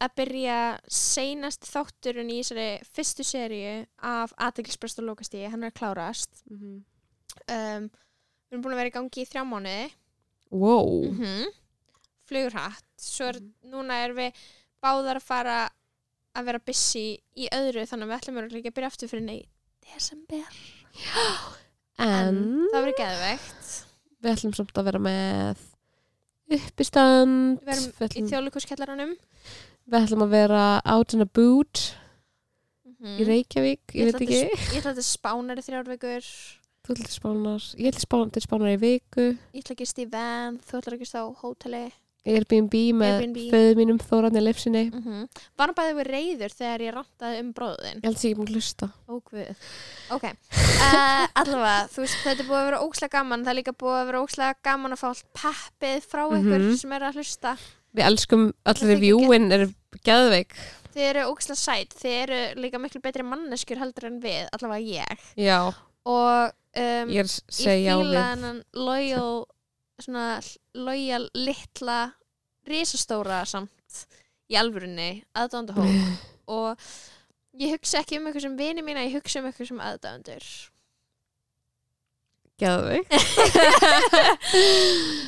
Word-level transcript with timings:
að 0.00 0.16
byrja 0.16 0.58
seinast 0.90 1.66
þátturinn 1.68 2.30
í 2.32 2.40
þessari 2.40 2.68
fyrstu 2.96 3.26
seríu 3.26 3.74
af 4.06 4.32
aðeinsprest 4.40 5.00
og 5.02 5.10
lókastíði, 5.10 5.50
hann 5.52 5.64
er 5.64 5.72
að 5.72 5.78
klárast. 5.80 6.42
Mhm. 6.50 6.84
Um, 7.46 7.90
við 8.50 8.56
erum 8.56 8.62
búin 8.64 8.74
að 8.74 8.80
vera 8.82 8.90
í 8.90 8.94
gangi 8.98 9.22
í 9.22 9.28
þrjá 9.30 9.44
mánuði, 9.46 9.90
Wow 10.50 11.04
mm 11.06 11.18
-hmm. 11.20 11.50
flugur 12.26 12.56
hatt. 12.58 12.86
Svo 12.98 13.28
er, 13.30 13.38
núna 13.70 14.00
er 14.02 14.12
við 14.16 14.40
báðar 14.82 15.20
að 15.20 15.26
fara 15.28 15.58
að 16.34 16.44
vera 16.48 16.58
busy 16.66 17.20
í 17.38 17.46
öðru 17.54 17.86
þannig 17.86 18.06
að 18.06 18.10
við 18.10 18.16
ætlum 18.18 18.40
örugglega 18.40 18.60
ekki 18.60 18.72
að 18.72 18.74
byrja 18.74 18.90
aftur 18.90 19.08
fyrir 19.08 19.24
nei 19.24 19.48
desember. 19.86 20.60
En 22.00 22.36
það 22.72 22.80
verður 22.80 22.96
geðveikt. 22.96 23.70
við 24.24 24.30
ætlum 24.32 24.54
samt 24.56 24.78
að 24.78 24.86
vera 24.88 24.98
með 24.98 25.58
uppistand 26.50 27.60
Við 27.60 27.72
erum 27.74 27.90
við 27.98 28.00
í 28.00 28.06
ætlum, 28.08 28.28
þjóðleikuskellaranum. 28.30 29.16
við 29.84 29.98
ætlum 30.00 30.22
að 30.24 30.30
vera 30.30 30.80
out 30.84 31.14
and 31.14 31.22
about 31.22 31.92
Mm 33.00 33.16
í 33.16 33.24
Reykjavík, 33.24 33.94
ég, 33.96 34.10
veit 34.10 34.14
ætla 34.14 34.26
ekki 34.26 34.40
Ég 34.40 34.74
ætla 34.76 34.90
að 34.90 34.98
þetta 34.98 35.04
spánar 35.08 35.60
í 35.60 35.62
þrjár 35.64 35.86
vikur. 35.88 36.26
Þú 36.90 36.96
ætlir 36.96 37.12
spánar, 37.14 37.64
ég 37.78 37.86
ætlir 37.92 38.02
spánar 38.02 38.30
til 38.34 38.42
spánar 38.42 38.72
í 38.74 38.78
viku 38.82 39.24
Ég 39.54 39.60
ætla 39.62 39.74
að 39.76 39.78
gist 39.78 39.98
í 40.02 40.06
van, 40.10 40.56
þú 40.66 40.78
ætla 40.80 40.96
að 40.96 41.02
gist 41.04 41.14
á 41.14 41.22
hóteli. 41.38 41.82
Airbnb 42.26 42.74
með 42.98 43.22
föðu 43.48 43.76
mínum 43.78 44.00
Þórarni 44.02 44.42
Leifsinni 44.42 44.82
Mm 44.90 45.02
-hmm. 45.04 45.28
Var 45.56 45.66
hann 45.70 45.74
bæðið 45.78 46.00
við 46.00 46.08
reyður 46.10 46.52
þegar 46.58 46.80
ég 46.82 46.94
rantaði 46.94 47.38
um 47.40 47.52
bróðin? 47.54 48.00
Ég 48.02 48.04
held 48.04 48.16
að 48.16 48.24
ég 48.24 48.32
ekki 48.32 48.42
að 48.42 48.52
hlusta 48.54 48.90
Ógvið. 49.08 49.54
Ok. 50.10 50.24
Uh, 50.24 51.26
allavega, 51.40 51.88
þú 51.94 52.00
veist, 52.02 52.18
þetta 52.24 52.42
er 52.42 52.48
búið 52.50 52.60
að 52.60 52.68
vera 52.70 52.82
ókslega 52.82 53.12
gaman. 53.18 53.44
Það 53.44 53.50
er 53.50 53.60
líka 53.60 53.72
búið 53.72 54.00
að 54.00 54.06
vera 54.06 54.22
ókslega 54.22 54.54
gaman 54.62 54.92
að 54.92 54.98
fá 55.00 55.08
allt 55.08 55.24
peppið 55.32 56.00
frá 56.10 56.22
ykkur 56.26 56.58
Mhm. 56.60 56.76
sem 56.76 56.92
er 56.92 57.02
að 57.02 57.14
hlusta. 57.14 57.56
Við 57.94 58.04
elskum 58.04 58.52
þykir 58.66 58.88
reviewin 58.90 59.52
er 59.52 59.68
geðveik 60.04 60.52
Þið 60.90 61.06
eru 61.06 61.20
ókslega 61.30 61.56
sætt. 61.56 61.94
Þið 61.94 62.14
eru 62.22 62.60
líka 62.60 62.78
miklu 62.78 63.00
betri 63.00 63.22
manneskjur 63.22 63.78
heldur 63.78 64.04
en 64.06 64.20
við, 64.20 64.48
allavega 64.52 65.06
ég. 65.06 65.18
Já, 65.36 65.72
Og 66.08 66.52
um, 66.80 67.10
ég 67.12 67.28
við 67.60 68.16
hennan 68.16 68.62
loyal 68.72 69.44
svona 70.00 70.40
loyal 70.74 71.28
litla 71.36 72.00
risastóra 72.68 73.42
samt 73.48 74.04
í 74.50 74.56
alvörunni 74.58 75.22
aðdándahóp 75.36 75.86
og 76.56 76.90
ég 77.60 77.76
hugsa 77.76 78.00
ekki 78.00 78.18
um 78.18 78.28
eitthvað 78.28 78.46
sem 78.48 78.58
vini 78.58 78.84
mína 78.84 79.04
ég 79.06 79.18
hugsa 79.18 79.42
um 79.42 79.48
eitthvað 79.50 79.72
sem 79.72 79.82
aðdándur 79.84 80.46
og 82.60 82.84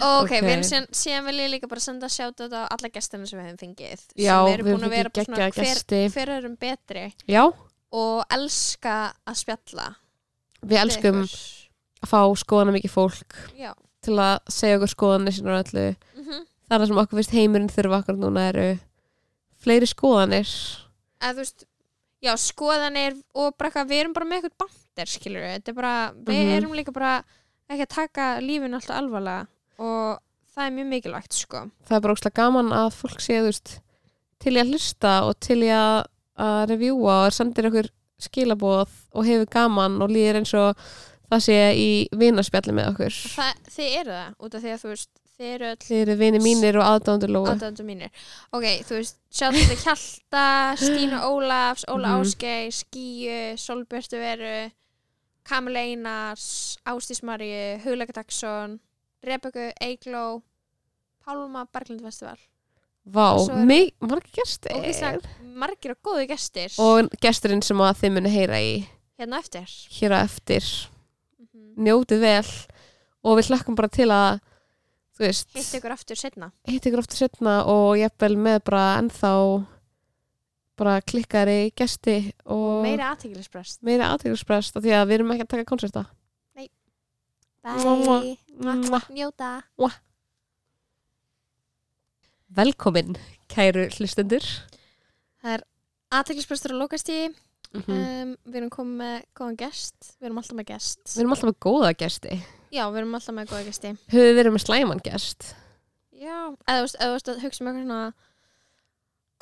ok, 0.05 0.29
Ok. 0.29 0.33
við 0.45 0.65
síðan, 0.69 0.89
síðan 0.93 1.29
vil 1.31 1.39
ég 1.41 1.53
líka 1.55 1.71
bara 1.71 1.81
senda 1.81 2.11
sjátt 2.13 2.43
á 2.45 2.69
alla 2.69 2.91
gestina 2.93 3.25
sem 3.29 3.41
við 3.41 3.47
hefum 3.49 3.61
fengið. 3.63 4.03
Já, 4.21 4.35
sem 4.37 4.53
eru 4.53 4.67
búin 4.67 4.85
að 4.85 4.95
vera 4.99 5.11
hver, 5.57 5.81
hver 6.13 6.33
erum 6.37 6.57
betri. 6.61 7.07
Já, 7.25 7.45
og 7.49 8.37
elska 8.37 8.97
að 9.25 9.41
spjalla 9.41 9.89
við 10.67 10.79
elskum 10.83 11.23
ykkur. 11.25 11.41
að 12.03 12.09
fá 12.13 12.21
skoðana 12.43 12.73
mikið 12.77 12.93
fólk 12.95 13.37
já. 13.59 13.73
til 14.03 14.15
að 14.19 14.39
segja 14.49 14.79
okkur 14.79 14.93
skoðanir 14.95 15.37
sínar 15.37 15.59
og 15.59 15.67
öllu. 15.67 15.87
Mm 16.17 16.41
er 16.73 16.79
það 16.81 16.87
sem 16.89 16.97
okkur 17.03 17.19
finnst 17.19 17.35
heimurinn 17.37 17.69
þurfa 17.69 17.99
okkur 18.01 18.17
núna 18.17 18.49
eru 18.49 18.79
fleiri 19.63 19.87
skoðanir. 19.91 20.49
Að 21.21 21.35
þú 21.37 21.43
veist 21.43 21.65
já, 22.25 22.33
skoðanir 22.41 23.19
og 23.35 23.57
bara 23.59 23.69
eitthvað 23.71 23.91
við 23.91 24.01
erum 24.01 24.15
bara 24.17 24.29
með 24.31 24.39
eitthvað 24.41 24.57
bandir, 24.65 25.11
skilur 25.13 25.43
við 25.45 25.53
þetta 25.59 25.69
er 25.69 25.75
bara, 25.75 25.95
við 26.17 26.41
Mhm. 26.43 26.53
erum 26.57 26.73
líka 26.79 26.93
bara 26.97 27.25
ekki 27.69 27.83
að 27.83 27.89
taka 27.95 28.41
lífin 28.41 28.75
alltaf 28.75 28.97
alvarlega 28.97 29.47
og 29.79 30.19
það 30.55 30.67
er 30.67 30.71
mjög 30.79 30.89
mikilvægt, 30.93 31.33
sko. 31.33 31.71
Það 31.89 31.97
er 31.97 32.01
bara 32.01 32.15
óslega 32.15 32.35
gaman 32.41 32.73
að 32.73 32.89
fólk 32.95 33.21
sé 33.21 33.39
þú 33.41 33.45
veist, 33.51 33.81
til 34.41 34.53
í 34.57 34.61
að 34.63 34.71
hlusta 34.73 35.13
og 35.29 35.41
til 35.41 35.61
að, 35.69 36.05
að 36.39 36.69
revjúa 36.73 37.27
og 37.27 37.33
sendir 37.33 37.69
okkur 37.69 37.89
skilaboð 38.27 38.93
og 39.13 39.27
hefur 39.29 39.49
gaman 39.53 39.99
og 40.03 40.11
líður 40.13 40.41
eins 40.43 40.53
og 40.59 40.77
það 41.33 41.43
sé 41.47 41.57
í 41.81 41.89
vinaspjalli 42.21 42.75
með 42.77 42.91
okkur. 42.93 43.19
Það, 43.37 43.61
þið 43.77 43.99
eru 44.03 44.15
það, 44.19 44.33
út 44.47 44.55
af 44.59 44.63
því 44.67 44.73
að 44.75 44.83
þú 44.85 44.93
veist 44.93 45.11
þið 45.43 45.53
eru 45.57 45.71
eru 46.03 46.15
vini 46.21 46.39
mínir 46.45 46.77
og 46.79 46.85
aðdándur 46.87 47.87
mínir. 47.89 48.11
Ok, 48.53 48.67
þú 48.87 48.99
veist, 49.01 49.17
þetta 49.33 49.79
Hjalta 49.83 50.45
Stínu 50.79 51.19
Ólafs, 51.27 51.87
Óla 51.89 52.13
Mhm. 52.13 52.21
Ásgeir 52.23 52.71
Skíu, 52.77 53.39
Solbjörtu 53.59 54.21
Veru 54.21 54.71
Kamil 55.49 55.77
Einars 55.77 56.77
Ástís 56.87 57.23
Maríu, 57.27 57.81
Hugleika 57.83 58.13
Dagsson 58.21 58.79
Rebekku, 59.25 59.73
Eigló 59.81 60.43
Pálma, 61.25 61.65
Berglind 61.73 62.03
Festival 62.03 62.39
Vá, 63.05 63.27
mig, 63.67 63.93
margir 64.01 64.31
gestir. 64.39 64.77
Og 64.79 65.27
margir 65.59 65.97
og 65.97 65.99
góði 66.07 66.29
gestir. 66.31 66.73
Og 66.79 67.11
gesturinn 67.23 67.63
sem 67.67 67.81
að 67.83 67.99
þið 68.05 68.15
muni 68.15 68.31
heyra 68.33 68.61
í 68.63 68.73
hérna 69.19 69.41
eftir. 69.43 69.67
hér 69.99 70.15
á 70.15 70.19
eftir. 70.23 70.63
Mm 71.41 71.83
njótið 71.83 72.21
vel. 72.21 72.49
Og 73.25 73.39
við 73.39 73.49
hlökkum 73.49 73.77
bara 73.79 73.89
til 73.89 74.11
að 74.13 74.41
hitt 75.23 75.75
ykkur 75.77 75.93
aftur 75.95 76.19
setna 76.19 76.49
hitt 76.67 76.87
ykkur 76.89 77.03
ofta 77.03 77.17
setna 77.17 77.61
og 77.71 77.95
jafnvel 78.01 78.35
með 78.41 78.59
bara 78.67 78.87
ennþá 78.99 79.33
bara 80.81 80.97
klikkari 81.05 81.71
gesti 81.79 82.33
og 82.51 82.83
meira 82.83 83.13
aðtíkilisprest 83.13 83.83
meira 83.87 84.09
aðtækjarsprest 84.15 84.79
af 84.81 84.83
því 84.83 84.95
að 84.97 85.07
við 85.11 85.19
erum 85.19 85.35
ekki 85.35 85.47
að 85.47 85.53
taka 85.55 85.69
konserta. 85.69 86.05
Bye, 86.57 86.71
Mwah, 87.63 88.81
mwah. 88.89 89.05
njóta 89.15 89.53
Velkomin, 92.53 93.17
kæru 93.49 93.87
hlustendur. 93.97 94.45
Aðtíkilisprestur 96.13 96.75
á 96.77 96.81
lokastíði 96.83 97.31
mm 97.73 97.87
um, 97.89 98.33
við 98.45 98.59
erum 98.61 98.73
komið 98.73 98.99
með 98.99 99.15
góðan 99.39 99.55
gest. 99.63 100.09
Við 100.21 100.29
erum 100.29 100.41
alltaf 100.43 100.57
með 100.59 100.67
gest. 100.69 101.01
Við 101.09 101.23
erum 101.23 101.33
alltaf 101.33 101.49
með 101.49 101.57
góða 101.65 101.93
gesti. 102.03 102.35
Já, 102.73 102.83
við 102.93 102.99
erum 103.01 103.17
alltaf 103.17 103.37
með 103.37 103.49
góða 103.53 103.63
gesti. 103.69 103.93
Höfum 104.13 104.27
við 104.27 104.37
verið 104.37 104.55
með 104.57 104.65
slæman 104.67 105.01
gest? 105.07 105.47
Já, 106.13 106.37
eða 106.69 106.83
þú 106.83 106.85
veist, 106.85 107.31
að 107.33 107.41
hugsa 107.47 107.65
um 107.65 107.71
eitthvað 107.71 107.87
svona 107.87 108.03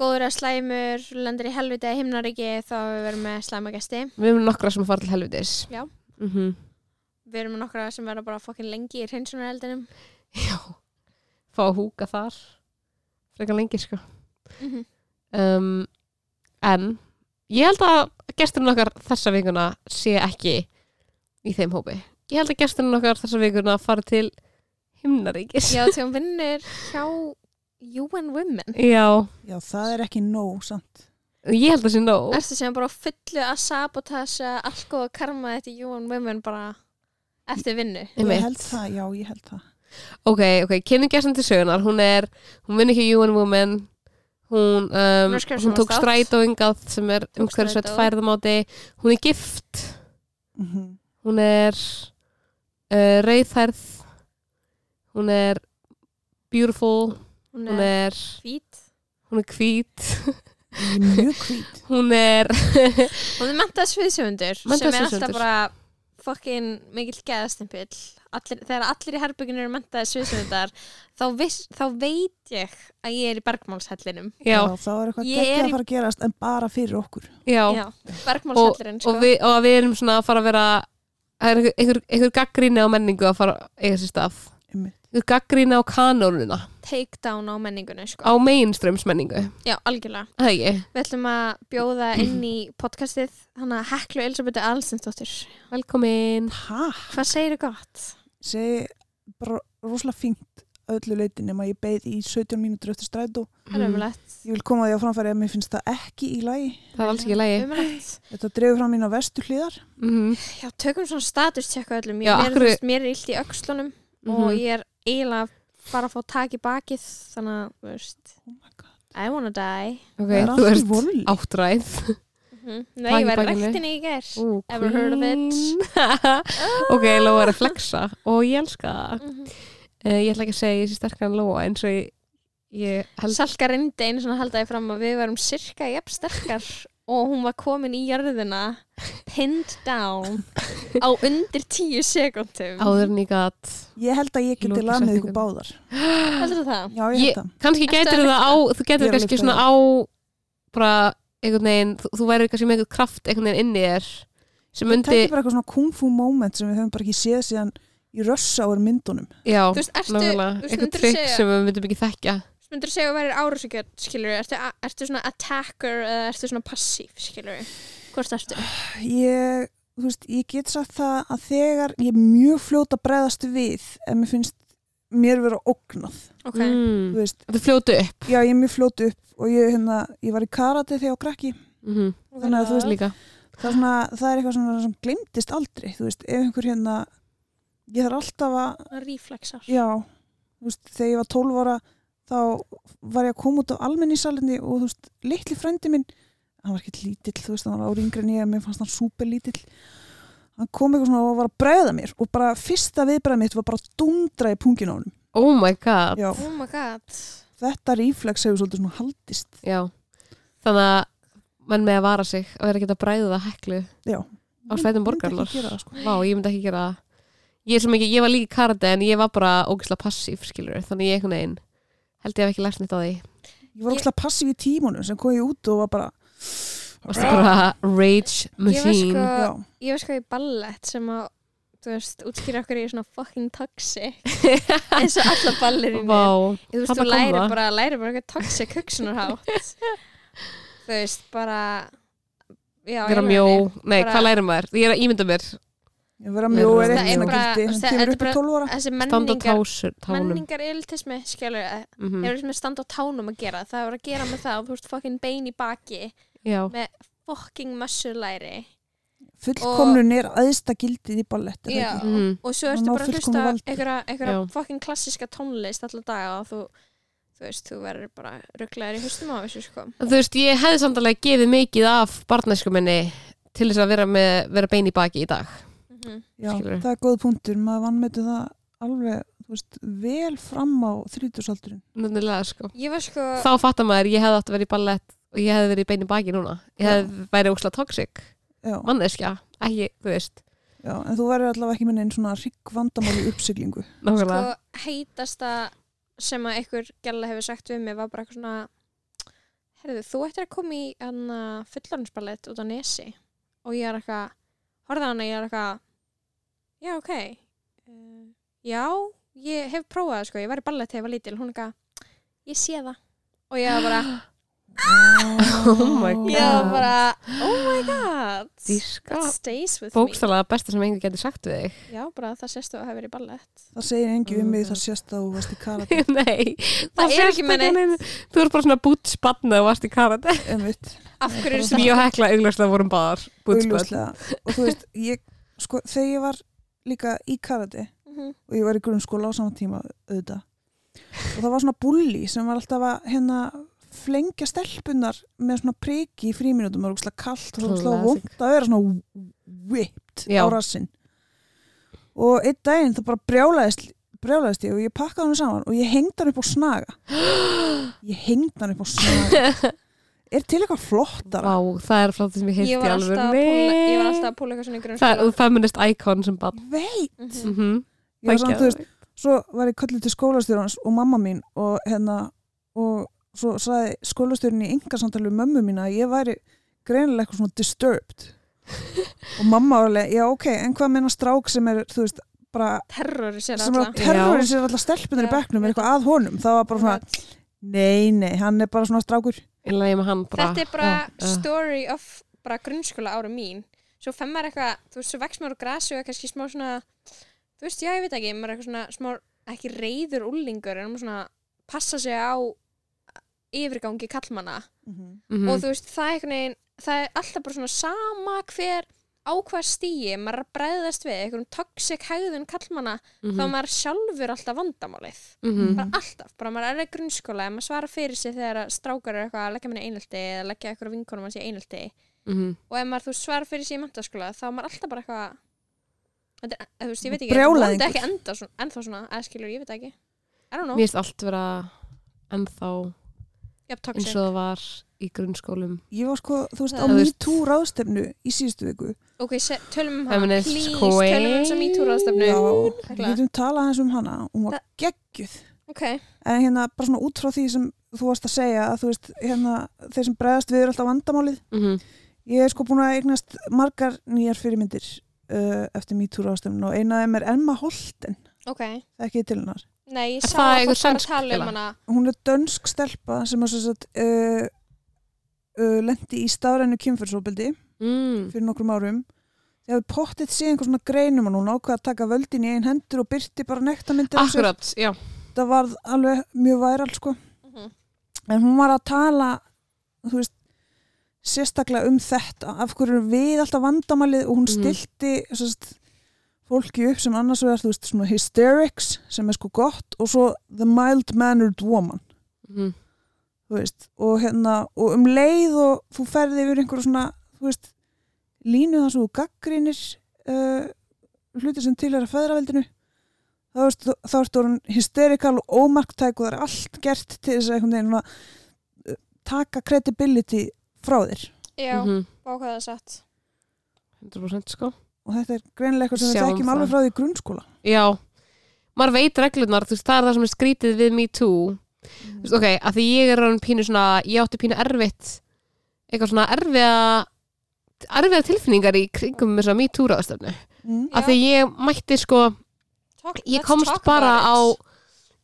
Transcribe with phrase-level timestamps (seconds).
[0.01, 4.05] góður að slæmur, lendir í helviti eða himnaríki, þá hefur við verið með slæmagesti.
[4.15, 5.57] Við erum nokkra sem fara til helvitis.
[5.75, 5.83] Já.
[6.23, 6.55] mm
[7.31, 9.85] Við erum með nokkra sem verða bara fokkin lengi í hreinsunareldinum.
[10.47, 10.57] Já.
[11.51, 12.39] Fá að húka þar
[13.41, 13.99] Frekar lengi sko
[14.61, 14.85] Mm -hmm.
[15.41, 15.87] um,
[16.63, 16.99] En
[17.51, 20.67] Ég held að gesturinn okkar þessa vikuna sé ekki
[21.47, 21.95] í þeim hópi
[22.31, 24.31] Ég held að gesturinn okkar þessa vikuna fari til
[25.03, 26.61] himnaríkis Já, þegar hún vinnur
[26.93, 27.05] hjá
[27.81, 28.75] UN Women.
[28.77, 31.07] Já, Já, það er ekki nóg samt.
[31.49, 35.87] ég held að sé nóg Erstu sem bara fullu að sabotasa allt góða karma þetta
[35.89, 36.75] UN Women bara
[37.49, 38.07] eftir vinnu.
[38.17, 39.61] Ég held það, já, ég held það.
[40.29, 42.29] Ok, ok, kynning gesturinn til sögunar Hún er,
[42.69, 43.77] hún vinn ekki UN Women
[44.51, 46.01] Hún, um, er hún tók sjónvarpsþátt.
[46.01, 48.55] strætó ingað sem er umhverfisveit færðamáti
[49.05, 49.85] Hún er gift.
[50.59, 53.81] Mm Hún er uh, rauðhærð
[55.15, 55.59] Hún er
[56.51, 57.13] beautiful.
[57.53, 58.79] Hún Hún er er, hvít.
[59.31, 60.07] hún er hvít.
[61.03, 61.83] Mjög hvít.
[61.91, 62.47] Hún er
[63.41, 65.55] Hún er mentað sviðsöfundur sem er alltaf bara
[66.23, 67.91] fokkin mikill geðastimpill
[68.37, 70.73] allir, þegar allir í herbygginu eru mentaði sviðsöfundar
[71.19, 74.31] þá, viss- þá veit ég að ég er í bergmálshellinum.
[74.47, 77.27] Já, þá er eitthvað geggja er að fara að gerast en bara fyrir okkur.
[77.47, 77.85] já, Já,
[78.27, 79.11] bergmálshellurinn sko.
[79.17, 80.65] og, og að við erum svona að fara að vera
[81.41, 84.41] það er einhver, einhver, einhver gaggríni á menningu að fara að eiga sér stað.
[85.11, 86.59] Einhver gaggríni á kanónuna.
[86.87, 88.23] Take down á menningunni sko.
[88.27, 90.27] á mainstreams menningu já, algjörlega.
[90.39, 95.33] Ekki, við ætlum að bjóða inn í podcastið hana Heklu Elisabethu Alsinsdóttir
[95.71, 96.49] velkomin.
[96.51, 96.91] Hæ?
[97.15, 98.07] hvað segir þið gott?
[98.41, 98.87] Segi
[99.41, 103.07] bara rosalega fínt öllu leiti nema ég beið í 17 mínútur eftir
[103.85, 106.71] er umlætt Ég vil koma því á framfæri að mér finnst það ekki í lagi.
[106.97, 109.77] það er alls ekki lægi umlætt Þetta dreifur fram mín á vestu hlýðar.
[110.03, 110.33] mm
[110.65, 112.23] já, tökum svona status tjekka öllum.
[112.27, 113.93] Já, mér, veist, mér er illt í öxlunum
[114.27, 115.55] og ég er eiginlega að
[115.91, 117.05] fara að fá tak í bakið
[117.37, 117.71] þannig að,
[118.47, 118.97] Oh my god.
[119.15, 119.95] I wanna die.
[120.19, 120.91] Ok, Það er þú í ert
[121.31, 121.93] áttræð
[122.61, 125.91] Tak nei, ég var rektinni í ger Ú, Ever heard of it?
[126.95, 129.51] ok, Lóa er að flexa og ég elska það Mhm.
[130.05, 132.11] uh, ég ætla ekki að segja ég sé sterkar en Lóa eins og ég,
[132.73, 136.65] ég held Salka reyndi einu svona haldaði fram að við varum sirka jafn sterkar
[137.11, 138.77] og hún var komin í jörðina
[139.27, 140.45] pinned down
[141.03, 145.17] á undir tíu sekundum áður en ég gat Ég held að ég geti setningunni.
[145.19, 145.73] ykkur báðar.
[146.41, 146.85] Heldur það?
[146.95, 147.49] Já, ég Ég- held það.
[147.65, 149.71] kannski Ertu gætir að það á þú Ég getur kannski svona á
[150.73, 150.93] bara
[151.43, 154.09] einhvern veginn þú, þú væri kannski með einhvern kraft einhvern veginn inni í þér
[154.71, 157.17] sem Þetta myndi, er bara eitthvað svona kung fu moment sem við höfum bara ekki
[157.19, 157.73] séð síðan
[158.11, 159.27] í rössa ára myndunum.
[159.47, 161.99] já, Þú veist, ertu, nákvæmlega þú veist, einhvern myndir trikk segja sem við myndum ekki
[162.05, 162.37] þekkja
[162.71, 167.65] myndir segja að væri árásugjöld, skilur ertu, ertu svona attacker eða ertu svona passív, skilur
[168.15, 168.59] hvort ertu?
[169.03, 169.67] Ég,
[169.99, 173.89] þú veist, ég get sagt það að þegar ég er mjög fljót að bregðast við
[174.07, 174.55] ef mér finnst
[175.11, 176.17] mér vera ógnað.
[176.45, 177.11] Ok, mm.
[177.15, 180.35] Þú veist, þetta fljótu upp já, ég er mjög fljót upp og ég, hérna, ég
[180.37, 181.53] var í karate þegar ég var krakki.
[181.87, 182.11] mm
[182.41, 183.13] Þannig að þú veist líka
[183.61, 185.91] Það er, svona, það er eitthvað svona sem glimtist aldrei.
[185.93, 186.95] Þú veist, ef einhver hérna,
[187.93, 189.87] ég þarf alltaf að reflexar Já,
[190.61, 191.75] þú veist, þegar ég var 12 ára
[192.31, 192.39] þá
[193.17, 196.07] var ég að koma út á almenningssalinni og þú veist, litli frendi minn
[196.63, 198.93] hann var ekkert lítill, þú veist, hann var ári yngri en ég mér fannst hann
[198.93, 199.59] súper lítill
[200.61, 203.67] hann kom eitthvað svona og var að bregða mér og bara fyrsta viðbregða mitt var
[203.71, 205.15] bara að dundra í pungin á honum.
[205.39, 206.21] Oh my god.
[206.27, 207.21] Oh my god.
[207.61, 209.49] Þetta reflex hefur svolítið svona haldist.
[209.65, 209.81] Já.
[210.65, 211.01] þannig að
[211.71, 213.79] menn með að vara sig að vera ekki að bræða heklu
[214.09, 214.19] Já.
[214.21, 215.95] á sveitum ekki það, sko.
[216.03, 216.99] Vá, ég myndi ekki gera það.
[217.69, 220.45] Ég, er svo mikið, ég var líka í karate en ég var bara ógislega passív
[220.49, 221.57] skilur þannig ég einhvern veginn
[222.25, 223.13] held ég hef ekki lært nýtt á því.
[223.71, 226.09] Ég var alltaf passív í tímunum sem kom ég út og var bara
[227.07, 229.13] varstu bara rage machine?
[229.13, 231.29] sko- Ég var sko í ballett sem að
[231.81, 234.19] þú veist, útskýra okkur í svona fucking toxic.
[234.99, 236.25] Eins og alla ballir í Vá,
[236.69, 237.49] þú veist, þú læri það.
[237.55, 239.49] bara, læri bara eitthvað toxic hugsunarhátt.
[240.85, 241.59] Þú veist, bara
[242.85, 243.47] já, vera mjó
[243.85, 244.71] nei, Bara- hvað læri maður?
[244.77, 245.45] Ég er að ímynda mér.
[246.21, 248.33] Að Nei, mjó það er er eitthvað bara- gildi það- kemur er upp í bara-
[248.37, 248.67] 12 ára.
[248.75, 249.39] þessi standa á
[250.05, 250.27] tánum.
[250.29, 251.65] menningar iltismi, skilur
[251.97, 253.65] mm hefur með standa á tánum að gera.
[253.65, 256.13] Það er að gera með það, þú veist, fucking bein í baki
[256.47, 256.87] Já, með
[257.29, 258.67] fucking mössulæri.
[259.41, 264.39] Fullkomnun er aðsta gildið í ballett er mm og svo ertu bara að hlusta einhverja,
[264.53, 266.61] fucking klassíska tónlist alla daga og þú
[267.41, 269.87] þú veist, þú verður bara rugglaður í hustum á þessu sko.
[269.97, 272.99] Þú veist, ég hefði samt alveg gefið mikið af barnæsku minni
[273.57, 275.49] til þess að vera, með, vera bein í baki í dag.
[275.89, 276.19] Mhm.
[276.37, 276.81] Já, Skilurðu?
[276.85, 278.43] það er góð punktur, maður vannmetu það
[278.85, 280.93] alveg, þú veist, vel fram á.
[281.97, 282.71] Nefnilega, sko.
[282.77, 285.55] Ég var sko Þá fattar maður, ég hefði átt að vera í ballett og ég
[285.55, 286.59] hefði verið í bein í baki núna.
[286.81, 288.23] Ég hefði værið toxic.
[288.61, 290.43] Já, manneskja, ekki, þú veist.
[290.81, 293.85] Já, en þú verður allavega ekki minni einn svona hrygg vandamál í uppsiglingu.
[294.05, 294.55] Nákvæmlega.
[294.55, 295.53] Sko heitasta
[296.21, 298.55] sem að einhver gæla hefur sagt við mig var bara eitthvað svona
[299.81, 301.41] herðu, þú ættir að koma í hana
[301.73, 303.07] fullorðinsballett út á nesi.
[303.69, 304.35] Og ég er eitthvað
[304.89, 305.81] horfði á hana, ég er eitthvað
[306.81, 307.13] já, ok.
[307.89, 308.27] Uh,
[308.65, 308.85] já,
[309.49, 312.09] ég hef prófað sko, ég var í ballett þegar ég var lítil, hún er eitthvað
[312.53, 313.01] ég sé það.
[313.51, 314.03] Og ég var bara,
[315.71, 316.31] Oh my God.
[316.33, 321.21] ég var bara oh my god Díska that stays with Bókstala besta sem einhver getur
[321.21, 323.87] sagt við þig me já, bara það sést þú að hafa verið í ballett Það
[323.91, 324.71] segir engi um mig, Mm.
[324.71, 326.57] það sést að þú varst í karate, Nei,
[326.97, 328.05] Það er sést ekki með neitt.
[328.33, 331.95] Þú ert bara svona bútspanna og varst í karate einmitt, af hverju er sem ég
[331.95, 334.37] og Hekla augljóslega vorum báðar bútspann augljóslega.
[334.45, 335.23] Og þú veist, ég,
[335.61, 336.41] sko, þegar ég var
[336.89, 338.33] líka í karate Mhm.
[338.51, 339.79] og ég var í grunnskóla á sama tíma
[340.11, 343.37] auðvitað og það var svona bulli sem var alltaf að hérna
[344.05, 347.85] flengja stelpunar með svona priki í fríminútum, það var ógslag kallt og Classic.
[348.07, 349.31] vond að vera svona
[349.71, 350.43] whipped Já.
[350.43, 350.89] á rassin
[352.21, 353.85] og einn daginn það bara brjálaðist
[354.21, 356.97] brjálaðist ég og ég pakkaði hann saman og ég hengd hann upp á snaga.
[358.11, 359.71] Ég hengd hann upp á snaga.
[360.31, 361.57] Er til eitthvað flottara?
[361.59, 364.55] Vá, það er flott sem ég heilt í púla ég var alveg alltaf að púla
[364.55, 367.41] eitthvað svona í Það er grunnskóla þú feminist icon sem bann veit, Mhm.
[367.49, 367.81] mm -hmm.
[368.23, 368.85] ég var samt, þú veist
[369.17, 372.31] svo var ég kallið til skólastjórans og mamma mín og hérna
[372.77, 376.37] og svo sagði skólastjórinn í yngarsamtali um mömmu mína að ég væri
[376.89, 378.27] greinilega eitthvað svona disturbed.
[379.41, 382.21] Og mamma var alveg, já ok, en hvað meina strák sem er, þú veist,
[382.55, 383.85] bara er alla.
[383.85, 385.35] að terrorisera alla stelpunar í Já.
[385.37, 387.25] bekknum er eitthvað að honum, það var bara svona
[387.61, 389.39] nei, nei, hann er bara svona strákur.
[389.69, 390.49] Ég lagi með hann bara.
[390.49, 391.27] Þetta er bara já.
[391.35, 392.07] story of
[392.47, 393.63] bara grunnskóla ára mín.
[394.01, 396.71] Svo fenn maður eitthvað, þú veist, svo vex maður úr grasi og kannski smá svona
[397.61, 399.11] þú veist, já, ég veit ekki, maður er eitthvað svona smá
[399.53, 401.19] ekki reyður úlingur en maður svona
[401.71, 402.35] passa sig á
[403.53, 405.49] yfirgangi kallmanna Mhm.
[405.49, 408.85] og þú veist, það er einhvern veginn það er alltaf bara svona sama hver
[409.27, 413.37] á hvað stíi maður er að bregðast við einhverjum toxic hegðun kallmanna Mhm.
[413.37, 415.77] þá er maður sjálfur alltaf vandamálið Mhm.
[415.77, 419.29] bara alltaf, bara maður er í grunnskóla ef maður svara fyrir sig þegar strákar er
[419.29, 421.91] eitthvað að leggja minni einhaldi eða leggja eitthvað vinkonum hans í einhaldi
[422.27, 422.57] Mhm.
[422.71, 425.03] og ef maður þú veist, svara fyrir sig í mentaskóla þá er maður alltaf bara
[425.03, 425.37] eitthvað
[426.43, 429.51] þetta er, þú veist, ég veit ekki, þetta ekki enda svona, ennþá svona, eða skilur,
[429.53, 429.93] ég veit ekki
[430.53, 431.71] I don't know, Mér finnst allt vera
[432.33, 432.95] ennþá
[433.71, 434.63] jafn eins og það var
[435.01, 435.77] í grunnskólum.
[435.97, 438.91] Ég var sko, þú veist, á MeToo ráðstefnu í síðustu viku.
[439.23, 442.39] Ok, se, tölum um hana, please, tölum um þess að mítúraðstefnu já,
[442.91, 444.17] við getum talað eins um hana.
[444.35, 445.37] Hún var geggjuð.
[445.71, 445.85] Ok,
[446.27, 449.11] en hérna, bara svona út frá því sem þú varst að segja, að þú veist,
[449.23, 449.55] hérna
[449.87, 451.41] þeir sem bregðast við er alltaf vandamálið.
[451.55, 451.81] Mhm.
[452.31, 454.85] ég er sko búin að eignast margar nýjar fyrirmyndir
[455.33, 458.17] uh, eftir MeToo ráðstefnu og eina af þeim er Emma Holten.
[458.47, 458.61] Ok.
[458.61, 461.67] Það er ekki til hennar nei, ég sá að fólk var að tala um hana
[461.91, 464.47] hún er dönsk stelpa sem að uh,
[465.61, 468.27] uh, lendi í stafrænu kynfyrsóbildi Mm.
[468.29, 468.97] fyrir nokkrum árum
[469.65, 472.67] ég hafði pottið séð einhver svona greinum og hún ákvað að taka völdin í einn
[472.67, 474.21] hendur og byrti bara nektarmyndir.
[474.21, 474.91] Akkurat, já
[475.33, 477.15] það var alveg mjög væral sko
[477.49, 477.71] Mhm.
[478.29, 479.41] en hún var að tala
[480.05, 480.33] þú veist
[481.25, 484.61] sérstaklega um þetta af hverju við alltaf vandamalið og hún Mhm.
[484.61, 485.73] stilti sest,
[486.51, 490.25] fólki upp sem annars vegar þú veist svona hysterics sem er sko gott og svo
[490.51, 492.01] the mild mannered woman
[492.51, 492.73] Mhm.
[493.51, 497.05] þú veist og hérna og um leið og þú ferði yfir einhverju svona
[497.39, 497.73] þú veist
[498.45, 499.81] línu þar sem þú gaggrínir
[500.29, 500.67] uh,
[501.41, 502.65] hluti sem til er að feðraveldinu
[503.55, 507.51] þá veist þá ertu orðin hysterikal og ómarktæk og það er allt gert til þess
[507.51, 508.03] að einhvern veginn svona,
[508.91, 510.49] uh, taka credibility
[510.83, 511.29] frá þér
[511.59, 512.07] já, Mhm.
[512.27, 513.03] á hvað það er satt
[514.03, 514.73] 100% sko
[515.11, 517.43] og þetta er greinilega eitthvað sem við þekkjum alveg frá því í grunnskóla.
[517.67, 517.85] Já,
[518.79, 521.57] maður veit reglunar, þú veist, það er það sem er skrítið við Me Too.
[521.91, 525.19] Þú veist, ok, að því ég er rann pínu svona, ég átti pínu erfitt
[525.91, 526.75] eitthvað svona erfiða
[528.01, 530.89] erfiða tilfinningar í kringum þess að Me Too ráðstöfnu mm.
[530.95, 532.25] að því ég mætti sko
[533.01, 534.37] Talk, ég komst bara á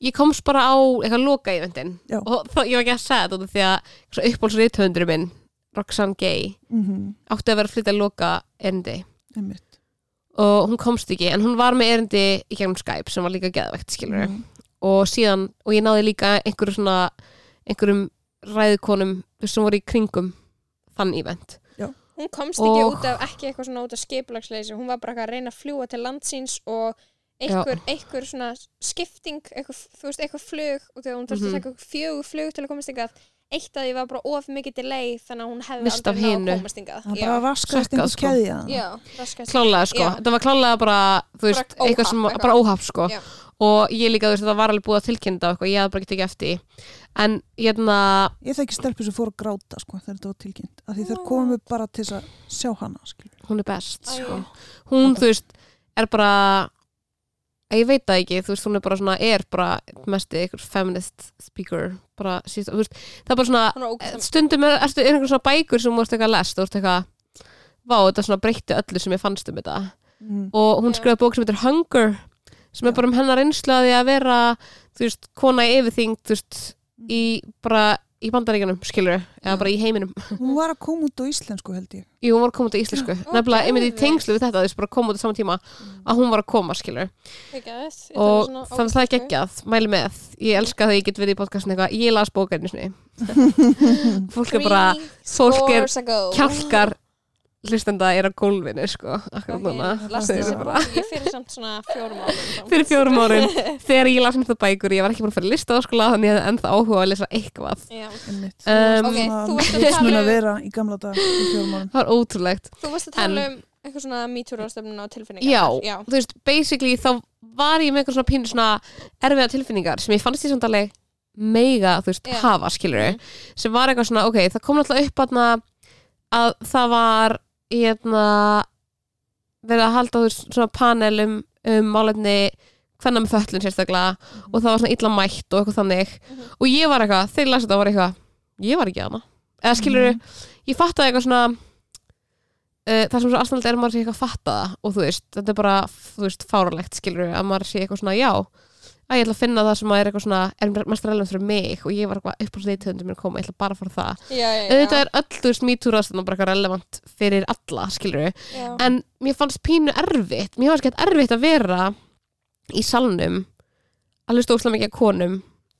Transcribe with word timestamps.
ég 0.01 0.15
komst 0.17 0.45
bara 0.47 0.65
á 0.73 0.77
eitthvað 0.77 1.27
loka 1.27 1.55
í 1.55 1.61
vendin 1.63 1.97
og 2.23 2.49
þá, 2.53 2.61
ég 2.65 2.79
var 2.79 2.85
ekki 2.85 2.95
að 2.97 3.05
segja 3.05 3.29
þetta 3.29 3.51
því 3.53 3.67
að 3.67 4.31
uppbólsriðtöndurinn 4.33 5.13
minn 5.13 5.29
Roxanne 5.77 6.17
Gay 6.19 6.55
Mm 6.73 7.13
átti 7.33 7.53
að 7.53 7.61
vera 7.61 7.69
að 7.69 7.75
flytja 7.75 7.97
loka 7.97 8.31
erindi 8.59 8.97
-hmm. 9.37 9.61
Og 10.39 10.69
hún 10.69 10.77
komst 10.81 11.11
ekki 11.11 11.31
en 11.33 11.41
hún 11.45 11.57
var 11.57 11.73
með 11.75 11.93
erindi 11.95 12.25
í 12.51 12.57
gegnum 12.59 12.77
Skype 12.77 13.11
sem 13.11 13.25
var 13.25 13.33
líka 13.33 13.51
geðvægt 13.55 13.91
skilur 13.97 14.27
mm. 14.29 14.43
og 14.83 15.07
síðan, 15.09 15.49
og 15.65 15.73
ég 15.73 15.83
náði 15.87 16.03
líka 16.11 16.35
einhverju 16.45 16.75
svona 16.79 16.97
einhverjum 17.67 18.11
ræðukonum 18.47 19.23
sem 19.45 19.65
voru 19.65 19.81
í 19.81 19.85
kringum 19.87 20.33
þann 20.97 21.15
event 21.19 21.59
hún 22.17 22.31
komst 22.33 22.57
Og- 22.65 22.67
ekki 22.71 22.85
út 22.89 23.03
af 23.05 23.21
ekki 23.27 23.47
eitthvað 23.51 23.67
svona 23.69 23.83
út 23.85 23.93
af 23.93 24.01
skipulagsleysi 24.01 24.73
hún 24.73 24.87
var 24.89 24.97
bara 25.03 25.13
að 25.27 25.35
reyna 25.35 25.51
að 25.53 25.59
fljúa 25.61 25.85
til 25.87 26.01
landsins 26.01 26.55
og 26.65 26.95
einhver, 27.39 27.77
einhver 27.87 28.25
svona 28.25 28.55
skipting, 28.81 29.43
eitthvað, 29.53 29.83
þú 30.01 30.07
veist, 30.09 30.23
eitthvað 30.25 30.45
flug 30.49 30.87
og 30.97 31.03
þegar 31.05 31.19
hún 31.19 31.27
þurfti 31.29 31.45
Mhm. 31.45 31.53
að 31.53 31.59
taka 31.59 31.91
fjögur 31.93 32.25
flug 32.25 32.55
til 32.55 32.65
að 32.65 32.69
komast 32.71 32.89
yngað 32.89 33.11
eitt 33.55 33.77
af 33.79 33.85
því 33.87 33.93
var 33.95 34.07
bara 34.11 34.21
of 34.27 34.47
mikið 34.51 34.75
delay 34.81 35.13
þannig 35.23 35.45
að 35.45 35.51
hún 35.53 35.63
hefði 35.69 35.87
Misst 35.87 36.07
af 36.07 36.17
aldrei 36.17 36.23
náð 36.27 36.33
hinu. 36.35 36.51
að 36.51 36.61
komast 36.61 36.79
yngað 36.81 37.05
það 37.07 37.21
bara 37.21 37.37
raskast 37.45 37.93
einhver 37.95 38.11
sko. 38.11 38.27
keðja 38.27 38.57
klálega 39.53 39.87
sko, 39.87 40.03
Já. 40.03 40.11
þetta 40.19 40.33
var 40.35 40.43
klálega 40.47 40.79
bara 40.83 40.99
þú 41.39 41.47
veist, 41.51 41.77
Bara 41.79 41.89
eitthvað 41.91 42.11
sem, 42.11 42.23
bara 42.43 42.57
óhapp 42.59 42.83
sko 42.83 43.09
Já. 43.13 43.21
og 43.61 43.95
ég 43.95 44.11
líka, 44.11 44.27
þú 44.27 44.35
veist, 44.35 44.47
það 44.51 44.59
var 44.61 44.75
alveg 44.75 44.87
búið 44.89 44.99
að 45.01 45.07
tilkynna 45.11 45.39
og 45.47 45.55
eitthvað, 45.55 45.71
ég 45.71 45.79
hafði 45.81 45.93
bara 45.95 46.03
ekki 46.03 46.13
tekið 46.13 46.27
eftir 46.27 46.61
en 47.17 47.39
hérna, 47.57 47.99
ég 48.45 48.59
þekki 48.59 48.77
stelpur 48.77 49.05
sem 49.07 49.15
fór 49.17 49.31
að 49.31 49.37
gráta 49.41 49.81
sko, 49.81 50.01
þegar 50.03 50.17
þetta 50.19 50.33
var 50.33 50.41
tilkynnt 50.43 50.83
af 50.87 50.97
því 50.99 51.07
þær 51.13 51.21
Ó. 51.23 51.25
komu 51.31 51.59
bara 51.71 51.87
til 51.87 52.05
að 52.19 52.25
sjá 52.51 52.75
hana 52.83 52.99
skilur. 53.07 53.39
hún 53.49 53.63
er 53.63 53.69
best 53.71 54.03
Æ. 54.11 54.19
sko. 54.21 54.45
hún, 54.91 55.15
þú 55.17 55.31
veist, 55.31 55.53
er 55.97 56.07
bara 56.11 56.69
ég 57.75 57.87
veit 57.89 58.05
það 58.07 58.21
ekki, 58.23 58.41
þú 58.47 58.53
veist, 58.53 58.67
hún 58.69 58.79
er 58.79 58.85
bara 58.85 58.99
svona 59.01 59.17
er 59.27 59.43
bara 59.51 59.69
mesti 60.07 60.45
ykkur 60.47 60.63
feminist 60.63 61.31
speaker, 61.43 61.97
bara 62.19 62.39
síst, 62.47 62.71
þú 62.71 62.83
veist 62.83 62.95
það 62.95 63.35
er 63.35 63.41
bara 63.41 63.49
svona, 63.51 63.65
var 63.75 63.89
ógeðslega- 63.91 64.29
stundum 64.29 64.67
er, 64.69 64.79
ertu, 64.87 65.03
er 65.03 65.13
einhver 65.15 65.33
svona 65.33 65.47
bækur 65.51 65.83
sem 65.83 65.93
þú 65.93 66.05
veist 66.05 66.15
eitthvað 66.15 66.35
lest, 66.37 66.57
þú 66.57 66.67
veist 66.67 66.79
eitthvað 66.79 67.07
vá, 67.87 67.99
þetta 68.07 68.27
svona 68.29 68.43
breytti 68.43 68.79
öllu 68.79 69.03
sem 69.03 69.17
ég 69.17 69.23
fannst 69.23 69.51
um 69.51 69.59
þetta 69.59 69.77
mm. 70.21 70.49
og 70.53 70.83
hún 70.85 70.95
Já. 70.95 70.99
skrifaði 71.01 71.23
bók 71.25 71.35
sem 71.35 71.47
heitir 71.47 71.63
Hunger 71.65 72.17
sem 72.73 72.87
er 72.87 72.93
Já. 72.93 72.97
bara 73.01 73.11
um 73.11 73.19
hennar 73.19 73.41
reynslu 73.41 73.75
að 73.75 73.91
að 73.99 74.09
vera 74.13 74.41
þú 74.97 75.07
veist, 75.09 75.31
kona 75.35 75.67
yfirþyngd 75.67 76.23
þú 76.23 76.37
veist, 76.37 76.61
í 77.11 77.23
bara 77.63 77.97
í 78.27 78.33
bandaríkjanum, 78.35 78.79
skilur 78.87 79.15
eða 79.17 79.55
Já. 79.55 79.59
bara 79.61 79.71
í 79.73 79.79
heiminum. 79.81 80.11
Hún 80.41 80.53
var 80.57 80.75
að 80.75 80.81
koma 80.87 81.09
út 81.09 81.23
á 81.23 81.25
íslensku 81.31 81.77
held 81.77 81.97
ég. 81.97 82.05
Jú, 82.25 82.35
hún 82.35 82.43
var 82.43 82.53
að 82.53 82.57
koma 82.59 82.73
út 82.73 82.77
í 82.77 82.83
íslensku. 82.83 83.17
Nefnilega 83.31 83.71
einmitt 83.71 83.87
í 83.87 83.95
tengslu 84.01 84.37
við 84.37 84.45
þetta, 84.47 84.65
veist, 84.67 84.79
bara 84.79 84.91
koma 84.99 85.15
út 85.15 85.21
á 85.21 85.23
sama 85.23 85.39
tíma 85.39 85.59
að 86.03 86.21
hún 86.21 86.33
var 86.35 86.43
að 86.43 86.51
koma, 86.51 86.77
skilur. 86.79 87.11
Ég 87.55 87.71
og 88.19 88.51
þannig 88.51 88.85
að 88.87 88.95
það 88.97 89.03
er 89.05 89.13
geggjað, 89.15 89.59
mæli 89.71 89.93
með. 89.97 90.21
Ég 90.43 90.61
elska 90.61 90.91
það 90.91 90.99
ég 90.99 91.09
get 91.09 91.23
verið 91.23 91.37
í 91.37 91.41
podcastin 91.41 91.77
eitthvað. 91.77 91.99
Ég 92.03 92.17
las 92.17 92.33
bókarni 92.35 92.93
fólk 94.35 94.53
er 94.53 94.61
bara, 94.61 94.83
fólk 95.25 95.71
er 95.73 95.87
kjálkar 96.37 96.97
hlustenda 97.67 98.11
er 98.15 98.29
á 98.29 98.33
gólfinu, 98.37 98.85
sko 98.87 99.17
akkurat 99.33 99.63
núna 99.65 99.89
ég 100.07 101.07
fyrir 101.09 101.31
samt 101.33 101.51
svona 101.51 101.81
fjórum 101.89 102.19
samt. 102.27 102.69
fyrir 102.71 102.85
fjórum 102.87 103.17
árin 103.25 103.47
þegar 103.89 104.11
ég 104.13 104.21
las 104.23 104.37
um 104.39 104.45
þetta 104.45 104.59
bækur, 104.67 104.95
ég 104.95 105.03
var 105.03 105.11
ekki 105.15 105.25
búin 105.25 105.33
að 105.33 105.39
fyrir 105.41 105.51
lista 105.55 105.79
á 105.79 105.81
skóla 105.83 106.11
þannig 106.13 106.29
ég 106.31 106.37
hefði 106.37 106.51
ennþá 106.53 106.75
áhuga 106.77 107.01
að 107.03 107.09
lesa 107.11 107.29
eitthvað 107.31 107.87
Já. 107.91 108.09
Einmitt. 108.31 108.67
Um, 108.67 109.09
Ok, 109.09 109.17
Svona 109.17 109.41
þú 109.47 109.57
varst 109.57 109.79
að 109.79 109.87
tala 109.97 110.11
að 110.11 110.21
um- 110.21 110.31
vera 110.31 110.53
í 110.63 110.71
gamla 110.77 110.99
dag 111.07 111.17
í 111.17 111.25
fjórum 111.53 111.75
árum 111.79 111.89
það 111.95 111.99
var 112.03 112.13
ótrúlegt 112.15 112.71
Þú 112.83 112.93
varst 112.95 113.11
að 113.11 113.17
tala 113.19 113.47
um 113.51 113.57
eitthvað 113.87 114.03
svona 114.03 114.21
MeToo-ráðstöfnun 114.35 115.03
og 115.05 115.11
tilfinningar 115.15 115.47
já, 115.47 115.65
já. 115.87 115.97
þú 116.07 116.15
veist, 116.17 116.33
basically 116.45 116.97
þá 116.99 117.11
var 117.57 117.79
ég 117.85 117.93
með 117.95 118.03
eitthvað 118.03 118.17
svona 118.19 118.31
pínu 118.31 118.51
svona 118.51 118.69
erfiða 119.23 119.51
tilfinningar 119.53 120.03
sem 120.03 120.15
ég 120.17 120.23
fannst 120.25 120.43
því 120.43 120.51
samt 120.55 120.67
alveg 120.67 120.91
mega, 121.37 121.93
þú 122.03 122.11
veist, 122.11 122.27
Já. 122.27 122.39
hafa, 122.43 122.71
skilur 122.75 123.05
Mm. 123.13 123.21
sem 123.55 123.73
var 123.73 123.89
eitthvað 123.93 124.09
svona, 124.11 124.25
ok, 124.27 124.39
það 124.57 124.63
kom 124.67 124.79
alltaf 124.83 125.03
upp 125.07 125.23
að 126.35 126.55
það 126.67 126.89
var 126.91 127.37
hérna 127.71 128.25
verið 129.67 129.85
að 129.89 129.97
halda 129.99 130.23
veist, 130.23 130.47
svona 130.55 130.71
panel 130.73 131.21
um, 131.25 131.37
um 131.67 131.89
málefni 131.97 132.37
hvenna 133.03 133.21
með 133.25 133.33
föllun 133.35 133.65
sérstaklega 133.65 134.17
og 134.53 134.61
það 134.63 134.69
var 134.71 134.79
svona 134.81 134.93
illa 134.95 135.11
mætt 135.13 135.53
og 135.53 135.59
eitthvað 135.61 135.79
þannig 135.81 136.13
Mhm. 136.31 136.43
og 136.61 136.67
ég 136.71 136.89
var 136.89 137.01
eitthvað, 137.05 137.31
þegar 137.35 137.47
ég 137.47 137.51
las 137.53 137.65
þetta 137.67 137.79
var 137.81 137.87
eitthvað 137.91 138.15
ég 138.71 138.77
var 138.79 138.87
ekki 138.93 139.03
hana 139.03 139.23
eða 139.63 139.77
skilur, 139.81 140.13
Mhm. 140.13 140.21
ég 140.69 140.77
fattaði 140.77 141.11
eitthvað 141.11 141.27
svona 141.27 141.43
uh, 142.87 143.05
það 143.11 143.21
sem 143.21 143.31
svo 143.31 143.39
aðstæðanlega 143.41 143.69
er 143.73 143.77
að 143.77 143.83
maður 143.83 143.93
sé 143.97 144.01
eitthvað 144.05 144.17
að 144.17 144.23
fatta 144.25 144.53
það 144.57 144.77
og 144.83 144.95
þú 144.95 145.01
veist, 145.07 145.25
þetta 145.37 145.49
er 145.53 145.59
bara, 145.61 145.77
þú 146.17 146.23
veist, 146.27 146.47
fáralegt 146.51 146.95
skilur 147.01 147.35
að 147.35 147.45
maður 147.51 147.67
sé 147.67 147.81
eitthvað 147.83 148.01
svona, 148.03 148.17
já 148.17 148.31
að 149.07 149.21
ég 149.21 149.27
ætla 149.27 149.35
að 149.37 149.41
finna 149.41 149.65
það 149.67 149.77
sem 149.81 149.93
að 149.93 150.01
er 150.01 150.09
eitthvað 150.09 150.25
svona 150.25 150.41
er 150.61 150.89
mest 150.91 151.07
relevant 151.07 151.31
fyrir 151.31 151.45
mig. 151.47 151.83
Og 151.87 151.93
ég 151.95 152.11
var 152.11 152.21
eitthvað 152.21 152.47
upp 152.47 152.57
á 152.57 152.61
sleithöndum 152.65 153.07
minn 153.07 153.17
að 153.17 153.21
koma, 153.21 153.39
ég 153.39 153.47
ætla 153.47 153.61
bara 153.63 153.77
að 153.77 153.83
fara 153.83 153.95
það 153.97 154.33
já, 154.35 154.47
já, 154.47 154.63
auðvitað 154.71 155.03
er 155.03 155.13
öll, 155.21 155.27
þú 155.37 155.51
veist, 155.53 155.67
mítúr 155.69 155.99
aðstæðan 155.99 156.27
bara 156.27 156.37
eitthvað 156.37 156.51
relevant 156.53 157.01
fyrir 157.21 157.47
alla, 157.53 157.89
skilur 157.95 158.25
já. 158.27 158.69
en 158.83 158.99
mér 159.23 159.39
fannst 159.39 159.63
pínu 159.67 159.95
erfitt 159.95 160.59
mér 160.59 160.73
fannst 160.73 160.89
ekki 160.89 161.07
erfitt 161.07 161.37
að 161.37 161.45
vera 161.47 161.91
í 162.75 162.83
salnum 162.83 163.45
að 164.27 164.41
hlusta 164.41 164.57
óslega 164.57 164.75
mikið 164.75 164.91
að 164.91 164.97
konum 164.97 165.37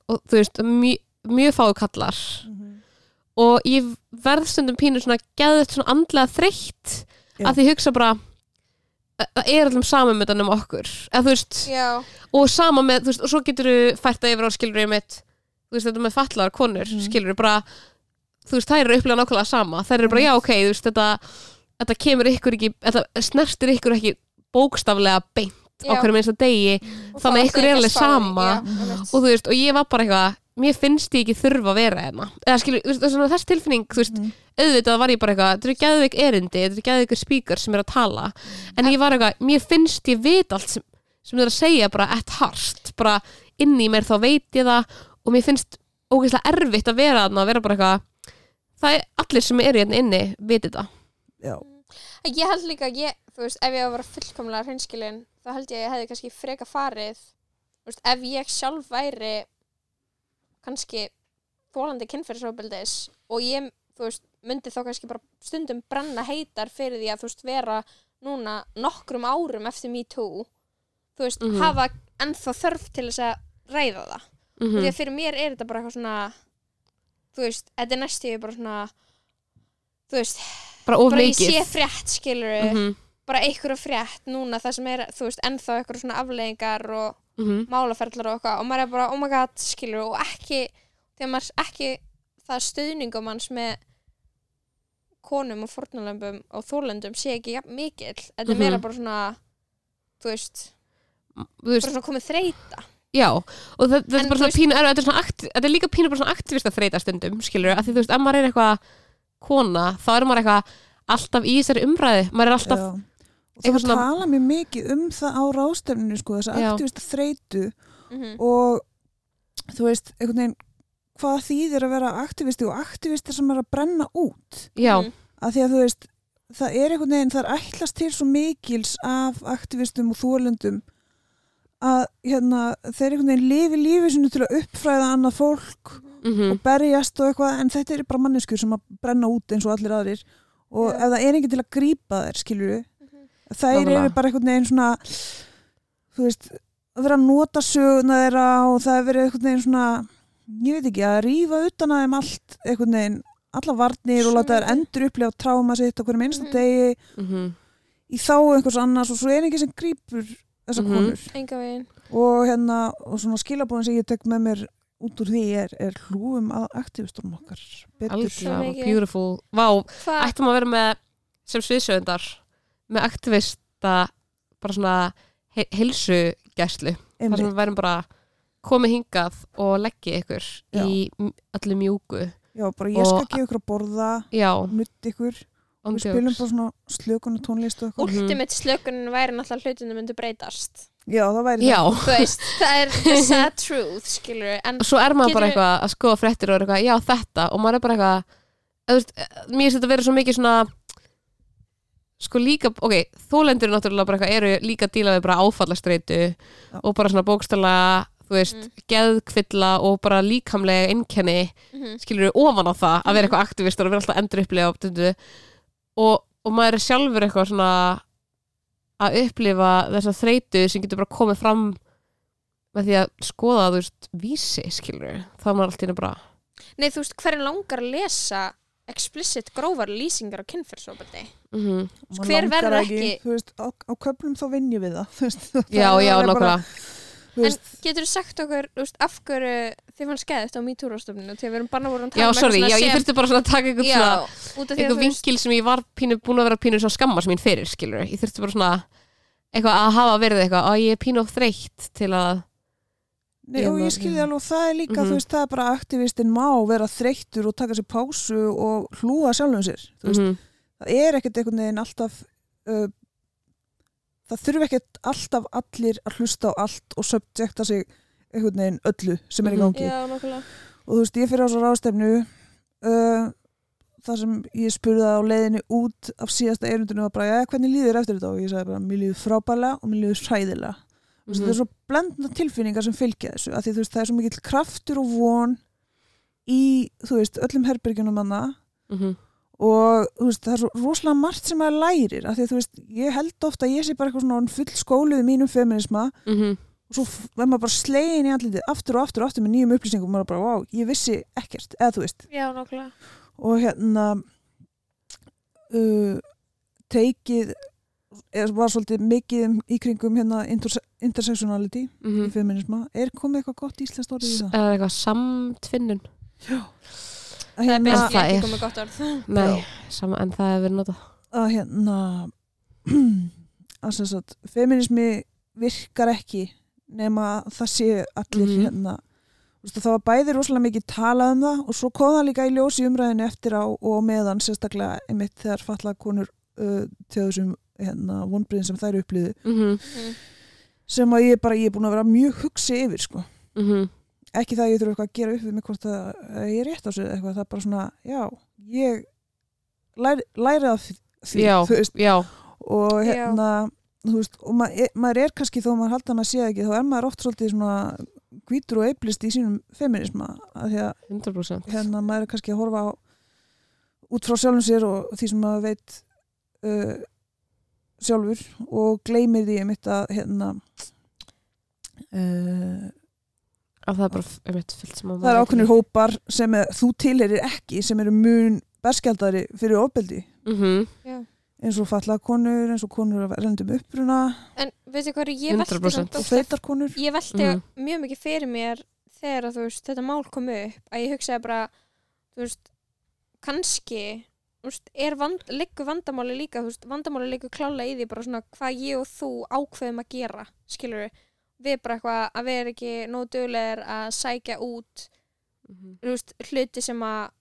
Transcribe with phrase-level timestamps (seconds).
[0.07, 2.21] og þú veist, mjög, mjög fáu kallar.
[3.37, 3.89] Og ég
[4.23, 6.93] verð stundum pínu svona geðið svona andlega þreytt
[7.37, 7.49] Já.
[7.49, 8.13] að því hugsa bara
[9.17, 11.87] það er allum saman með þannig um okkur eða veist, já,
[12.33, 15.21] og sama með veist, og svo getur þú fært það yfir á skilur ég mitt
[15.73, 17.01] veist, þetta með fallar konur Mhm.
[17.07, 17.63] skilur bara,
[18.47, 20.27] þær eru upplega nákvæmlega sama þær eru bara, Mhm.
[20.27, 20.49] já, ok,
[20.85, 21.19] þetta
[21.81, 24.15] þetta kemur ykkur ekki, þetta snertir ykkur ekki
[24.53, 25.53] bókstaflega beint
[25.85, 26.01] á Já.
[26.01, 26.79] hverju minnsta degi
[27.13, 28.45] Og þannig að ykkur er alveg í- sama.
[28.65, 32.27] já, og og ég var bara eitthvað mér finnst ég ekki þurfa að vera hérna.
[32.47, 34.31] Eða skilur, þú veist, svona þessi tilfinning þú veist, Mhm.
[34.57, 37.83] auðvitað var ég bara eitthvað þetta eru geðveik erindi, þetta eru geðveik speaker sem er
[37.83, 38.33] að tala.
[38.77, 40.83] En ég var eitthvað, mér finnst ég vit allt sem,
[41.23, 43.21] sem þau eru að segja bara at heart, bara
[43.59, 44.85] inn í mér þá veit ég það.
[45.25, 45.77] Og mér finnst
[46.11, 48.01] ógeðslega erfitt að vera þarna að vera bara eitthvað
[48.81, 50.87] það er allir sem eru hérna inni viti það.
[51.43, 51.55] Já,
[52.25, 55.83] ég held líka, ég, þú veist, ef ég vera fullkomlega hreinskilin, þá held ég að
[55.85, 57.17] ég hefði kannski freka farið,
[57.83, 59.45] þú veist, ef ég sjálf væri
[60.65, 61.09] kannski
[61.75, 62.93] þólandi kynferðisofbeldis
[63.29, 67.27] og ég, þú veist, myndi þá kannski bara stundum brenna heitar fyrir því að, þú
[67.29, 67.83] veist, vera
[68.25, 70.45] núna nokkrum árum eftir me too,
[71.17, 71.59] þú veist, Mhm.
[71.61, 73.35] hafa ennþá þörf til þess að
[73.69, 74.21] ræða það.
[74.61, 76.33] mm Því að fyrir mér er þetta bara eitthvað svona,
[77.35, 78.89] þú veist, þetta er næstu bara svona,
[80.09, 80.39] þú veist,
[80.87, 82.95] bara bara ég sé frétt, skilur Mhm,
[83.27, 87.67] bara einhverja frétt núna það sem er, þú veist, ennþá einhverja svona afleðingar og mhm,
[87.71, 90.63] málaferðlar og eitthvað og maður er bara, oh my god, skilur og ekki,
[91.17, 91.89] þegar maður ekki
[92.47, 93.75] það stuðningum hans með
[95.27, 98.59] konum og fórnalömbum og þólendum sé ekki jafn mikill þetta er Mhm.
[98.61, 99.17] meira bara svona
[100.23, 100.61] þú veist,
[101.35, 103.43] þú veist, bara svona komið þreita já og
[103.89, 106.09] þetta, þetta En er bara svona pínu þetta er svona akt, þetta er líka pínu
[106.09, 108.79] bara svona aktivista þreita stundum, skilur að því þú veist, ef maður er eitthvað
[109.39, 110.63] kona, þá er maður eitthvað
[111.07, 113.01] alltaf í þessari umræði, maður er alltaf já.
[113.63, 117.63] Það svona- tala mjög mikið um það á rástefninu sko, þess að aktivista þreytu
[118.11, 118.35] mm -hmm.
[118.39, 118.81] og
[119.73, 120.55] þú veist, einhvern veginn
[121.17, 125.11] hvað þýðir að vera aktivisti og aktivisti sem er að brenna út já, Mhm.
[125.41, 126.07] að því að þú veist
[126.53, 130.81] það er einhvern veginn, það er ætlast til svo mikils af aktivistum og þólendum
[131.81, 136.61] að hérna þeir einhvern veginn lifi lífi sinu til að uppfræða annað fólk mhm, og
[136.65, 139.91] berjast og eitthvað en þetta er bara manneskur sem að brenna út eins og allir
[139.91, 140.23] aðrir
[140.71, 140.95] og Já.
[140.97, 142.85] ef það er enginn til að grípa þær við
[143.53, 143.99] þær Nákvæmlega.
[144.03, 144.87] eru bara einhvern veginn svona
[146.15, 146.49] þú veist
[146.97, 149.85] að vera að nota söguna þeirra og það er verið einhvern veginn svona
[150.63, 153.17] ég veit ekki að rífa utan að þeim allt einhvern veginn
[153.57, 156.51] alla varnir og láta þær endur upplifa tráma sitt á hverjum einsta Mhm.
[156.53, 156.95] degi.
[157.17, 157.53] Mhm.
[158.11, 160.23] Í þá einhvers annars og svo er enginn sem grípur
[160.67, 160.93] þessar Mhm.
[160.93, 161.17] konur.
[161.35, 161.85] Enga veginn.
[162.11, 164.65] Og hérna og svona skilabóðin sem ég tek með mér
[165.01, 167.59] út úr því er, er hlúum að aktivistunum okkar
[167.99, 168.17] betur.
[168.17, 168.83] Mikið.
[168.85, 169.39] beautiful.
[169.53, 170.95] Vá, ættum að vera með
[171.45, 172.21] sem sviðsögundar
[172.93, 173.95] með aktivista
[174.61, 174.95] bara svona
[175.57, 177.97] he heilsugæslu þar sem við værum bara
[178.67, 180.83] komið hingað og leggja ykkur Já.
[180.83, 181.07] í
[181.57, 182.25] öllu mjúku.
[182.57, 185.37] Já, bara ég skal gefa ykkur að borða já, nutt ykkur.
[185.87, 188.09] Og við spilum bara svona slökun og tónlist og eitthvað.
[188.09, 188.23] Mhm.
[188.25, 190.89] ultimate slökunin væri náttúrulega hlutinu myndi breytast.
[191.07, 195.15] Já, það væri já, þú veist, það er the sad truth skilur, en svo er
[195.15, 197.95] maður bara eitthvað að skoða fréttir og er eitthvað, já þetta og maður er bara
[197.95, 199.13] eitthvað veist,
[199.47, 200.55] mér finnst þetta að vera svo mikið svona
[202.19, 202.93] sko líka, ok,
[203.29, 206.79] þólendur náttúrulega bara eitthvað eru líka að díla við bara áfallastreitu Já.
[206.83, 207.73] og bara svona bókstala
[208.27, 208.71] þú veist, Mm.
[208.91, 211.99] geðkvilla og bara líkamlega einkenni Mhm.
[212.01, 214.79] skilur við ofan á það að vera eitthvað aktivistar og vera alltaf endur upplifa og,
[214.79, 215.13] dundu,
[215.97, 218.01] og, og maður er sjálfur eitthvað svona
[218.99, 221.63] að upplifa þessa þreytu sem getur bara komið fram
[222.75, 226.17] með því að skoða þú veist, vísi skilur við, þá er maður alltaf bara
[226.77, 228.41] nei þú veist, hverjum langar að lesa
[228.87, 233.93] explicit grófar lýsingar á kynferðsofbeldi mm Man hver langar verður ekki- Þú veist, á, á
[234.07, 236.13] köflum þá vinn ég við það veist, já, já,
[237.37, 237.53] þú en
[237.85, 239.57] getur þú sagt okkur, þú veist, af hverju
[239.97, 242.61] þið fann skeðið á MeToo-rástofninu þegar við erum bara voru að tala já, um sorry,
[242.63, 244.71] eitthvað já, ég sem- þurfti bara að taka einhvern já, svona út af því að
[244.71, 247.43] einhver þú veist vinkil sem ég var pínu, búin að vera pínu svona skammast mín
[247.43, 248.71] fyrir, skilur ég þurfti bara svona
[249.53, 252.41] eitthvað að hafa verið eitthvað að ég er pínu of þreytt til að
[253.47, 255.07] Nei, og ég skilði alveg það er líka, Mhm.
[255.07, 259.31] þú veist, það er bara aktivistin má vera þreyttur og taka sér pásu og hlúa
[259.33, 260.37] sjálfum sér þú veist, Mhm,
[260.81, 262.23] það er ekkert einhvern veginn alltaf
[262.67, 262.87] uh,
[264.29, 267.85] það þurfi ekkert alltaf allir að hlusta á allt og subjekta sig
[268.33, 269.63] einhvern veginn öllu sem er í Mhm.
[269.63, 269.87] gangi.
[269.87, 270.43] Já, nokkulega
[270.87, 272.27] og þú veist, ég fyrir á svo ráðstefnu
[272.83, 273.31] uh,
[274.03, 277.95] það sem ég spurði á leiðinni út af síðasta erundinu var bara, já, hvernig líður
[278.01, 278.29] eftir þetta?
[278.33, 280.75] Og ég sagði bara, mér líður frábælega og mér líður hræðilega
[281.27, 281.43] mm Mhm.
[281.43, 284.15] það er svo blendna tilfinningar sem fylgja þessu af því þú veist, það er svo
[284.15, 285.57] mikill kraftur og von
[286.47, 288.55] í, þú veist, öllum herbergjunum manna
[288.89, 289.15] Mhm.
[289.59, 292.55] og þú veist, það er svo rosalega margt sem maður lærir af því að þú
[292.61, 296.57] veist, ég held ofta að ég sé bara eitthvað full skóluð í mínum feminisma Mhm.
[296.89, 297.03] og svo
[297.37, 300.09] er maður bara slegin í andlitið aftur og aftur og aftur með nýjum upplýsingum og
[300.15, 302.91] maður bara, wow, ég vissi ekkert eða þú veist, Já,
[303.39, 304.23] og hérna
[305.73, 306.19] uh,
[306.89, 307.51] teikið
[308.33, 312.31] er, var svolítið mikið um, í kringum hérna interse intersectionality í Mhm.
[312.33, 314.53] feminisma, er komið eitthvað gott íslenskt orðið í það?
[314.53, 316.01] Er það eitthvað samtvinnun?
[316.47, 316.63] Að
[317.57, 320.77] Það er hérna, það ekki er- komið gott orð Nei, sama, en það hefur verið
[320.77, 321.97] notað að hérna
[323.87, 325.07] að sem sagt, feminismi
[325.57, 326.45] virkar ekki
[326.87, 328.63] nema að það sé allir Mhm.
[328.67, 328.97] hérna
[329.57, 332.43] Þú veist, það var bæði rosalega mikið talað um það og svo kom það líka
[332.47, 336.27] í ljós í umræðinu eftir á og meðan sérstaklega einmitt þegar fallað konur
[336.61, 339.77] uh, til þessum hérna, vonbriðin sem þær upplýðu Mhm.
[339.77, 340.15] Mm.
[340.87, 343.23] sem að ég bara, ég er búin að vera mjög hugsi yfir sko.
[343.55, 343.89] Mhm.
[344.37, 346.59] ekki það að ég þurfa eitthvað að gera upp við mig hvort að, að ég
[346.59, 348.21] er rétt á sig eða eitthvað, það er bara svona, já
[348.69, 349.03] ég
[349.97, 350.79] læri, læri að
[351.25, 352.15] því Já, þú veist, já
[352.67, 353.13] og Já.
[353.15, 353.47] hérna
[354.05, 356.67] þú veist, og ma e maður er kannski þó maður halda að maður sé ekki,
[356.67, 357.97] þá er maður oft svolítið svona
[358.47, 362.59] hvítur og eiblist í sínum feminisma, að því að 100% hérna maður er kannski að
[362.61, 362.89] horfa á
[364.11, 365.97] út frá sjálfum sér og því sem maður veit
[366.63, 366.93] uh,
[368.01, 370.51] sjálfur og gleymir því einmitt að hérna
[372.13, 372.89] uh,
[373.87, 376.89] að það er bara einmitt fyllt sem að það er ákveðnir hópar sem er, þú
[377.05, 380.85] tilherir ekki sem eru mun berskjaldari fyrir ofbeldi Mhm.
[381.63, 385.73] eins og falla konur, eins og konur af erlendum uppruna En veistu hvað ég velti
[385.73, 385.91] 100%.
[385.91, 387.61] samt og ofta feitar konur ég velti Mhm.
[387.77, 388.83] mjög mikið fyrir mér
[389.21, 391.69] þegar veist, þetta mál kom upp að ég hugsaði bara
[392.37, 392.59] veist,
[393.41, 394.25] kannski
[394.93, 398.99] er vand, liggur vandamáli líka veist, vandamáli liggur klálega í því bara svona hvað ég
[399.01, 401.11] og þú ákveðum að gera skilur við,
[401.67, 405.07] við bara eitthvað að erum ekki nóg duglegar að sækja út
[405.67, 405.97] Mhm.
[405.99, 407.31] þú veist, hluti sem að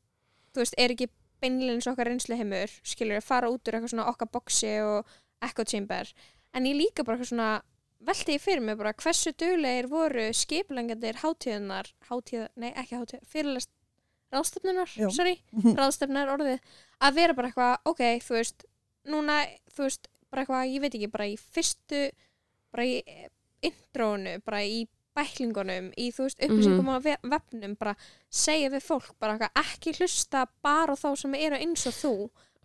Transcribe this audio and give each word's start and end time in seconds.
þú 0.52 0.58
veist, 0.58 0.74
er 0.82 0.90
ekki 0.90 1.06
beinleins 1.40 1.86
okkar 1.86 2.08
reynsluheimur 2.10 2.72
skilur 2.82 3.20
við, 3.20 3.22
fara 3.22 3.50
út 3.52 3.68
úr 3.68 3.76
eitthvað 3.76 3.92
svona 3.92 4.08
okkar 4.10 4.30
boxi 4.34 4.72
og 4.82 5.06
echo 5.46 5.62
chamber 5.64 6.10
en 6.54 6.64
ég 6.66 6.74
líka 6.74 7.04
bara 7.04 7.16
eitthvað 7.20 7.30
svona 7.30 7.62
velti 8.00 8.34
ég 8.34 8.42
fyrir 8.42 8.60
mig 8.66 8.76
bara 8.80 8.92
hversu 8.98 9.30
duglegir 9.38 9.86
voru 9.86 10.32
skiplengandir 10.34 11.20
hátíðunar 11.22 11.92
hátíð, 12.10 12.48
nei 12.56 12.72
ekki 12.72 12.98
hátíð, 12.98 13.22
fyrirlest 13.30 13.70
ráðstefnunar, 14.34 14.90
Já. 14.98 15.08
sorry 15.14 15.36
ráðstefnunar 15.78 16.32
orðið, 16.34 16.58
að 17.00 17.14
vera 17.14 17.34
bara 17.34 17.48
eitthvað 17.48 17.76
ok, 17.92 18.02
þú 18.24 18.34
veist, 18.38 18.64
núna 19.06 19.40
þú 19.74 19.82
veist, 19.86 20.08
bara 20.30 20.42
eitthvað, 20.44 20.70
ég 20.74 20.80
veit 20.80 20.94
ekki, 20.94 21.10
bara 21.12 21.26
í 21.26 21.36
fyrstu 21.36 22.10
bara 22.72 22.84
í 22.84 23.02
eh, 23.06 23.28
intrónu, 23.62 24.38
bara 24.44 24.62
í 24.64 24.86
bæklingunum 25.16 25.92
í, 25.96 26.10
þú 26.12 26.26
veist, 26.26 26.40
upplýsingum 26.44 26.90
á 26.92 26.96
ve- 27.00 27.20
vefnum 27.24 27.76
bara 27.80 27.94
segja 28.28 28.68
við 28.70 28.82
fólk, 28.84 29.14
bara 29.18 29.36
eitthvað 29.38 29.62
ekki 29.62 29.94
hlusta 30.00 30.46
bara 30.62 30.92
á 30.92 30.96
þá 31.00 31.08
sem 31.16 31.34
eru 31.34 31.56
eins 31.56 31.86
og 31.88 31.94
þú 31.96 32.12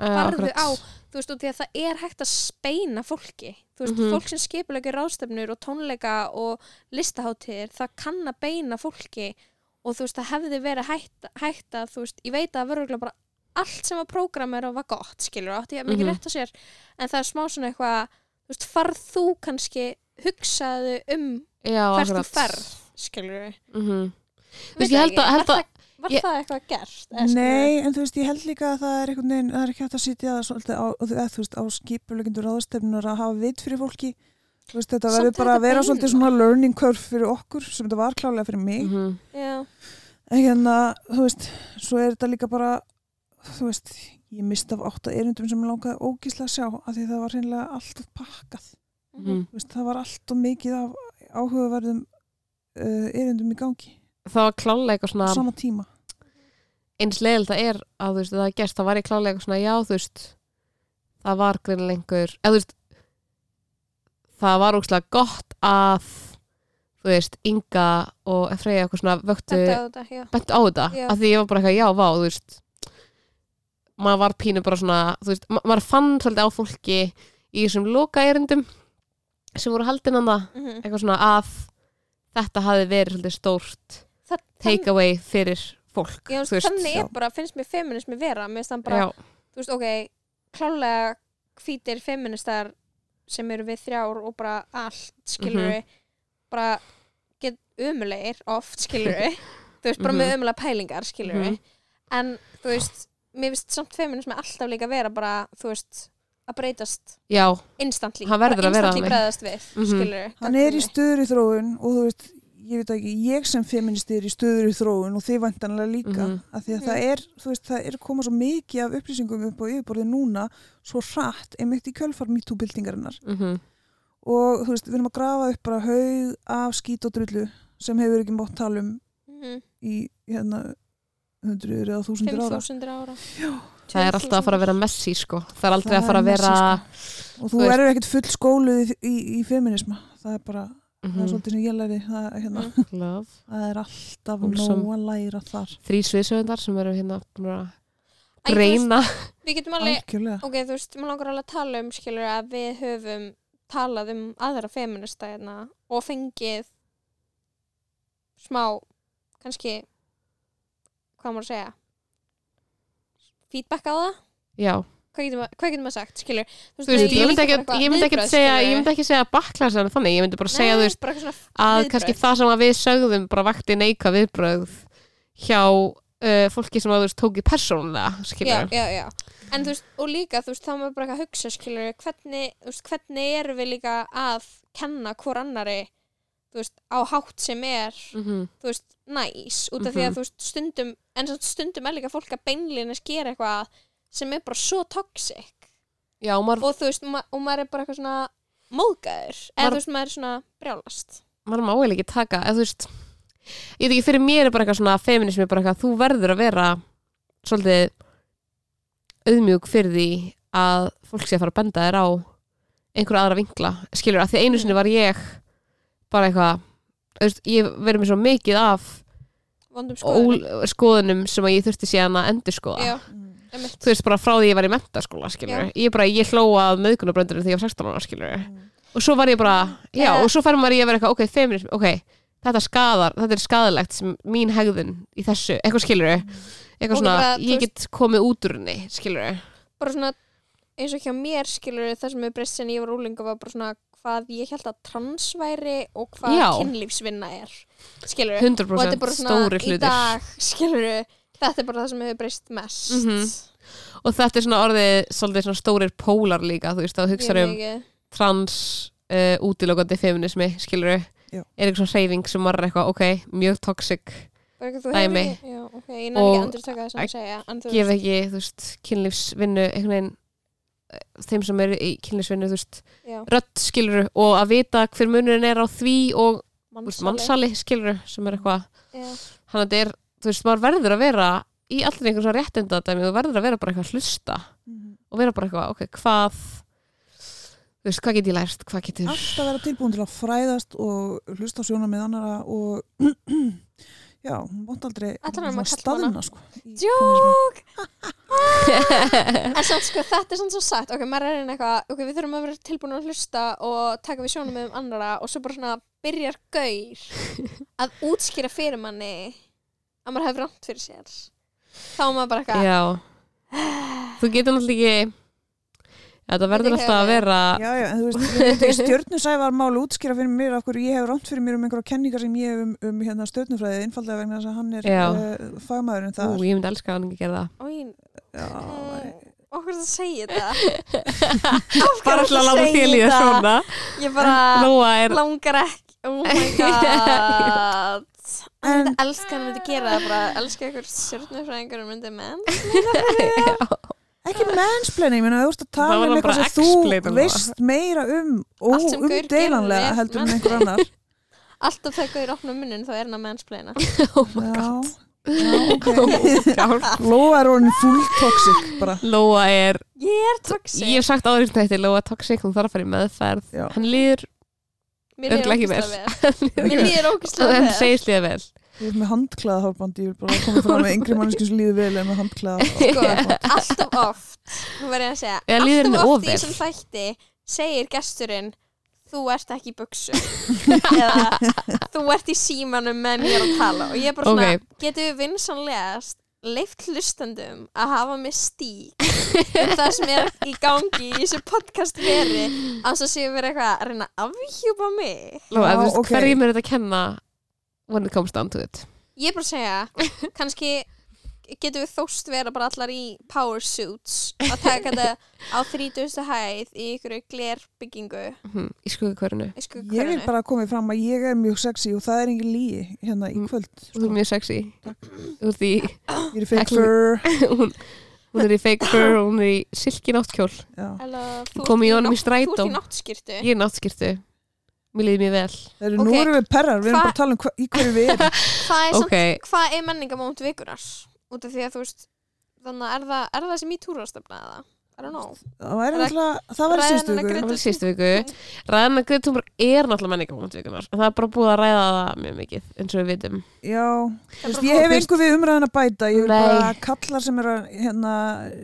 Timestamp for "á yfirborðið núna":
119.61-120.49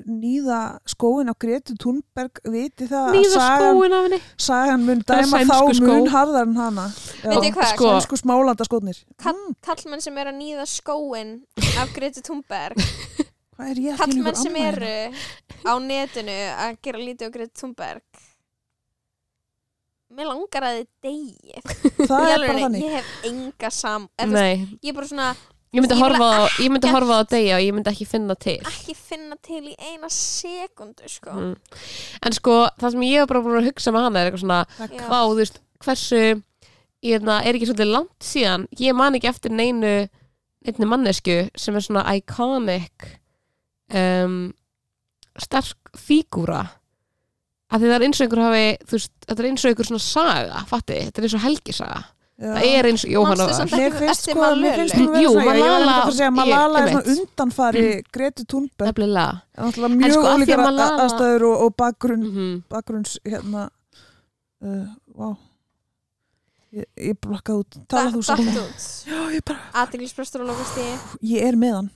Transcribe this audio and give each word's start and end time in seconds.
nýða 0.08 0.60
skóin 0.88 1.30
á 1.32 1.36
Gretu 1.38 1.76
Thunberg 1.78 2.42
viti 2.46 2.88
það 2.88 3.10
að 3.10 3.16
Nýða 3.18 3.34
sagan, 3.38 3.76
skóin 3.76 3.94
af 3.98 4.04
henni. 4.08 4.22
sagan 4.38 4.86
mun 4.86 5.02
dæma 5.08 5.42
þá 5.46 5.58
skó. 5.74 5.88
mun 5.88 6.08
harðar 6.08 6.42
en 6.48 6.56
hana. 6.56 6.88
Sko- 6.88 7.92
sænsku 7.98 8.18
smálanda 8.18 8.64
skónir 8.68 8.98
Kall, 9.18 9.36
kallmenn 9.64 10.02
sem 10.02 10.18
er 10.18 10.26
að 10.32 10.38
nýða 10.38 10.66
skóin 10.68 11.42
af 11.80 11.94
Greta 11.94 12.22
Thunberg 12.22 12.78
hvað 13.58 13.72
er 13.74 13.82
ég 13.84 13.94
að 13.94 14.00
kallmenn 14.04 14.24
ykkur 14.28 14.40
sem 14.44 14.56
amma 14.56 14.70
eru 14.72 14.94
hérna? 14.94 15.68
á 15.68 15.74
netinu 15.90 16.38
að 16.54 16.80
gera 16.88 17.04
lítið 17.04 17.28
á 17.28 17.34
Greta 17.36 17.60
Thunberg 17.62 18.24
mér 20.18 20.30
langar 20.32 20.66
að 20.70 20.78
þið 20.80 20.88
degið 21.04 21.70
það 22.08 22.08
Í 22.08 22.08
er 22.08 22.08
bara 22.08 22.34
alvörunni, 22.38 22.64
þannig 22.64 22.84
ég 22.88 22.96
hef 22.96 23.14
enga 23.28 23.72
sam 23.76 24.08
eða, 24.16 24.28
þú 24.28 24.34
veist, 24.34 24.42
Nei, 24.42 24.80
ég 24.88 24.92
er 24.94 24.98
bara 25.02 25.10
svona 25.12 25.28
ég 25.76 25.84
myndi 25.84 25.98
Ég 25.98 26.00
vil 26.00 26.00
horfa 26.06 26.28
á 26.32 26.40
ég 26.64 26.72
myndi 26.74 26.92
horfa 26.94 27.18
á 27.20 27.24
degja 27.34 27.58
og 27.58 27.66
ég 27.66 27.76
myndi 27.76 27.92
ekki 27.92 28.08
finna 28.08 28.38
til 28.40 28.56
ekki 28.72 28.96
finna 28.98 29.36
til 29.44 29.64
í 29.68 29.76
eina 29.90 30.10
sekundu 30.14 31.12
sko. 31.12 31.34
mm. 31.36 31.82
En 32.24 32.38
sko, 32.38 32.56
það 32.80 32.96
sem 32.96 33.04
ég 33.10 33.20
hef 33.24 33.30
bara 33.34 33.44
búin 33.46 33.60
að 33.60 33.68
hugsa 33.72 33.92
með 33.94 34.08
hana 34.08 34.22
er 34.24 34.30
eitthvað 34.32 34.46
svona 34.46 34.62
Það- 34.78 34.96
Já. 34.96 35.04
Vá, 35.12 35.20
þú 35.28 35.36
veist, 35.42 35.60
hversu 35.84 36.22
ég 37.04 37.18
hefna, 37.20 37.36
er 37.44 37.54
ekki 37.60 37.68
svolítið 37.70 37.92
langt 37.98 38.30
síðan 38.32 38.64
ég 38.80 38.96
man 38.98 39.20
ekki 39.20 39.30
eftir 39.34 39.52
neinu 39.54 39.92
einni 40.68 40.88
mannesku 40.90 41.36
sem 41.60 41.76
er 41.78 41.84
svona 41.86 42.08
iconic 42.16 43.12
um, 43.94 44.38
sterk 45.38 45.92
fígúra. 45.98 46.64
Að 47.68 47.82
því 47.84 47.88
það 47.90 47.96
er 47.98 48.06
eins 48.08 48.20
og 48.22 48.26
einhver 48.28 48.44
hafi 48.46 48.68
veist, 48.94 49.12
þetta 49.28 49.44
er 49.44 49.50
eins 49.50 49.66
og 49.66 49.72
einhver 49.72 49.90
svona 49.90 50.04
saga 50.06 50.62
fatti, 50.70 51.02
þetta 51.08 51.20
er 51.22 51.28
eins 51.28 51.36
og 51.38 51.44
helgisaga. 51.48 52.04
Já. 52.38 52.52
það 52.54 52.66
er 52.70 52.86
eins 52.86 53.02
og 53.02 53.10
Jóhanna 53.10 53.46
var 53.50 53.70
Mér 53.72 53.94
finnst 53.98 54.28
sko, 54.28 54.34
mér 54.38 54.44
Malala? 54.46 54.74
finnst 54.78 54.94
hún 54.94 55.08
vera 55.10 55.22
Jú, 55.24 55.30
svona, 55.32 55.46
ég 55.58 55.64
einmitt 55.66 55.88
að 55.90 56.04
að 56.04 56.12
segja, 56.14 56.28
ég- 56.28 56.36
Malala 56.38 56.82
er 56.84 56.92
svona 56.92 57.14
undanfari 57.14 57.86
Gretu 58.14 58.44
Thunberg, 58.46 58.90
nefnilega. 58.92 59.42
Náttúrulega 59.58 59.96
mjög 59.96 60.14
sko, 60.14 60.22
að 60.22 60.36
ólíkar 60.38 60.62
aðstæður 61.02 61.46
og, 61.48 61.64
og 61.66 61.76
bakgrunn, 61.82 62.28
mm 62.28 62.64
bakgrunns 62.70 63.16
hérna 63.26 63.64
uh, 64.62 64.86
wow 65.18 65.34
ég, 66.78 66.86
ég 67.10 67.18
blokkaði 67.26 67.64
út, 67.64 67.80
tala 67.90 68.14
þú 68.14 68.22
Datt 68.22 68.30
samt 68.30 68.62
út. 68.62 68.86
Já, 69.10 69.20
ég 69.34 69.42
og 70.46 71.26
ég 71.26 71.42
er 71.50 71.58
með 71.58 71.74
hann 71.80 71.90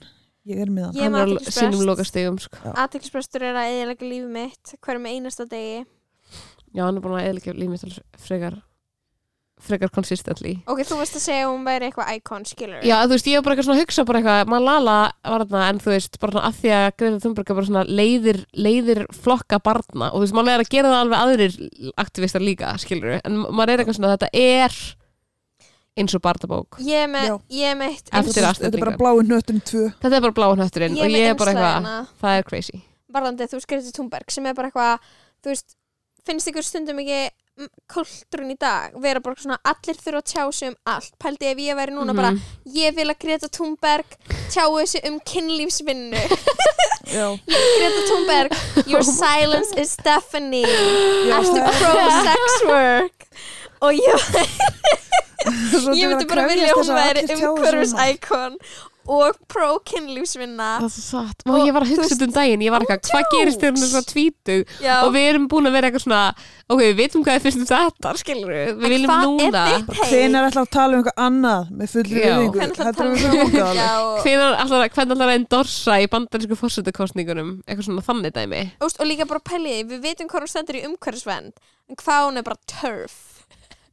ég 0.48 0.64
er 0.64 0.72
með 0.72 0.88
hann. 0.88 0.98
Ég 0.98 1.06
er 1.06 1.16
hann 1.16 1.34
með 1.36 1.46
er 1.46 1.56
sínum 1.56 1.86
lokastegum 1.88 2.40
sko. 2.42 2.74
aðtiklisbrestur 2.74 3.46
er 3.46 3.60
að 3.60 3.70
eðilega 3.76 4.10
lífið 4.10 4.34
mitt 4.36 4.74
hverjum 4.80 5.08
einasta 5.12 5.48
degi. 5.48 5.86
Já, 6.72 6.84
hann 6.86 6.98
er 6.98 7.04
búin 7.04 7.18
að 7.20 7.30
eðlika 7.30 7.56
lífið 7.56 7.86
til 7.86 7.96
frekar 8.26 8.60
frekar 9.62 9.90
consistently. 9.94 10.56
Ok, 10.70 10.82
þú 10.88 10.98
veist 10.98 11.16
að 11.18 11.22
segja 11.22 11.46
að 11.46 11.52
hún 11.52 11.66
væri 11.66 11.88
eitthvað 11.88 12.08
icon 12.16 12.46
skilur 12.48 12.80
Já, 12.82 12.96
þú 13.04 13.14
veist, 13.14 13.28
ég 13.30 13.38
var 13.38 13.44
bara 13.46 13.54
eitthvað 13.54 13.68
svona 13.68 13.76
að 13.76 13.84
hugsa 13.84 14.04
bara 14.08 14.20
eitthvað 14.20 14.50
Malala 14.50 14.96
var 15.22 15.44
þarna, 15.44 15.60
en 15.68 15.82
þú 15.82 15.92
veist, 15.92 16.18
bara 16.22 16.34
svona 16.34 16.48
að 16.48 16.56
því 16.58 16.72
að 16.78 16.86
Greta 17.02 17.20
Thunberg 17.22 17.52
er 17.52 17.58
bara 17.58 17.68
svona 17.68 17.84
leiðir, 18.00 18.40
leiðir 18.58 19.02
flokka 19.14 19.60
barna. 19.62 20.08
Og 20.10 20.18
þú 20.18 20.24
veist, 20.24 20.36
maður 20.38 20.56
er 20.56 20.64
að 20.64 20.72
gera 20.74 20.92
það 20.92 21.04
alveg 21.04 21.22
aðrir 21.22 21.94
aktivistar 22.02 22.44
líka, 22.44 22.72
skilur 22.82 23.20
en 23.20 23.38
maður 23.44 23.74
er 23.76 23.84
eitthvað 23.84 23.98
svona, 24.00 24.16
þetta 24.16 24.32
er 24.42 24.80
eins 25.96 26.14
og 26.16 26.22
barnabók. 26.24 26.78
Ég 26.80 27.04
er 27.04 27.10
með, 27.12 27.40
ég 27.52 27.66
er 27.72 27.76
með 27.76 27.90
eitt 27.92 28.08
Eftir 28.08 28.22
ins- 28.22 28.32
Þetta 28.32 28.40
er 28.44 28.48
Astrid 28.50 28.72
bara 28.80 28.90
Lindgren. 28.90 28.98
blái 29.02 29.28
nöttin 29.28 29.60
tvö. 29.68 29.84
Þetta 30.00 30.16
er 30.16 30.20
bara 30.24 30.32
bláa 30.38 30.54
hnötturinn 30.56 30.96
ég 30.96 31.02
og 31.02 31.04
er 31.04 31.10
ég 31.10 31.26
með 31.26 31.30
er 31.30 31.34
bara 31.42 31.52
eitthvað, 31.52 31.76
einslæðina 31.76 32.08
það 32.22 32.38
er 32.38 32.42
crazy. 32.48 32.82
Varðandi 33.12 33.48
þú 33.52 33.60
skreitið 33.66 33.92
Thunberg 33.98 34.30
sem 34.32 34.46
er 34.46 34.54
bara 34.54 34.70
eitthvað 34.70 34.98
þú 35.44 35.52
veist, 35.52 35.74
finnst 36.24 36.48
ykkur 36.48 36.64
stundum 36.64 36.98
ekki 37.02 37.18
mm, 37.58 37.68
kultúrun 37.92 38.52
í 38.54 38.56
dag 38.58 38.94
vera 39.02 39.20
bara 39.20 39.36
svona 39.36 39.58
allir 39.68 39.98
þurfa 40.00 40.22
að 40.22 40.30
tjá 40.32 40.44
sig 40.54 40.68
um 40.72 40.76
allt? 40.86 41.12
Pældi 41.20 41.50
ef 41.50 41.58
ég 41.58 41.76
væri 41.76 41.92
núna 41.92 42.14
bara 42.16 42.30
Mhm. 42.30 42.40
ég 42.72 42.94
vil 42.96 43.08
að 43.12 43.18
Greta 43.20 43.48
Thunberg 43.52 44.06
tjáu 44.48 44.86
sig 44.86 45.02
um 45.04 45.20
kynlífsvinnu. 45.20 46.22
Já, 47.12 47.36
Greta 47.46 48.02
Thunberg, 48.08 48.86
your 48.88 49.02
silence 49.24 49.74
is 49.76 49.94
deafening. 49.96 50.64
Já, 50.64 51.36
ertu 51.36 51.52
það 51.52 51.68
er- 51.68 51.76
pro-sex 51.82 52.64
work? 52.64 53.26
Og 53.82 53.92
ég, 53.92 54.46
ég 56.00 56.08
myndi 56.12 56.30
bara 56.30 56.48
vilja 56.50 56.72
að 56.72 56.80
hún 56.80 56.96
væri 56.98 57.26
um 57.26 57.44
umhverfis 57.52 57.94
icon 58.12 58.58
og 59.10 59.38
pro-kynlífsvinna 59.50 60.66
Það 60.78 60.86
er 60.86 60.92
svo 60.94 61.02
satt, 61.02 61.42
og 61.50 61.56
ég 61.66 61.74
var 61.74 61.82
að 61.84 61.92
hugsa 61.92 62.08
þetta 62.12 62.26
um 62.28 62.34
daginn. 62.36 62.62
Ég 62.62 62.72
var 62.74 62.84
eitthvað, 62.84 63.08
hvað 63.10 63.32
gerist 63.32 63.62
þegar 63.62 63.74
hún 63.74 63.82
er 63.82 63.90
svona 63.90 64.08
tvítug? 64.12 64.74
Og 64.94 65.10
við 65.16 65.26
erum 65.32 65.48
búin 65.50 65.68
að 65.68 65.74
vera 65.76 65.90
eitthvað 65.90 66.04
svona 66.04 66.20
ok, 66.68 66.82
við 66.82 66.94
vitum 67.00 67.24
hvað 67.26 67.38
þið 67.38 67.46
finnst 67.46 67.62
um 67.62 67.68
þetta, 67.72 68.12
skilur 68.22 68.52
við 68.52 68.70
En 68.70 68.94
viljum 68.94 69.14
núna? 69.26 69.64
Hvenær 70.04 70.48
ætla 70.50 70.64
að 70.64 70.70
tala 70.76 70.94
um 70.94 71.02
eitthvað 71.02 71.24
annað 71.26 71.74
með 71.80 71.92
fullri 71.96 72.22
viðingu 72.22 72.62
Hvenær 72.62 74.56
ætla 74.62 74.78
að 74.78 75.02
er 75.02 75.26
um- 75.26 75.34
endorsa 75.34 75.98
í 75.98 76.08
bandarísku 76.12 76.58
fórsetukostningunum 76.62 77.52
eitthvað 77.66 77.88
svona 77.88 78.06
þannig 78.06 78.36
dæmi. 78.38 78.62
Og 78.78 79.02
líka 79.08 79.26
bara 79.26 79.42
pæliði, 79.42 79.82
við 79.90 80.06
vitum 80.06 80.30
hvað 80.30 80.46
hún 80.46 80.54
stendur 80.54 80.78
í 80.78 80.86
umhverfisvend 80.86 81.52
en 81.90 81.98
hvað 81.98 82.26
hún 82.28 82.38
er 82.38 82.46
bara 82.46 82.62
turf 82.70 83.31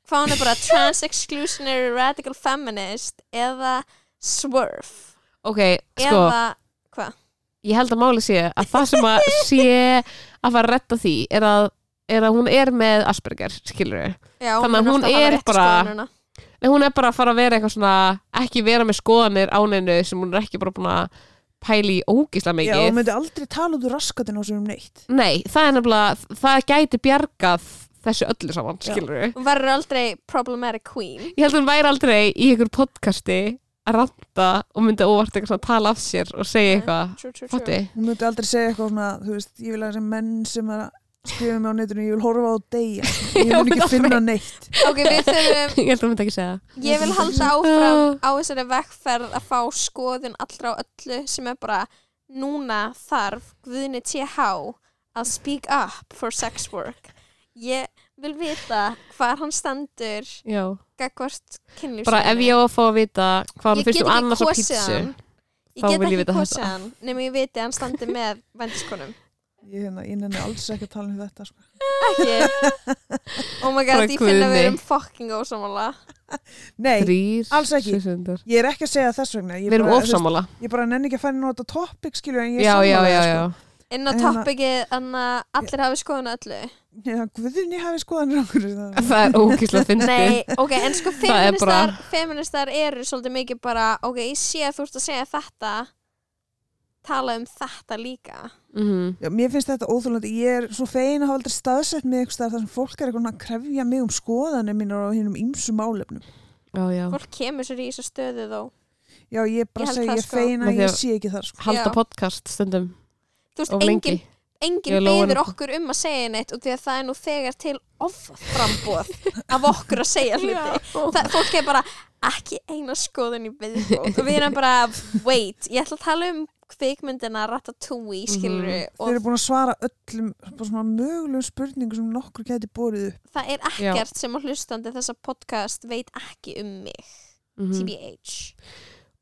hvað 0.09 0.25
hún 0.25 0.33
er 0.35 0.41
bara 0.41 0.55
trans-exclusionary 0.65 1.91
radical 1.95 2.33
feminist 2.37 3.21
eða 3.31 3.79
swerve 4.19 5.15
ok, 5.47 5.59
sko, 5.99 6.21
eða, 6.27 7.09
ég 7.67 7.75
held 7.79 7.93
að 7.95 8.01
máli 8.01 8.23
sé 8.23 8.41
að 8.49 8.69
það 8.73 8.87
sem 8.93 9.07
að 9.09 9.29
sé 9.47 9.65
að 9.99 10.53
fara 10.53 10.63
að 10.65 10.71
retta 10.73 10.99
því 10.99 11.15
er 11.39 11.45
að, 11.47 11.69
er 12.09 12.27
að 12.27 12.37
hún 12.39 12.49
er 12.51 12.71
með 12.75 13.05
Asperger, 13.11 13.55
skilur 13.71 14.03
við 14.03 14.13
já, 14.43 14.53
Þannig 14.63 14.79
að 14.79 14.91
hún 14.93 15.09
er 15.09 15.37
bara- 15.47 16.07
hún 16.67 16.83
er 16.83 16.91
bara 16.95 17.09
að 17.11 17.15
fara 17.15 17.31
að 17.33 17.39
vera 17.39 17.57
eitthvað 17.57 17.75
svona 17.77 17.95
ekki 18.43 18.63
vera 18.67 18.83
með 18.87 18.99
skoðanir 18.99 19.51
áninu 19.55 19.99
sem 20.07 20.19
hún 20.19 20.33
er 20.33 20.41
ekki 20.43 20.59
bara 20.59 20.75
búin 20.75 20.89
að 20.91 21.19
pæli 21.59 21.99
í 21.99 22.03
ógísla 22.07 22.53
Já, 22.53 22.57
mikið. 22.59 22.81
þú 22.87 22.95
myndi 22.95 23.11
aldrei 23.13 23.47
tala 23.51 23.75
út 23.75 23.83
úr 23.87 23.91
raskatinn 23.97 24.39
á 24.39 24.43
sér 24.47 24.57
um 24.59 24.67
neitt. 24.67 25.01
Nei, 25.11 25.41
það 25.43 25.67
er 25.67 25.73
nefnilega, 25.75 26.35
það 26.39 26.67
gæti 26.71 26.99
bjargað 27.03 27.65
þessu 28.05 28.27
öllu 28.31 28.53
saman, 28.55 28.77
skilur 28.83 29.15
við 29.17 29.33
hún 29.35 29.47
verður 29.47 29.73
aldrei 29.77 30.03
problematic 30.29 30.85
queen. 30.93 31.19
Ég 31.35 31.43
held 31.45 31.53
að 31.55 31.59
hún 31.62 31.67
væri 31.71 31.89
aldrei 31.91 32.21
í 32.35 32.51
einhver 32.53 32.69
podcasti 32.79 33.39
að 33.89 33.95
ranta 33.97 34.47
og 34.77 34.83
myndi 34.85 35.05
óvart 35.07 35.33
eitthvað 35.33 35.49
svona 35.49 35.62
að 35.63 35.67
tala 35.71 35.91
af 35.95 35.99
sér 36.03 36.31
og 36.38 36.45
segja 36.45 36.77
eitthvað. 36.77 37.13
true, 37.21 37.31
true. 37.33 37.49
fatti, 37.49 37.77
Hún 37.95 38.09
myndi 38.12 38.25
aldrei 38.27 38.45
segja 38.45 38.71
eitthvað 38.71 38.89
svona 38.93 39.07
Þú 39.23 39.35
veist, 39.38 39.53
ég 39.65 39.73
vil 39.75 39.83
að 39.83 39.93
þessi 39.93 40.03
menn 40.12 40.33
sem 40.45 40.69
er 40.75 40.83
að 40.85 40.97
skrifa 41.29 41.55
mig 41.59 41.69
á 41.69 41.73
netinu 41.79 42.03
Ég 42.05 42.13
vil 42.13 42.23
horfa 42.23 42.51
á 42.53 42.57
deyja 42.75 43.07
Ég 43.39 43.55
mun 43.57 43.73
ekki 43.75 43.88
finna 43.95 44.19
neitt. 44.23 44.69
Ok, 44.88 44.99
við 45.03 45.23
þurfum 45.29 45.81
ég 45.81 45.89
held 45.89 45.97
að 45.97 46.05
hún 46.05 46.13
myndi 46.13 46.25
ekki 46.27 46.35
segja 46.38 46.85
ég 46.85 47.01
vil 47.03 47.15
halda 47.17 47.49
áfram 47.55 48.03
á 48.21 48.29
þessari 48.38 48.67
vekkferð 48.75 49.35
að 49.39 49.47
fá 49.49 49.59
skoðun 49.81 50.38
allra 50.45 50.71
á 50.71 50.79
öllu 50.85 51.19
sem 51.33 51.49
er 51.51 51.57
bara 51.59 51.81
núna 52.29 52.79
þarf 52.99 53.53
Guðni 53.65 54.03
TH 54.05 54.38
að 55.17 55.25
speak 55.33 55.65
up 55.73 56.13
for 56.13 56.29
sex 56.31 56.69
work 56.71 57.09
ég 57.59 58.05
vil 58.19 58.35
vita 58.39 58.81
hvar 59.17 59.39
hann 59.39 59.51
stendur 59.55 60.27
já 60.47 60.63
gagvart 60.99 61.59
kynlífsvinnu 61.79 62.07
bara 62.09 62.23
ef 62.33 62.43
ég 62.43 62.55
á 62.55 62.59
að 62.65 62.73
fá 62.75 62.83
að 62.89 62.93
vita 62.99 63.29
hvað 63.55 63.69
hann 63.71 63.79
Ég 63.81 63.87
finnst 63.89 63.99
get 63.99 64.07
um 64.09 64.13
annars 64.17 64.43
á 64.43 64.45
kosið 64.45 64.59
pítsu 64.59 64.91
hann. 64.91 65.09
ég 65.79 65.81
get 65.87 66.05
ekki 66.09 66.27
þetta. 66.27 66.67
hann 66.73 66.85
nema 67.01 67.25
ég 67.25 67.33
viti 67.35 67.59
að 67.59 67.67
hann 67.67 67.75
standi 67.79 68.09
með 68.11 68.45
vendiskonum 68.59 69.15
Ég, 69.69 69.83
hérna, 69.85 70.01
ég 70.07 70.15
nenni 70.17 70.39
alls 70.39 70.63
ekki 70.73 70.87
að 70.87 70.93
tala 70.93 71.09
um 71.11 71.17
þetta 71.19 71.45
sko. 71.45 71.59
ekki 72.09 72.37
oh 73.67 73.73
my 73.75 73.83
god, 73.85 74.05
ég 74.09 74.21
finna 74.21 74.47
að 74.47 74.53
við 74.55 74.61
erum 74.63 74.77
fucking 74.81 75.33
ósamála 75.35 75.89
Nei, 76.79 77.01
þrýr 77.03 77.51
alls 77.57 77.73
ekki. 77.77 77.97
sesundar. 77.99 78.39
ég 78.49 78.61
er 78.63 78.69
ekki 78.71 78.87
að 78.87 78.93
segja 78.95 79.11
þess 79.19 79.35
vegna 79.37 79.59
Ég 79.59 79.67
við 79.69 79.77
erum 79.81 79.91
ofsamála 79.97 80.45
Ég 80.63 80.71
bara 80.73 80.87
nenni 80.89 81.09
ekki 81.11 81.19
að 81.19 81.25
fæna 81.27 81.43
nota 81.43 81.65
topic 81.67 82.17
skilju 82.17 82.41
En 82.41 82.55
ég 82.55 82.63
er 82.63 82.69
já, 82.69 82.75
já, 82.87 82.95
sammála 82.95 83.11
já, 83.11 83.21
já 83.29 83.41
sko. 83.51 83.68
Inn 83.91 84.06
á 84.06 84.12
hérna- 84.13 84.21
toppikið 84.21 84.93
að 85.17 85.43
allir 85.60 85.84
hafi 85.86 86.00
skoðun 86.04 86.29
á 86.29 86.33
öllu 86.37 86.60
Já, 87.06 87.21
Guðunni 87.37 87.77
hafi 87.79 88.00
okkur 88.44 88.65
það. 88.65 88.98
það 89.08 89.21
er 89.25 89.37
ógíslega 89.40 89.85
fyndið 89.87 90.10
Nei, 90.10 90.44
ok, 90.58 90.71
en 90.79 90.94
sko 90.98 91.12
Það 91.19 91.29
er 91.29 91.54
feministar, 91.54 91.69
bara- 91.69 92.10
feministar 92.12 92.69
eru 92.73 93.06
svolítið 93.08 93.35
mikið 93.37 93.62
bara, 93.62 93.85
ok, 94.04 94.17
ég 94.29 94.37
sé 94.42 94.65
að 94.67 94.75
þú 94.79 94.85
ert 94.87 95.00
að 95.00 95.06
segja 95.06 95.25
þetta 95.31 95.73
tala 97.10 97.35
um 97.40 97.46
þetta 97.48 97.98
líka 97.98 98.50
Mhm. 98.69 99.15
Já, 99.17 99.29
mér 99.33 99.50
finnst 99.50 99.65
þetta 99.71 99.87
óþúlandi, 99.90 100.29
ég 100.29 100.58
er 100.60 100.67
svo 100.69 100.85
fegin 100.85 101.23
að 101.23 101.31
hafa 101.31 101.37
aldrei 101.40 101.54
staðsett 101.56 102.06
mig 102.06 102.19
eitthvað 102.27 102.52
þar 102.54 102.60
sem 102.60 102.67
fólk 102.69 103.02
er 103.02 103.10
að 103.10 103.37
krefja 103.42 103.85
mig 103.87 104.02
um 104.04 104.10
skoðanir 104.13 104.75
mínar 104.77 105.10
á 105.10 105.15
hinnum 105.15 105.33
ýmsu 105.33 105.73
málefnum. 105.73 106.21
já, 106.75 106.83
já 106.94 107.10
fólk 107.10 107.31
kemur 107.33 107.65
sér 107.65 107.79
í 107.81 107.87
þessu 107.90 108.06
stöðu 108.06 108.46
þó 108.52 108.62
Já, 109.33 109.42
ég 109.50 109.65
bara 109.73 109.85
Ég 109.85 109.90
held 109.90 109.98
segi, 109.98 110.06
það, 110.06 110.13
ég 110.13 110.17
er 110.17 110.21
sko. 110.21 110.37
að 110.62 110.69
því 110.69 110.77
ég 110.77 110.85
að- 110.85 110.98
sé 111.00 111.10
ekki 111.17 111.29
þar, 111.33 111.46
sko. 111.50 111.62
halda 111.65 111.90
podcast 111.94 112.48
stundum 112.48 112.94
þú 113.60 113.65
veist, 113.65 113.75
of 113.77 113.83
engin, 113.85 114.19
lengi 114.19 114.19
engin 114.60 114.95
Ég 114.97 115.03
lofa 115.05 115.25
beður 115.29 115.41
okkur 115.45 115.71
um 115.77 115.91
að 115.93 115.97
segja 116.01 116.29
neitt 116.33 116.51
og 116.55 116.60
því 116.63 116.71
að 116.73 116.81
það 116.83 116.97
er 116.99 117.05
nú 117.07 117.13
þegar 117.15 117.57
til 117.63 117.75
offrambóð 118.03 119.12
af 119.55 119.67
okkur 119.69 120.01
að 120.03 120.10
segja 120.10 120.39
hluti. 120.41 120.79
Það, 120.93 121.29
fólk 121.35 121.57
er 121.60 121.67
bara 121.67 121.83
ekki 122.29 122.57
eina 122.67 122.95
skoðun 122.99 123.47
í 123.47 123.51
viðbót. 123.55 124.17
Og 124.19 124.25
við 124.27 124.35
erum 124.41 124.55
bara, 124.57 124.73
wait, 125.23 125.69
ég 125.71 125.85
ætla 125.85 125.95
að 125.99 126.03
tala 126.03 126.31
um 126.33 126.41
kvikmyndina 126.69 127.45
Ratatouille 127.49 128.27
skilur 128.29 128.67
Mhm. 128.67 128.91
Þeir 128.99 129.13
eru 129.15 129.21
búin 129.25 129.37
að 129.37 129.45
svara 129.45 129.73
öllum 129.87 130.27
mögulegum 130.91 131.41
spurningum 131.47 131.95
sem 131.97 132.12
nokkur 132.13 132.45
geti 132.45 132.67
borið 132.67 133.07
upp. 133.13 133.31
það 133.33 133.49
er 133.55 133.60
ekkert 133.71 134.17
sem 134.19 134.35
að 134.35 134.45
hlustandi 134.45 134.93
þessa 134.93 135.15
podcast 135.25 135.87
veit 135.89 136.12
ekki 136.19 136.60
um 136.62 136.83
mig. 136.83 137.05
Mhm. 137.57 137.73
TBH 137.73 138.53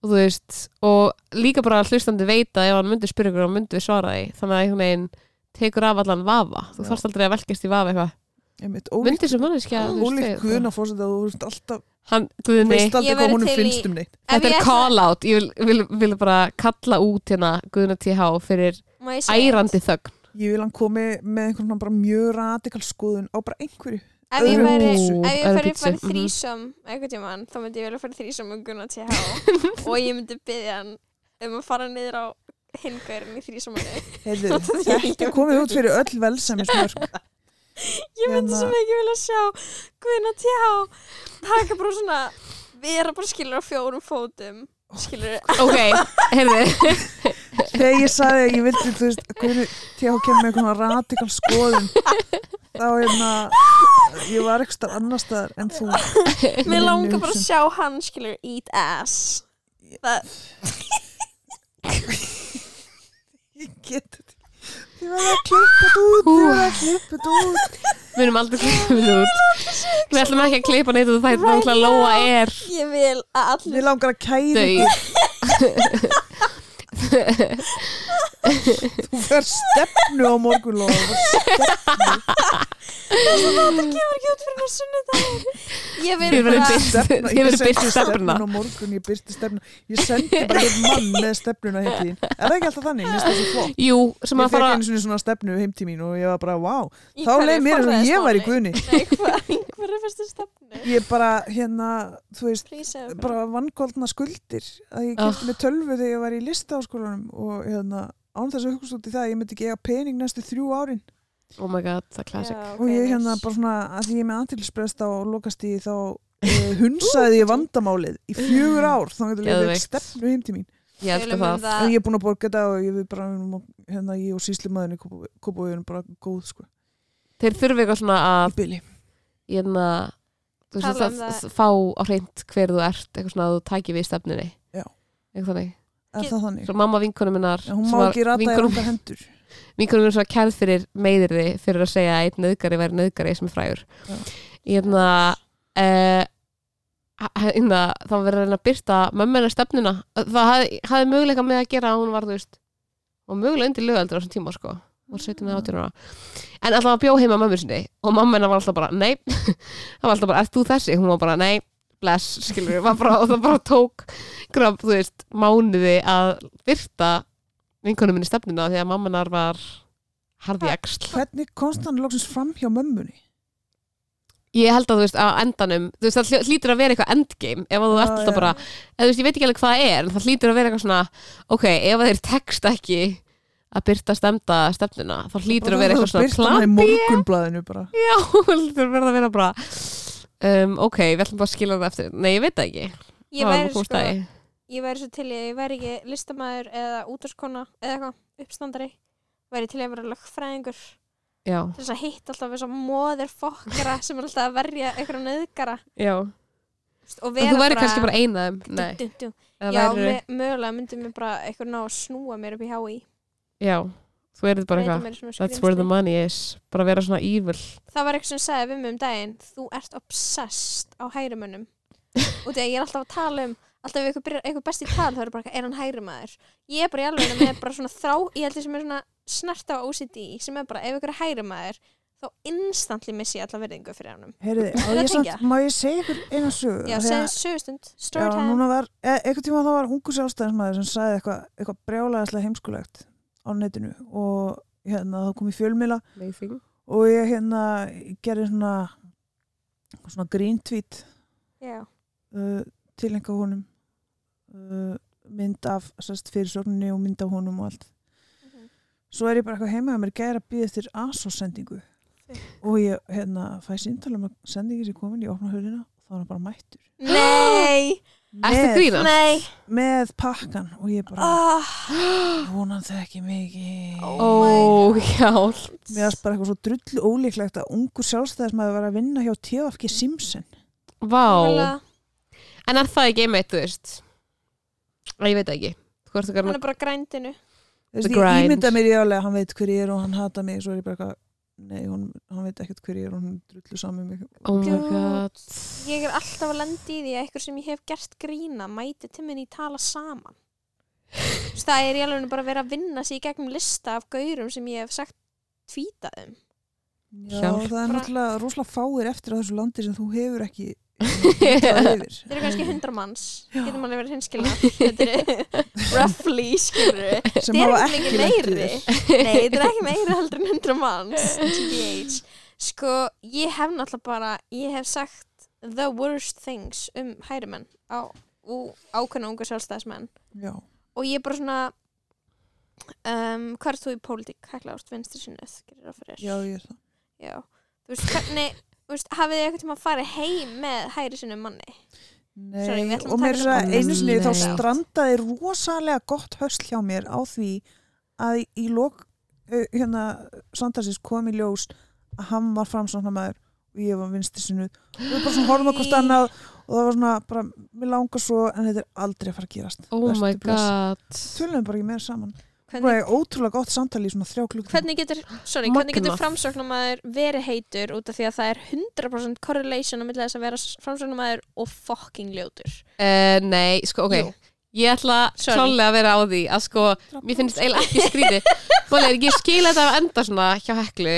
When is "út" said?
17.05-17.33, 35.63-35.75, 66.01-66.25, 67.37-67.73, 69.21-69.33, 84.31-84.41, 108.97-109.07, 367.95-368.11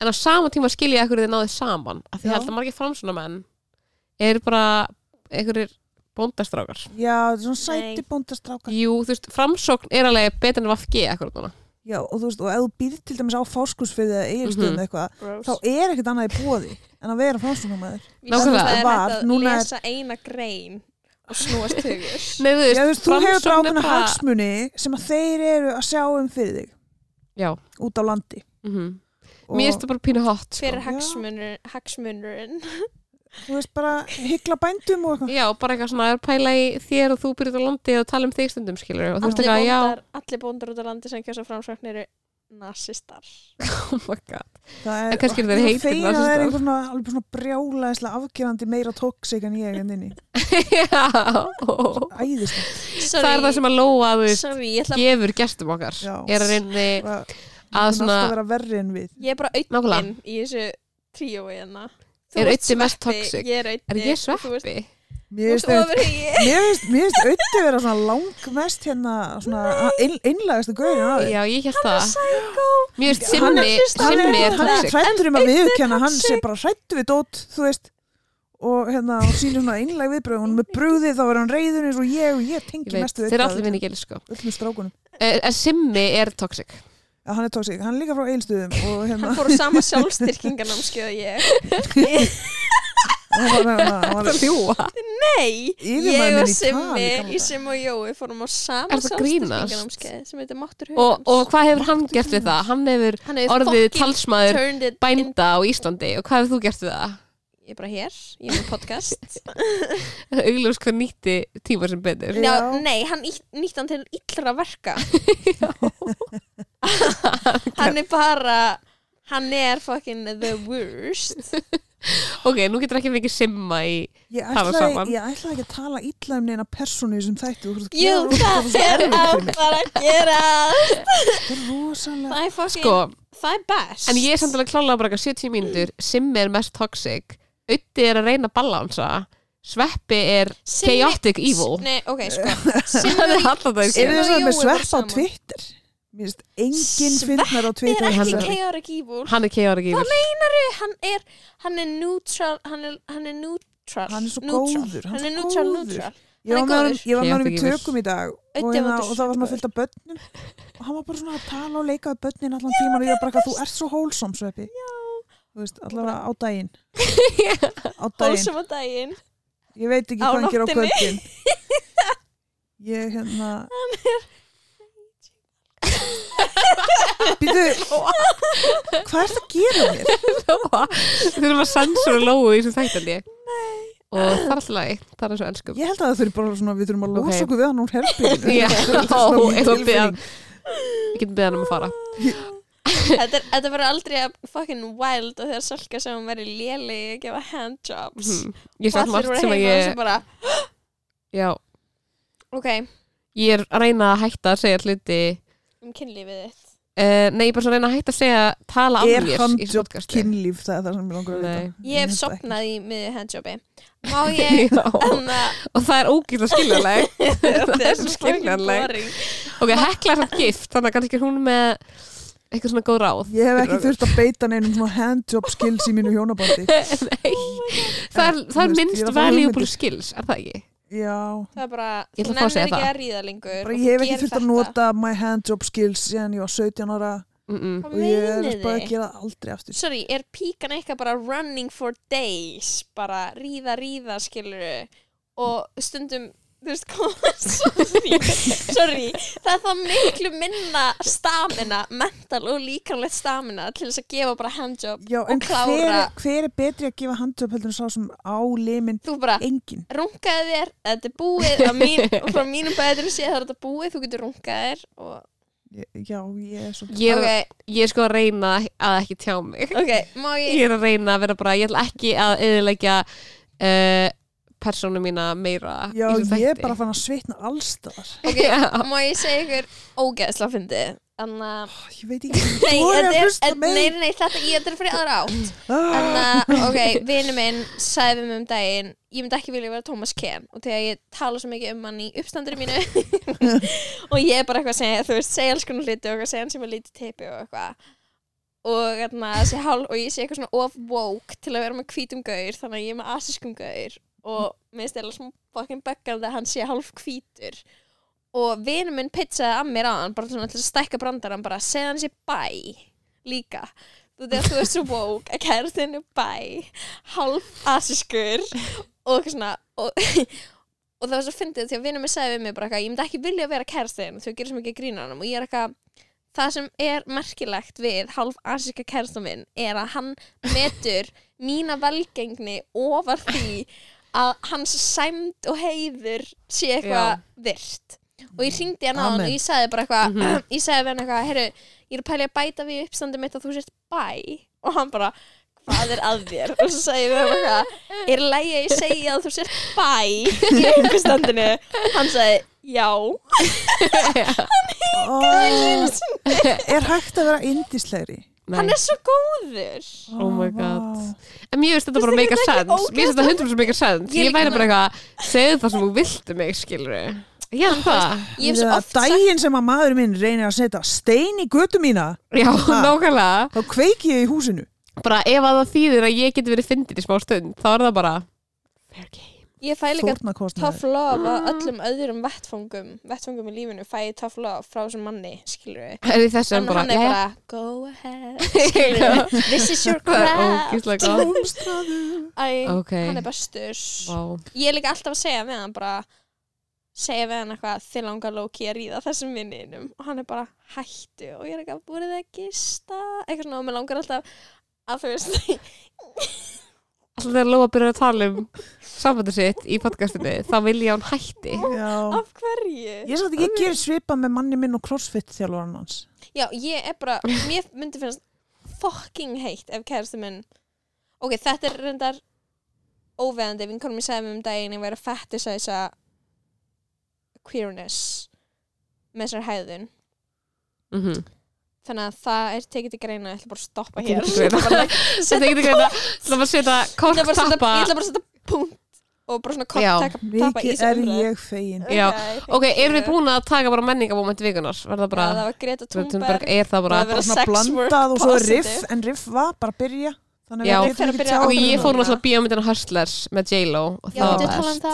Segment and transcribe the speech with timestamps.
[0.00, 3.12] en á sama tíma skil ég ekkur þið náðið saman af því að margir framsuna
[3.16, 3.42] menn
[4.16, 4.64] eru bara
[5.28, 5.76] einhverjir
[6.16, 8.06] bóndastrákar Já, þetta er svona sæti Nei.
[8.10, 11.52] bóndastrákar Jú, þú veist, framsókn er alveg betur en vafgi ekkur núna
[11.86, 14.78] Já, og þú veist, og ef þú býr til dæmis á fáskursfyrði eða eigilstöðum Mhm.
[14.80, 15.46] eða eitthvað, Gross.
[15.46, 17.38] þá er ekkert annað í bóði en að vera.
[17.38, 18.64] Víst, Nákvæmlega.
[18.66, 20.80] það er Var, hægt að núna er- lesa eina grein
[21.28, 24.02] og snúast hugur Nei, þú veist, Já, þú veist, þú hefur Framsókn er ákveðna bara-
[24.02, 26.70] hagsmuni sem að þeir eru að sjá um fyrir þig
[27.38, 28.42] Já, út á landi.
[28.64, 29.00] mhm
[29.48, 30.66] Og, Mér finnst það bara pínu hot sko.
[30.66, 30.84] hver er Já.
[30.90, 32.60] hagsmunur, hagsmunurinn
[33.46, 35.32] Þú veist, bara hyggla bændum og eitthvað.
[35.36, 38.28] Já, bara eitthvað svona að pæla í þér og þú byrjuð á landi og tala
[38.30, 39.80] um þig stundum skilur og þú veist eitthvað, já,
[40.20, 42.06] allir bóndar út á landi sem kjósa framsókn eru
[42.56, 43.24] nazistar
[43.90, 44.46] oh my god
[44.84, 45.10] Það
[46.06, 46.42] að það er nasistar.
[46.44, 50.10] einhver svona, alveg svona brjálæðislega afgerandi meira tóksik en ég en inni.
[50.76, 51.02] Já,
[51.66, 52.06] ó.
[52.22, 52.70] Æðislega.
[53.10, 54.28] það er það sem að lóa þú
[54.62, 56.14] ég ætla gefur gestum okkar Já.
[56.36, 56.54] er að
[57.02, 57.36] Bara- að
[57.76, 58.16] Að svona
[59.18, 60.68] ég er bara auðvinn í þessu
[61.18, 64.76] tríói hérna Þú Er Auddi mest ég er auðvitað er ég sveppi?
[65.36, 69.62] Mér finnst auðvitað vera svona langmest hérna svona
[69.98, 71.30] ein, einlægasta gaurin á því.
[71.34, 72.14] Já, ég held það.
[72.96, 76.58] Mér finnst Simmi, er- Simmi er hann er hrættur um að viðurkenna hann sé bara
[76.62, 77.90] hrættu við dót þú veist.
[78.66, 81.88] Og hérna og sýnir svona einlæg viðbröð hún er með brugðið þá er hann reyður
[81.90, 84.20] eins og ég og ég tengi mest við þeir auðvitað allir vinni gæli sko.
[84.56, 84.92] Strákunum.
[85.20, 86.70] Eh, En Simmi er toxic.
[86.72, 86.80] Já,
[87.26, 91.06] hann er tóksík, hann er líka frá eilstöðum og hérna hann fór á sama sjálfstyrkingarnámskeið
[91.08, 92.30] og ég
[93.36, 94.86] hann var, hérna, hann var Ljúa
[95.26, 97.40] nei, ég og í Simmi í daga.
[97.42, 101.90] Sim og Jói fórum á sama sjálfstyrkingarnámskeið sem heitir Máttur og, hugans og hvað hefur
[101.90, 102.64] hann gert við það?
[102.70, 106.92] Hann hefur hann hefur orðið talsmaður bænda á Íslandi og hvað hefur þú gert við
[106.94, 107.22] það?
[107.66, 109.40] Ég er bara hér, ég er með podcast.
[110.46, 111.36] Auglust hvað nýtti
[111.66, 112.38] tíma sem betur.
[112.38, 112.54] Já.
[112.84, 114.94] Nei, hann nýtt, nýtt hann til illra verka.
[117.80, 118.58] Hann er bara
[119.32, 121.40] hann er fucking the worst.
[122.46, 123.94] Ok, nú getur ekki mikið simma í
[124.30, 125.08] ég Tala ætlaði, saman.
[125.10, 128.20] ég ætlaði ekki að tala illa um neina persónu sem þætti þú þurft að Jú,
[128.30, 130.36] gera það er áttar að gera.
[130.36, 132.94] Það er rosalega það er fucking, Sko,
[133.40, 134.06] það er best.
[134.12, 135.94] En ég er samt alveg klálega bara eitthvað 70 mínútur.
[136.12, 137.36] Simmi er mest toxic
[137.66, 139.08] Ötti er að reyna að balansa
[139.66, 141.72] Sveppi er Simmi- chaotic evil.
[141.82, 142.52] Nei, ok, sko.
[142.92, 145.00] Simmi Hann er alltaf það er það með Jói voru svepp á.
[145.10, 145.64] Twitter?
[146.16, 149.24] Mér finnst enginn finnar á Twitter er en ekki chaotic evil.
[149.32, 149.98] Hann er chaotic evil.
[149.98, 150.62] Hvað meinaru?
[150.78, 151.24] Hann er,
[151.66, 154.86] hann er neutral hann er, hann er neutral Hann er svo neutral.
[154.86, 156.22] góður, hann Hann er er neutral, neutral.
[156.46, 158.38] Ég var Hann er með honum í tökum í dag og,
[158.70, 160.20] hérna, og það var svona fullt af börnum.
[160.78, 163.16] Og hann var bara svona að tala og leika við börnin allan tíman og ég
[163.16, 164.68] var bara eitthvað, þú ert svo hólsom sveppi
[165.56, 166.68] þú veist, allavega á daginn.
[167.96, 169.12] Á daginn, Hólsum á daginn.
[169.80, 170.90] Ég veit ekki Á hvað hann gerir á nóttinni.
[170.92, 171.16] kvöldin.
[172.92, 173.48] Ég hérna
[177.40, 177.62] býtu
[179.06, 183.16] hvað er það að gera mér Við þurfum að sensura lóu í þessum þættandi
[184.06, 186.58] og það er alltaf lagi, það er svo ennskum ég held að það þurfi bara
[186.60, 187.40] svona, við þurfum að losa Ok.
[187.46, 190.20] okkur við hann úr herbygginu Já, eitthvað tilfinning.
[190.66, 191.88] Við getum beðan um að fara
[193.20, 196.98] Þetta, er- þetta verður aldrei að fucking wild og þegar Salka sem hún verður léli
[197.14, 198.30] að gefa handjobs.
[198.82, 200.16] Ég og allir margt voru sem að heima og ég svo bara
[201.36, 201.48] Já,
[202.56, 202.68] ok,
[203.36, 205.18] ég er að reyna að hætta að segja hluti
[205.84, 206.62] um kynlífið þitt.
[207.02, 208.40] uh, nei, ég er bara svona að reyna að hætta að segja
[208.72, 210.62] tala af Er mér í handjob kynlíf?
[210.64, 211.66] Það er það sem ég langar að Nei.
[211.66, 213.56] vita ég hef sopnað í miðju handjobi.
[214.06, 214.98] Má ég að
[215.76, 217.08] og það er ógætt að skiljanleg.
[217.66, 219.08] Það er svo skiljanleg.
[219.60, 222.04] ok, hekla er samt gift þannig að kannski er hún með
[222.50, 223.34] eitthvað svona góð ráð.
[223.34, 226.66] Ég hef ekki þurft að beita neinum svona handjob skills í mínu hjónabandi.
[227.10, 227.34] Nei,
[228.14, 230.64] það er, það er minnst valuable skills, er það ekki?
[230.96, 231.18] Já,
[231.50, 232.88] það er bara, Ég ætla þú að fá að nennir segja ekki það.
[232.88, 236.44] að ríða lengur bara ég hef ekki þurft að nota my handjob skills síðan ég
[236.44, 237.14] var 17 ára.
[237.46, 237.74] Mm -mm.
[237.86, 239.74] Og ég er bara að gera aldrei aftur.
[239.74, 242.84] Sorry, er píkan eitthvað bara running for days?
[242.94, 244.86] Bara ríða, ríða skilur
[245.36, 246.30] og stundum
[246.64, 247.12] þú veist hvað
[247.46, 248.16] sorry,
[248.74, 249.04] sorry,
[249.44, 254.52] það er það miklu minna stamina, mental og líkanlegt stamina til þess að gefa bara
[254.56, 257.78] handjob Já, og en hver, klára er- hver er betri að gefa handjob heldur en
[257.78, 258.36] sá sem á
[258.66, 263.10] limin þú bara engin rungaði þér, þetta er búið að mín, og frá mínum betur
[263.14, 265.16] sé það er þetta búið, þú getur rungað þér og,
[265.76, 269.16] Ég- Já, ég er svo Ég, er, ok, ég er sko að reyna að ekki
[269.26, 269.72] tjá mig.
[269.76, 269.90] Ok,
[270.22, 274.06] má ég Ég er að reyna að vera bara, ég ætla ekki að eðilegja uh,
[274.62, 278.44] persónu mína meira Já, ég er bara fann að svitna allstaðar ok,
[278.90, 279.74] má ég segja ykkur
[280.06, 280.96] ógeðsla fyndið?
[281.16, 282.40] Þannig að Ég veit ekki.
[282.60, 283.06] Nei, að
[283.56, 285.52] nei, nei, nei, þetta, ég, er fyrir aðra átt.
[285.72, 289.72] Ah, Þannig að, ok, vinu minn sagði við mig um daginn Ég myndi ekki vilja
[289.72, 292.82] vera Thomas Ken Og þegar ég tala svo mikið um hann í uppstandinu mínu
[294.12, 296.32] Og ég er bara eitthvað að segja Þú veist, segja alls konar hluti og eitthvað
[296.34, 297.88] segja hann sem er lítið teipi og eitthvað.
[298.66, 299.02] Og,
[299.86, 302.84] og ég sé eitthvað svona of woke til að vera með hvítum gaur Þannig að
[302.84, 303.96] ég er með asískum gaur
[304.26, 307.60] Og mér finnst eða smá fucking böggandi að hann sé hálf hvítur.
[308.36, 311.92] Og vinur minn pizzaði að mér aðan bara svona til að stækka brandarann bara segja
[311.92, 312.50] hann sér bæ
[313.26, 313.62] líka.
[314.16, 316.66] Þú veist þú ert svo woke að kærastinu bæ
[317.14, 318.44] hálf asiskur
[319.06, 319.90] og eitthvað svona og,
[321.00, 322.92] og það var svo fyndið því að vinur minn sagði við mig bara eitthvað ég
[322.92, 325.76] myndi ekki vilja vera kærastinu þú gerir svo mikið grína hann og ég er eitthvað
[326.36, 330.10] það sem er merkilegt við hálf asiska kærastan minn er að hann
[330.54, 333.66] metur mína velgengni ofar því
[334.16, 337.98] að hans sæmd og heiður sé eitthvað virt.
[338.36, 340.42] Og ég hringdi hann á hann og ég sagði bara eitthvað Mhm.
[340.56, 341.46] ég sagði hann eitthvað, herru,
[341.90, 344.06] ég er að pæli að bæta við uppstandi mitt að þú sért bæ.
[344.66, 345.10] Og hann bara,
[345.66, 346.54] hvað er að þér?
[346.62, 349.52] Og svo sagði ég við hann eitthvað er lægi að ég segja að þú sért
[349.76, 351.48] bæ í uppstandinu?
[351.96, 352.90] Hann sagði, já.
[355.06, 355.20] Ó,
[356.66, 358.58] Er hægt að vera indislegri Nei.
[358.60, 359.86] hann er svo góður.
[360.22, 360.58] Oh my vá.
[360.60, 361.30] god.
[361.50, 362.76] En mér finnst þetta bara make a sense.
[362.94, 364.12] Mér finnst þetta 100% make a sense.
[364.14, 366.94] Ég væri bara eitthvað, segðu það sem þú viltu mig, skilur
[367.56, 370.80] Já, það ég hef svo oft sagt daginn sem að maður minn reynir að setja
[370.82, 372.16] stein í götu mína.
[372.34, 372.80] Já, Ha.
[372.82, 373.50] nákvæmlega.
[373.54, 374.64] Þá kveiki ég í húsinu.
[375.04, 377.82] Bara ef að það þýðir að ég geti verið fyndin í smá stund Þá er
[377.84, 378.12] það bara
[378.94, 380.12] Fair game ég fæ líka
[380.58, 385.06] tough love að öllum öðrum vettfangum vettfangum í lífinu fæ ég tough love frá þessum
[385.08, 388.36] manni, skilur við Er bara, hann er bara, go ahead
[389.50, 390.00] this is your
[392.36, 393.72] Það Ok, hann er bestur.
[394.10, 394.20] Vá.
[394.52, 395.94] Ég er líka alltaf að segja við hann bara
[396.96, 399.86] segja við hann eitthvað þið langar Loki að ríða þessum vinninum.
[399.96, 400.46] Og hann er bara
[400.76, 403.00] hættu og ég er eitthvað, voruð þið að gista?
[403.24, 404.36] Eitthvað svona og mér langar alltaf
[404.86, 405.34] að þú veist
[407.16, 408.40] Alltaf þegar Lóa byrjar að tala um
[408.84, 412.96] sambandi sitt í podcastinu þá vil ég að hún hætti Já af hverju?
[413.08, 416.02] Ég satt ekki að gera svipa með manni minn og crossfit þjálfur hans
[416.36, 417.16] Já, ég er bara,
[417.48, 418.20] mér myndi finnast
[418.82, 420.42] fucking heitt ef kærastu minn
[421.24, 422.20] ok, þetta er reyndar
[423.16, 425.78] óveðandi, vinkonum ég segði mér um daginn ég væri að fetisæsa
[427.46, 428.28] queerness
[429.16, 429.88] með þessar hæðun
[430.92, 431.24] mm -hmm.
[431.86, 434.34] Þannig að það er tekið til greina ég ætla bara að stoppa Tekið hér til
[434.36, 434.56] greina.
[434.66, 438.10] Er ekki að greina var Ég ætla bara að setja- korktappa ég ætla bara að
[438.10, 438.82] setja punkt
[439.26, 439.94] og bara svona Já.
[439.98, 441.22] kort tappa í Mikið þessu er umræðu.
[441.26, 442.04] ég fegin Já.
[442.46, 444.78] Ok, erum við búin að taka bara menningamóment vikunar?
[444.86, 447.46] Var það bara Já, það var Greta Thunberg, er það bara Það Bara vera svona
[447.50, 448.76] blandað og svo er riff.
[448.94, 450.12] En riff var bara að byrja
[450.46, 450.76] Þannig Já.
[450.78, 452.04] að við er byrja ekki tjáð ég fór núna.
[452.04, 454.86] náttúrulega bíómyndina Hustlers með J-Lo og Já, það var um best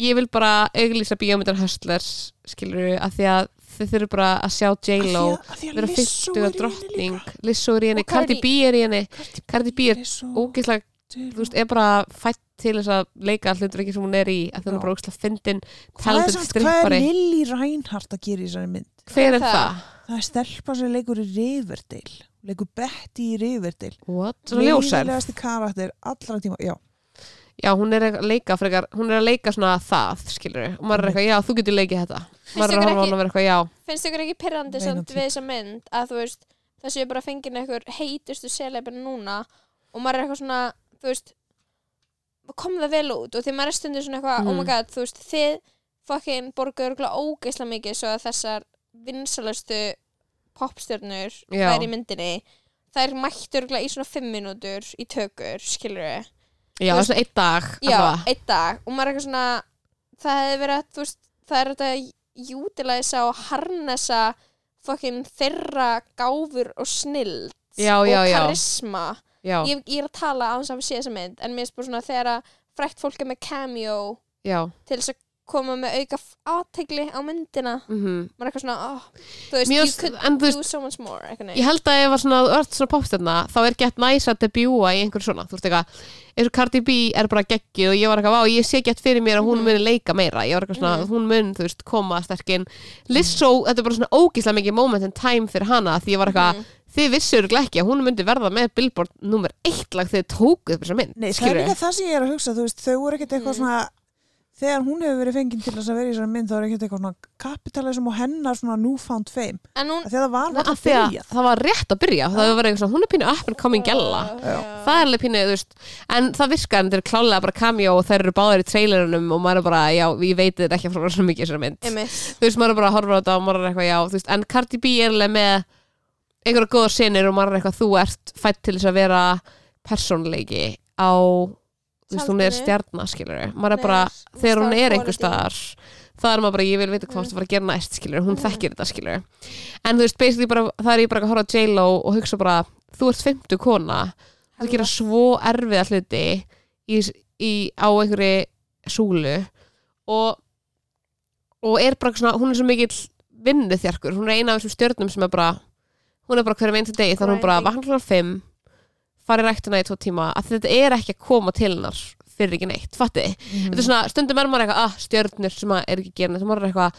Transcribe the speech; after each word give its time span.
Ég 0.00 0.16
vil 0.16 0.28
bara 0.32 0.52
auglýsa 0.72 1.16
bíómyndina 1.20 1.60
Hustlers 1.60 2.10
skilur 2.48 2.80
við, 2.88 2.94
af 3.04 3.16
því 3.18 3.26
að 3.34 3.48
þið 3.76 3.90
þurfum 3.94 4.12
bara 4.14 4.28
að 4.44 4.54
sjá 4.56 4.68
J-Lo 4.88 5.24
vera 5.74 5.88
fyrstu 5.90 6.44
að 6.44 6.56
drottning. 6.58 7.18
Lizzo 7.46 7.74
er 7.78 7.86
í 7.86 7.90
henni, 7.92 8.04
Cardi- 8.08 8.38
B 8.42 8.54
er 8.68 8.76
í 8.78 8.84
henni 8.84 9.02
Cardi 9.48 9.72
B 9.76 9.90
er 9.92 10.00
ógeðslega, 10.00 10.84
þú 11.14 11.36
veist, 11.40 11.54
er 11.56 11.68
bara 11.70 11.86
fætt 12.12 12.40
til 12.60 12.74
þess 12.76 12.90
að 12.92 13.06
leika 13.28 13.54
hlutur 13.56 13.80
ekki 13.84 13.94
sem 13.96 14.04
hún 14.04 14.16
er 14.18 14.28
í 14.28 14.40
að 14.52 14.66
það 14.66 14.74
er 14.74 14.82
bara 14.82 14.94
ógeðslega 14.96 15.22
fyndin 15.24 15.62
Hvað 16.00 16.18
er 16.20 16.34
er 16.90 17.06
Lily 17.06 17.44
Reinhardt 17.48 18.16
að 18.16 18.20
gera 18.26 18.44
í 18.44 18.48
þessari 18.50 18.72
mynd? 18.74 18.90
Hver 19.10 19.38
er 19.38 19.40
Það. 19.40 19.54
það? 19.54 19.86
Er 20.10 20.26
stelpa 20.26 20.74
sem 20.76 20.92
leikur 20.92 21.22
í 21.22 21.26
Riverdale 21.36 22.26
leikur 22.50 22.68
Betty 22.76 23.34
í 23.34 23.40
Riverdale 23.40 23.96
What? 24.08 24.52
Karakter 25.40 25.92
allra 26.02 26.40
tíma 26.40 26.56
já, 26.60 26.74
Já, 27.62 27.70
hún 27.76 27.92
er 27.92 28.02
að 28.08 28.20
leika 28.24 28.56
frekar, 28.56 28.86
hún 28.96 29.10
er 29.10 29.18
að 29.20 29.26
leika 29.26 29.52
svona 29.52 29.74
það, 29.84 30.22
skilur 30.32 30.62
við, 30.64 30.76
og 30.80 30.84
maður 30.88 31.02
er 31.04 31.08
eitthvað, 31.10 31.26
já, 31.28 31.36
þú 31.44 31.56
getur 31.58 31.74
leikið 31.76 31.98
þetta. 32.02 32.20
Maður 32.56 32.70
er 32.70 32.76
ykkur 32.76 32.80
að 32.80 32.86
horfa 32.86 32.90
á 32.90 33.00
ekki- 33.00 33.04
hana 33.04 33.16
og 33.16 33.20
vera 33.20 33.28
eitthvað, 33.30 33.44
já. 33.50 33.58
Finnst 33.90 34.06
ykkur 34.10 34.22
ekki 34.24 34.36
pyrrandi 34.44 34.78
Meina 34.80 34.86
samt 34.94 35.10
við 35.16 35.24
þessa 35.26 35.42
mynd 35.44 35.82
að 36.00 36.06
þú 36.10 36.20
veist 36.20 36.46
það 36.80 36.94
séu 36.96 37.08
bara 37.10 37.20
fengið 37.20 37.58
einhver 37.60 37.84
heitustu 37.98 38.48
selefin 38.48 39.02
núna 39.04 39.36
og 39.92 40.00
maður 40.00 40.14
er 40.14 40.24
eitthvað 40.24 40.40
svona 40.40 40.60
þú 41.02 41.10
veist 41.12 41.34
kom 42.56 42.78
það 42.80 42.90
vel 42.96 43.10
út 43.14 43.36
og 43.38 43.44
því 43.44 43.52
maður 43.54 43.70
er 43.70 43.76
stundum 43.78 44.02
svona 44.02 44.18
eitthvað, 44.20 44.46
oh 44.48 44.54
my 44.54 44.62
Mhm. 44.64 44.66
god, 44.66 44.88
þú 44.90 45.00
veist, 45.04 45.20
þið 45.30 45.60
fucking 46.10 46.52
borguðu 46.56 46.86
örugglega 46.88 47.18
ógeislega 47.20 47.70
mikið 47.70 47.94
svo 48.00 48.08
að 48.14 48.24
þessar 48.24 48.62
vinsalustu 49.06 49.94
popstjörnur 50.58 51.36
væri 51.52 51.86
í 51.86 51.90
myndinni 51.92 52.42
þær 52.96 53.14
mættu 53.14 53.60
örugglega 53.60 53.84
í 53.86 53.90
svona 53.92 54.08
fimm 54.08 54.32
mínútur 54.34 54.82
í 54.98 55.06
tökur, 55.06 55.60
skilur 55.62 56.02
við 56.02 56.26
Já, 56.80 56.94
veist- 56.96 57.10
svona 57.10 57.20
einn 57.20 57.34
dag 57.36 57.66
já, 57.82 57.96
allavega. 57.96 58.24
einn 58.32 58.46
dag 58.46 58.80
og 58.86 58.92
maður 58.96 59.06
er 59.06 59.12
eitthvað 59.14 59.26
svona 59.26 59.62
það 60.20 60.40
hefði 60.40 60.58
verið 60.64 60.76
að, 60.78 60.84
þú 60.94 61.02
veist, 61.04 61.18
það 61.50 61.60
er 61.60 61.70
þetta 61.74 61.90
jútilæsa 62.50 63.24
og 63.28 63.34
harnessa 63.50 64.20
fucking 64.86 65.24
þeirra 65.38 65.90
gáfur 66.16 66.70
og 66.76 66.86
snild 66.88 67.52
Já, 67.76 67.98
og 68.00 68.06
já, 68.08 68.20
karisma 68.32 69.04
já, 69.44 69.58
ég, 69.64 69.82
ég 69.86 69.98
er 70.02 70.08
að 70.08 70.16
tala 70.20 70.52
á 70.52 70.56
þess 70.60 70.72
að 70.74 70.80
við 70.80 70.86
séð 70.88 70.98
þessa 71.00 71.12
mynd 71.16 71.40
en 71.40 71.54
mér 71.54 71.64
finnst 71.66 71.76
bara 71.76 71.86
svona 71.88 72.02
þegar 72.08 72.30
að 72.34 72.54
frækt 72.80 73.00
fólk 73.04 73.20
er 73.20 73.28
með 73.30 73.40
cameo 73.44 73.98
já. 74.44 74.60
til 74.88 74.96
þess 75.00 75.12
að 75.12 75.20
koma 75.50 75.74
með 75.76 75.96
auka 76.00 76.18
aðtegli 76.54 77.04
á 77.12 77.18
myndina 77.26 77.74
Mm 77.90 78.28
maður 78.38 78.46
er 78.46 78.50
eitthvað 78.50 78.64
svona, 78.64 78.76
oh, 78.94 79.02
þú 79.50 79.56
veist, 79.58 79.70
Mér 79.72 79.84
you 79.84 79.92
could 80.00 80.16
en 80.24 80.38
do 80.38 80.50
so 80.62 80.80
much 80.80 80.98
more 81.02 81.20
eitthvað 81.28 81.56
Ég 81.58 81.66
held 81.66 81.82
að 81.90 82.00
ef 82.06 82.14
að 82.16 82.22
svona, 82.24 82.40
þú 82.46 82.56
ert 82.60 82.78
svona 82.78 82.92
popstjarna 82.94 83.36
þá 83.52 83.58
er 83.66 83.78
gett 83.84 83.98
næs 84.06 84.28
að 84.30 84.40
debjúa 84.46 84.94
í 84.96 85.02
einhver 85.04 85.22
svona 85.26 85.44
þú 85.50 85.58
veist 85.58 85.68
eitthvað, 85.68 86.00
eins 86.36 86.46
og 86.50 86.54
Cardi 86.60 86.80
B 86.86 86.96
er 87.14 87.28
bara 87.28 87.42
geggið 87.44 87.90
og 87.90 87.96
ég 88.00 88.08
var 88.08 88.18
eitthvað, 88.22 88.38
vá, 88.38 88.50
ég 88.54 88.64
sé 88.70 88.82
gett 88.86 89.00
fyrir 89.02 89.20
mér 89.22 89.40
að 89.42 89.48
hún 89.50 89.58
Mhm. 89.60 89.64
muni 89.64 89.84
leika 89.84 90.14
meira, 90.14 90.46
ég 90.46 90.54
var 90.54 90.66
eitthvað 90.66 90.80
svona 90.80 90.96
Mhm. 91.04 91.08
hún 91.10 91.26
mun, 91.28 91.54
þú 91.54 91.62
veist, 91.66 91.84
koma 91.84 92.20
sterkinn 92.22 92.66
Lizzo, 93.08 93.64
þetta 93.66 93.78
er 93.78 93.82
bara 93.82 93.94
svona 93.98 94.12
ógíslega 94.14 94.56
mikið 94.60 94.74
moment 94.74 95.04
in 95.04 95.12
time 95.12 95.46
fyrir 95.48 95.66
hana, 95.66 95.98
því 96.00 96.14
ég 96.14 96.18
var 96.18 96.28
eitthvað 96.32 96.54
Mhm. 96.56 96.64
þið 96.90 97.10
vissur 97.14 97.42
ekki 97.46 97.80
að 97.82 97.86
hún 97.86 98.02
myndi 98.02 98.24
verða 98.26 98.50
með 98.50 98.70
Billboard 98.74 99.10
nummer 99.22 99.50
eitt 99.64 99.94
lag 99.94 100.08
þegar 100.08 100.24
þið 100.24 100.36
tókuð 100.36 100.74
upp 100.74 100.80
þessa 100.82 100.96
mynd 100.96 101.12
Nei, 101.16 101.30
það 101.30 101.50
er 101.50 101.54
líka 101.66 101.76
það 101.78 101.92
sem 101.94 102.06
ég 102.06 102.16
er 102.16 102.22
að 102.22 102.32
hugsa, 102.32 102.54
þú 102.54 102.62
veist, 102.66 102.80
þau 102.82 102.96
voru 103.00 103.14
ekkert 103.18 103.32
eitthvað 103.38 103.54
Mm. 103.54 103.60
svona 103.60 103.88
þegar 104.60 104.82
hún 104.84 105.00
hefur 105.04 105.18
verið 105.22 105.36
fenginn 105.38 105.62
til 105.64 105.72
þess 105.74 105.88
að 105.90 105.96
vera 105.98 106.08
í 106.08 106.12
þessari 106.12 106.30
mynd 106.34 106.50
þá 106.50 106.54
er 106.58 106.64
ekkert 106.66 106.82
eitthvað 106.84 107.00
svona 107.00 107.14
kapitalism 107.40 108.08
og 108.10 108.16
hennar 108.18 108.58
svona 108.58 108.76
newfound 108.80 109.30
fame, 109.32 109.58
en 109.80 109.92
hún 109.92 110.04
af 110.04 110.10
því 110.12 110.18
að 110.20 110.24
það 110.26 110.34
var 110.36 110.50
því 110.52 110.74
að 110.74 110.82
byrjað. 110.84 111.26
það 111.30 111.46
var 111.48 111.62
rétt 111.66 111.94
að 111.94 112.00
byrja. 112.04 112.28
Það 112.34 112.52
var 112.58 112.68
eitthvað 112.68 112.82
svona, 112.84 112.94
hún 112.94 113.06
er 113.06 113.10
pínu 113.14 113.28
up 113.32 113.48
and 113.50 113.58
coming 113.62 113.86
gælla 113.88 114.20
Já. 114.44 114.58
það 114.84 114.92
er 115.00 115.06
alveg 115.08 115.24
pínu, 115.24 115.42
þú 115.48 115.54
veist 115.56 115.74
en 116.18 116.30
það 116.36 116.52
virkar, 116.54 116.84
en 116.84 116.90
þetta 116.90 117.00
er 117.00 117.06
klálega 117.10 117.44
bara 117.46 117.56
cameo 117.60 117.96
og 117.96 118.04
þær 118.10 118.24
eru 118.26 118.34
báðar 118.36 118.64
í 118.64 118.68
trailerinum 118.70 119.32
og 119.36 119.42
maður 119.46 119.62
er 119.62 119.66
bara, 119.70 119.82
já, 119.96 120.06
ég 120.28 120.36
veit 120.38 120.56
þetta 120.60 120.76
ekki 120.78 120.92
frá 120.94 121.08
svo 121.10 121.24
mikið 121.30 121.46
þessari 121.46 121.62
mynd. 121.64 121.80
Einmitt. 121.88 122.20
þú 122.40 122.44
veist, 122.46 122.60
maður 122.60 122.74
er 122.74 122.80
bara 122.82 122.90
að 122.92 122.96
horfa 122.98 123.16
á 123.16 123.18
þetta 123.20 123.36
og 123.40 123.46
maður 123.48 123.60
er 123.64 123.70
eitthvað, 123.70 123.88
já, 123.88 123.98
þú 124.10 124.18
veist, 124.18 124.30
en 124.36 124.44
Cardi 124.54 124.80
B 124.84 124.92
er 125.00 125.14
alveg 125.14 125.32
með 125.38 125.64
einhverja 126.44 126.72
góða 126.72 126.92
sinir 126.94 127.26
og 127.28 127.34
maður 127.36 127.52
er 127.56 127.60
eitthvað, 127.60 127.78
þú 127.80 127.88
ert 128.00 128.34
fætt 128.40 128.60
til 128.64 128.76
þess 128.76 128.88
að 128.90 128.96
vera 129.00 129.22
persónleiki 129.88 130.64
á, 131.00 131.10
þú 132.10 132.16
veist, 132.18 132.28
hún 132.28 132.40
er 132.44 132.50
stjarnar, 132.54 133.06
skilur 133.10 133.52
maður 133.54 133.76
er 133.78 133.82
bara, 133.84 134.00
þegar 134.40 134.62
hún 134.64 134.74
er 134.76 134.90
einhver 134.96 135.14
staðar 135.16 135.54
það 136.20 136.34
er 136.34 136.42
maður 136.44 136.52
bara, 136.58 136.64
ég 136.68 136.78
vil 136.82 136.90
vita 136.90 137.06
hvað 137.06 137.20
Mm. 137.22 137.28
þú 137.30 137.34
fara 137.38 137.46
að 137.46 137.52
gera 137.54 137.66
næst, 137.70 137.94
skilur 137.96 138.20
hún 138.26 138.36
Mm. 138.36 138.42
þekkir 138.44 138.74
þetta, 138.74 138.86
skilur 138.90 139.22
en 139.84 139.96
þú 139.96 140.02
veist, 140.04 140.18
basically 140.18 140.46
bara, 140.46 140.64
það 140.82 140.92
er 140.92 140.98
ég 141.06 141.08
bara 141.08 141.20
að 141.20 141.28
horfa 141.30 141.44
á 141.46 141.52
J-Lo 141.54 141.86
og 142.04 142.14
hugsa 142.18 142.36
bara, 142.38 142.64
þú 142.98 143.08
ert 143.08 143.22
50 143.24 143.58
kona. 143.58 144.12
Þú 144.60 144.68
gera 144.70 144.84
svo 144.84 145.38
erfiða 145.40 145.86
hluti 145.88 146.44
í, 146.90 146.98
í, 147.40 147.70
á 147.78 147.88
einhverju 147.88 148.44
súlu 148.88 149.46
og 150.08 150.36
og 151.62 151.80
er 151.80 151.94
bara 151.96 152.12
svona, 152.12 152.36
hún 152.38 152.50
er 152.50 152.54
svo 152.56 152.64
mikill 152.64 153.08
vinnuþjarkur, 153.44 154.12
hún 154.16 154.28
er 154.28 154.40
eina 154.40 154.54
af 154.54 154.60
þessum 154.62 154.74
stjörnum 154.76 155.10
sem 155.10 155.22
er 155.22 155.28
bara, 155.28 155.60
hún 156.28 156.38
er 156.38 156.42
bara 156.44 156.54
hverjum 156.54 156.76
einstu 156.76 156.92
degi 156.96 157.16
þannig 157.16 157.36
hún 157.38 157.40
bara 157.40 157.60
Grinding. 157.60 157.84
vakna 157.88 158.40
5 159.30 159.32
fari 159.32 159.46
ræktina 159.46 159.78
í 159.80 159.86
tvo 159.86 159.96
tíma 159.96 160.32
að 160.34 160.50
þetta 160.56 160.72
er 160.80 160.96
ekki 160.98 161.14
að 161.14 161.22
koma 161.30 161.52
til 161.54 161.70
hennar 161.76 162.00
fyrir 162.40 162.56
ekki 162.56 162.66
neitt, 162.70 162.94
fatti 162.96 163.24
Mhm. 163.36 163.70
þetta 163.70 163.78
er 163.78 163.84
svona, 163.86 164.08
stundum 164.08 164.38
er 164.40 164.46
maður 164.48 164.62
eitthvað, 164.64 164.84
ah, 164.84 164.94
stjörnur 164.98 165.52
sem 165.52 165.72
er 165.76 165.96
ekki 166.00 166.12
að 166.12 166.14
gera 166.20 166.32
neitt, 166.32 166.46
maður 166.48 166.62
er 166.64 166.72
eitthvað 166.72 166.92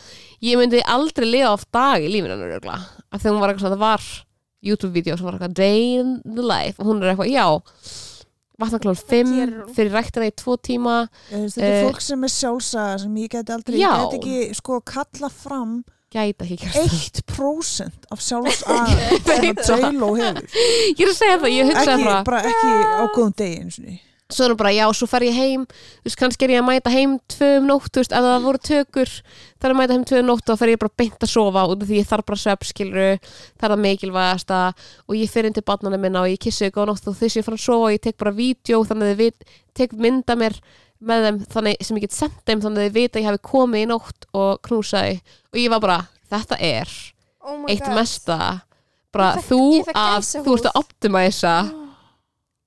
ég 0.48 0.58
myndi 0.62 0.82
aldrei 0.86 1.26
lifa 1.32 1.54
af 1.54 1.66
dag 1.74 2.02
í 2.06 2.10
lífinu 2.14 2.36
hennar 2.36 2.52
örugglega. 2.60 2.82
af 3.12 3.22
því 3.22 3.26
að 3.26 3.34
hún 3.34 3.40
var 3.42 3.50
eitthvað 3.50 3.66
svona, 3.66 3.76
það 3.76 3.86
var 3.88 4.02
YouTube-vídeó 4.64 5.18
sem 5.18 5.26
var 5.26 5.34
eitthvað 5.40 5.54
day 5.58 5.96
in 5.98 6.22
the 6.36 6.42
life 6.46 6.78
og 6.80 6.86
hún 6.86 7.02
er 7.04 7.16
eitthvað, 7.16 7.32
já 7.34 7.48
vakna 8.62 8.78
klokkan 8.80 9.02
5, 9.10 9.32
gerir 9.34 9.66
hún? 9.66 9.74
fyrir 9.74 9.92
ræktina 9.92 10.28
í 10.30 10.36
tvo 10.38 10.56
tíma 10.62 11.10
Ég 11.32 11.42
veist, 11.42 11.58
Þetta 11.58 11.66
er 11.66 11.82
Eh, 11.82 11.90
fólk 11.90 12.02
sem 12.02 12.24
er 12.24 12.28
sjálfsaga 12.30 13.00
sem 13.02 13.16
ég 13.16 13.30
geti 13.34 13.50
aldrei, 13.56 13.80
Já. 13.80 13.90
ég 13.90 14.12
geti 14.12 14.20
ekki 14.22 14.56
sko 14.56 14.80
kalla 14.86 15.30
fram 15.30 15.84
gæta 16.12 16.46
ekki 16.46 16.60
gert 16.62 17.22
1% 17.24 18.08
af 18.12 18.24
sjálfsaga 18.28 18.86
sem 19.66 19.84
að 19.88 19.90
J-Lo 19.90 20.14
hefur. 20.20 20.48
Ég 20.92 21.04
er 21.06 21.12
að 21.12 21.18
segja 21.18 21.42
það, 21.42 21.52
ég 21.56 21.70
hugsaði 21.72 22.08
ekki, 22.08 22.24
bara 22.30 22.46
ekki 22.52 22.72
á 22.72 23.04
góðum 23.16 23.36
degi 23.42 23.60
eins 23.64 23.78
og 23.82 23.86
niður 23.90 24.08
svo 24.32 24.46
er 24.46 24.54
hún 24.54 24.60
bara, 24.60 24.72
já, 24.74 24.86
svo 24.96 25.08
fer 25.10 25.26
ég 25.28 25.36
heim. 25.36 25.64
Þú 26.02 26.08
veist, 26.08 26.18
kannski 26.20 26.48
er 26.48 26.54
ég 26.56 26.62
að 26.62 26.68
mæta 26.70 26.94
heim 26.94 27.18
tvö 27.32 27.50
um 27.60 27.68
nótt 27.70 27.92
þú 27.92 28.04
veist, 28.04 28.14
ef 28.16 28.26
það 28.26 28.46
voru 28.46 28.62
tökur. 28.68 29.14
Það 29.60 29.68
er 29.68 29.74
að 29.74 29.80
mæta 29.80 29.96
heim 29.96 30.06
tvö 30.08 30.22
um 30.22 30.30
nótt 30.30 30.44
og 30.44 30.52
þá 30.56 30.62
fer 30.62 30.72
ég 30.72 30.82
bara 30.82 30.96
beint 31.02 31.26
að 31.26 31.32
sofa 31.32 31.66
út 31.68 31.84
af 31.84 31.90
því 31.90 32.00
ég 32.00 32.10
þarf 32.12 32.28
bara 32.30 32.42
svepp, 32.44 32.68
skiluru 32.68 33.08
það 33.22 33.68
er 33.68 33.74
það 33.74 33.84
mikilvægasta. 33.86 34.62
Og 35.08 35.18
ég 35.20 35.34
fer 35.34 35.50
inn 35.50 35.58
til 35.58 35.66
barnana 35.68 36.00
minna 36.02 36.24
og 36.24 36.32
ég 36.32 36.42
kissi 36.42 36.70
þau 36.70 36.78
góða 36.78 36.88
nótt 36.92 37.12
og 37.12 37.18
þess 37.20 37.36
að 37.36 37.42
ég 37.42 37.50
fara 37.50 37.60
að 37.60 37.66
sofa 37.66 37.90
og 37.90 37.96
ég 37.96 38.06
tek 38.08 38.20
bara 38.22 38.36
vídeo 38.38 38.84
þannig 38.88 39.14
að 39.16 39.26
vit, 39.26 39.52
tek 39.78 39.98
mynda 40.00 40.38
mér 40.40 40.58
með 41.02 41.26
þeim 41.28 41.38
þannig 41.56 41.86
sem 41.88 41.98
ég 41.98 42.06
get 42.08 42.16
sendt 42.18 42.42
þeim 42.46 42.62
þannig 42.64 42.82
að 42.82 42.88
þið 42.90 42.98
vita 43.00 43.18
að 43.18 43.24
ég 43.24 43.30
hafi 43.32 43.44
komið 43.52 43.84
í 43.86 43.90
nótt 43.92 44.28
og 44.38 44.62
knúsaði. 44.68 45.16
Og 45.52 45.60
ég 45.62 45.72
var 45.74 45.82
bara, 45.84 46.00
þetta 46.32 46.60
er 46.62 46.92
oh 47.42 47.66
eitt 47.70 47.86
God. 47.86 47.96
mesta. 47.98 48.38
Bara 49.12 49.32
fekk- 49.36 49.50
þú 49.50 49.62
að 49.92 50.28
þú 50.46 50.54
ert 50.58 50.68
að 50.72 50.78
optimæsa 50.86 51.56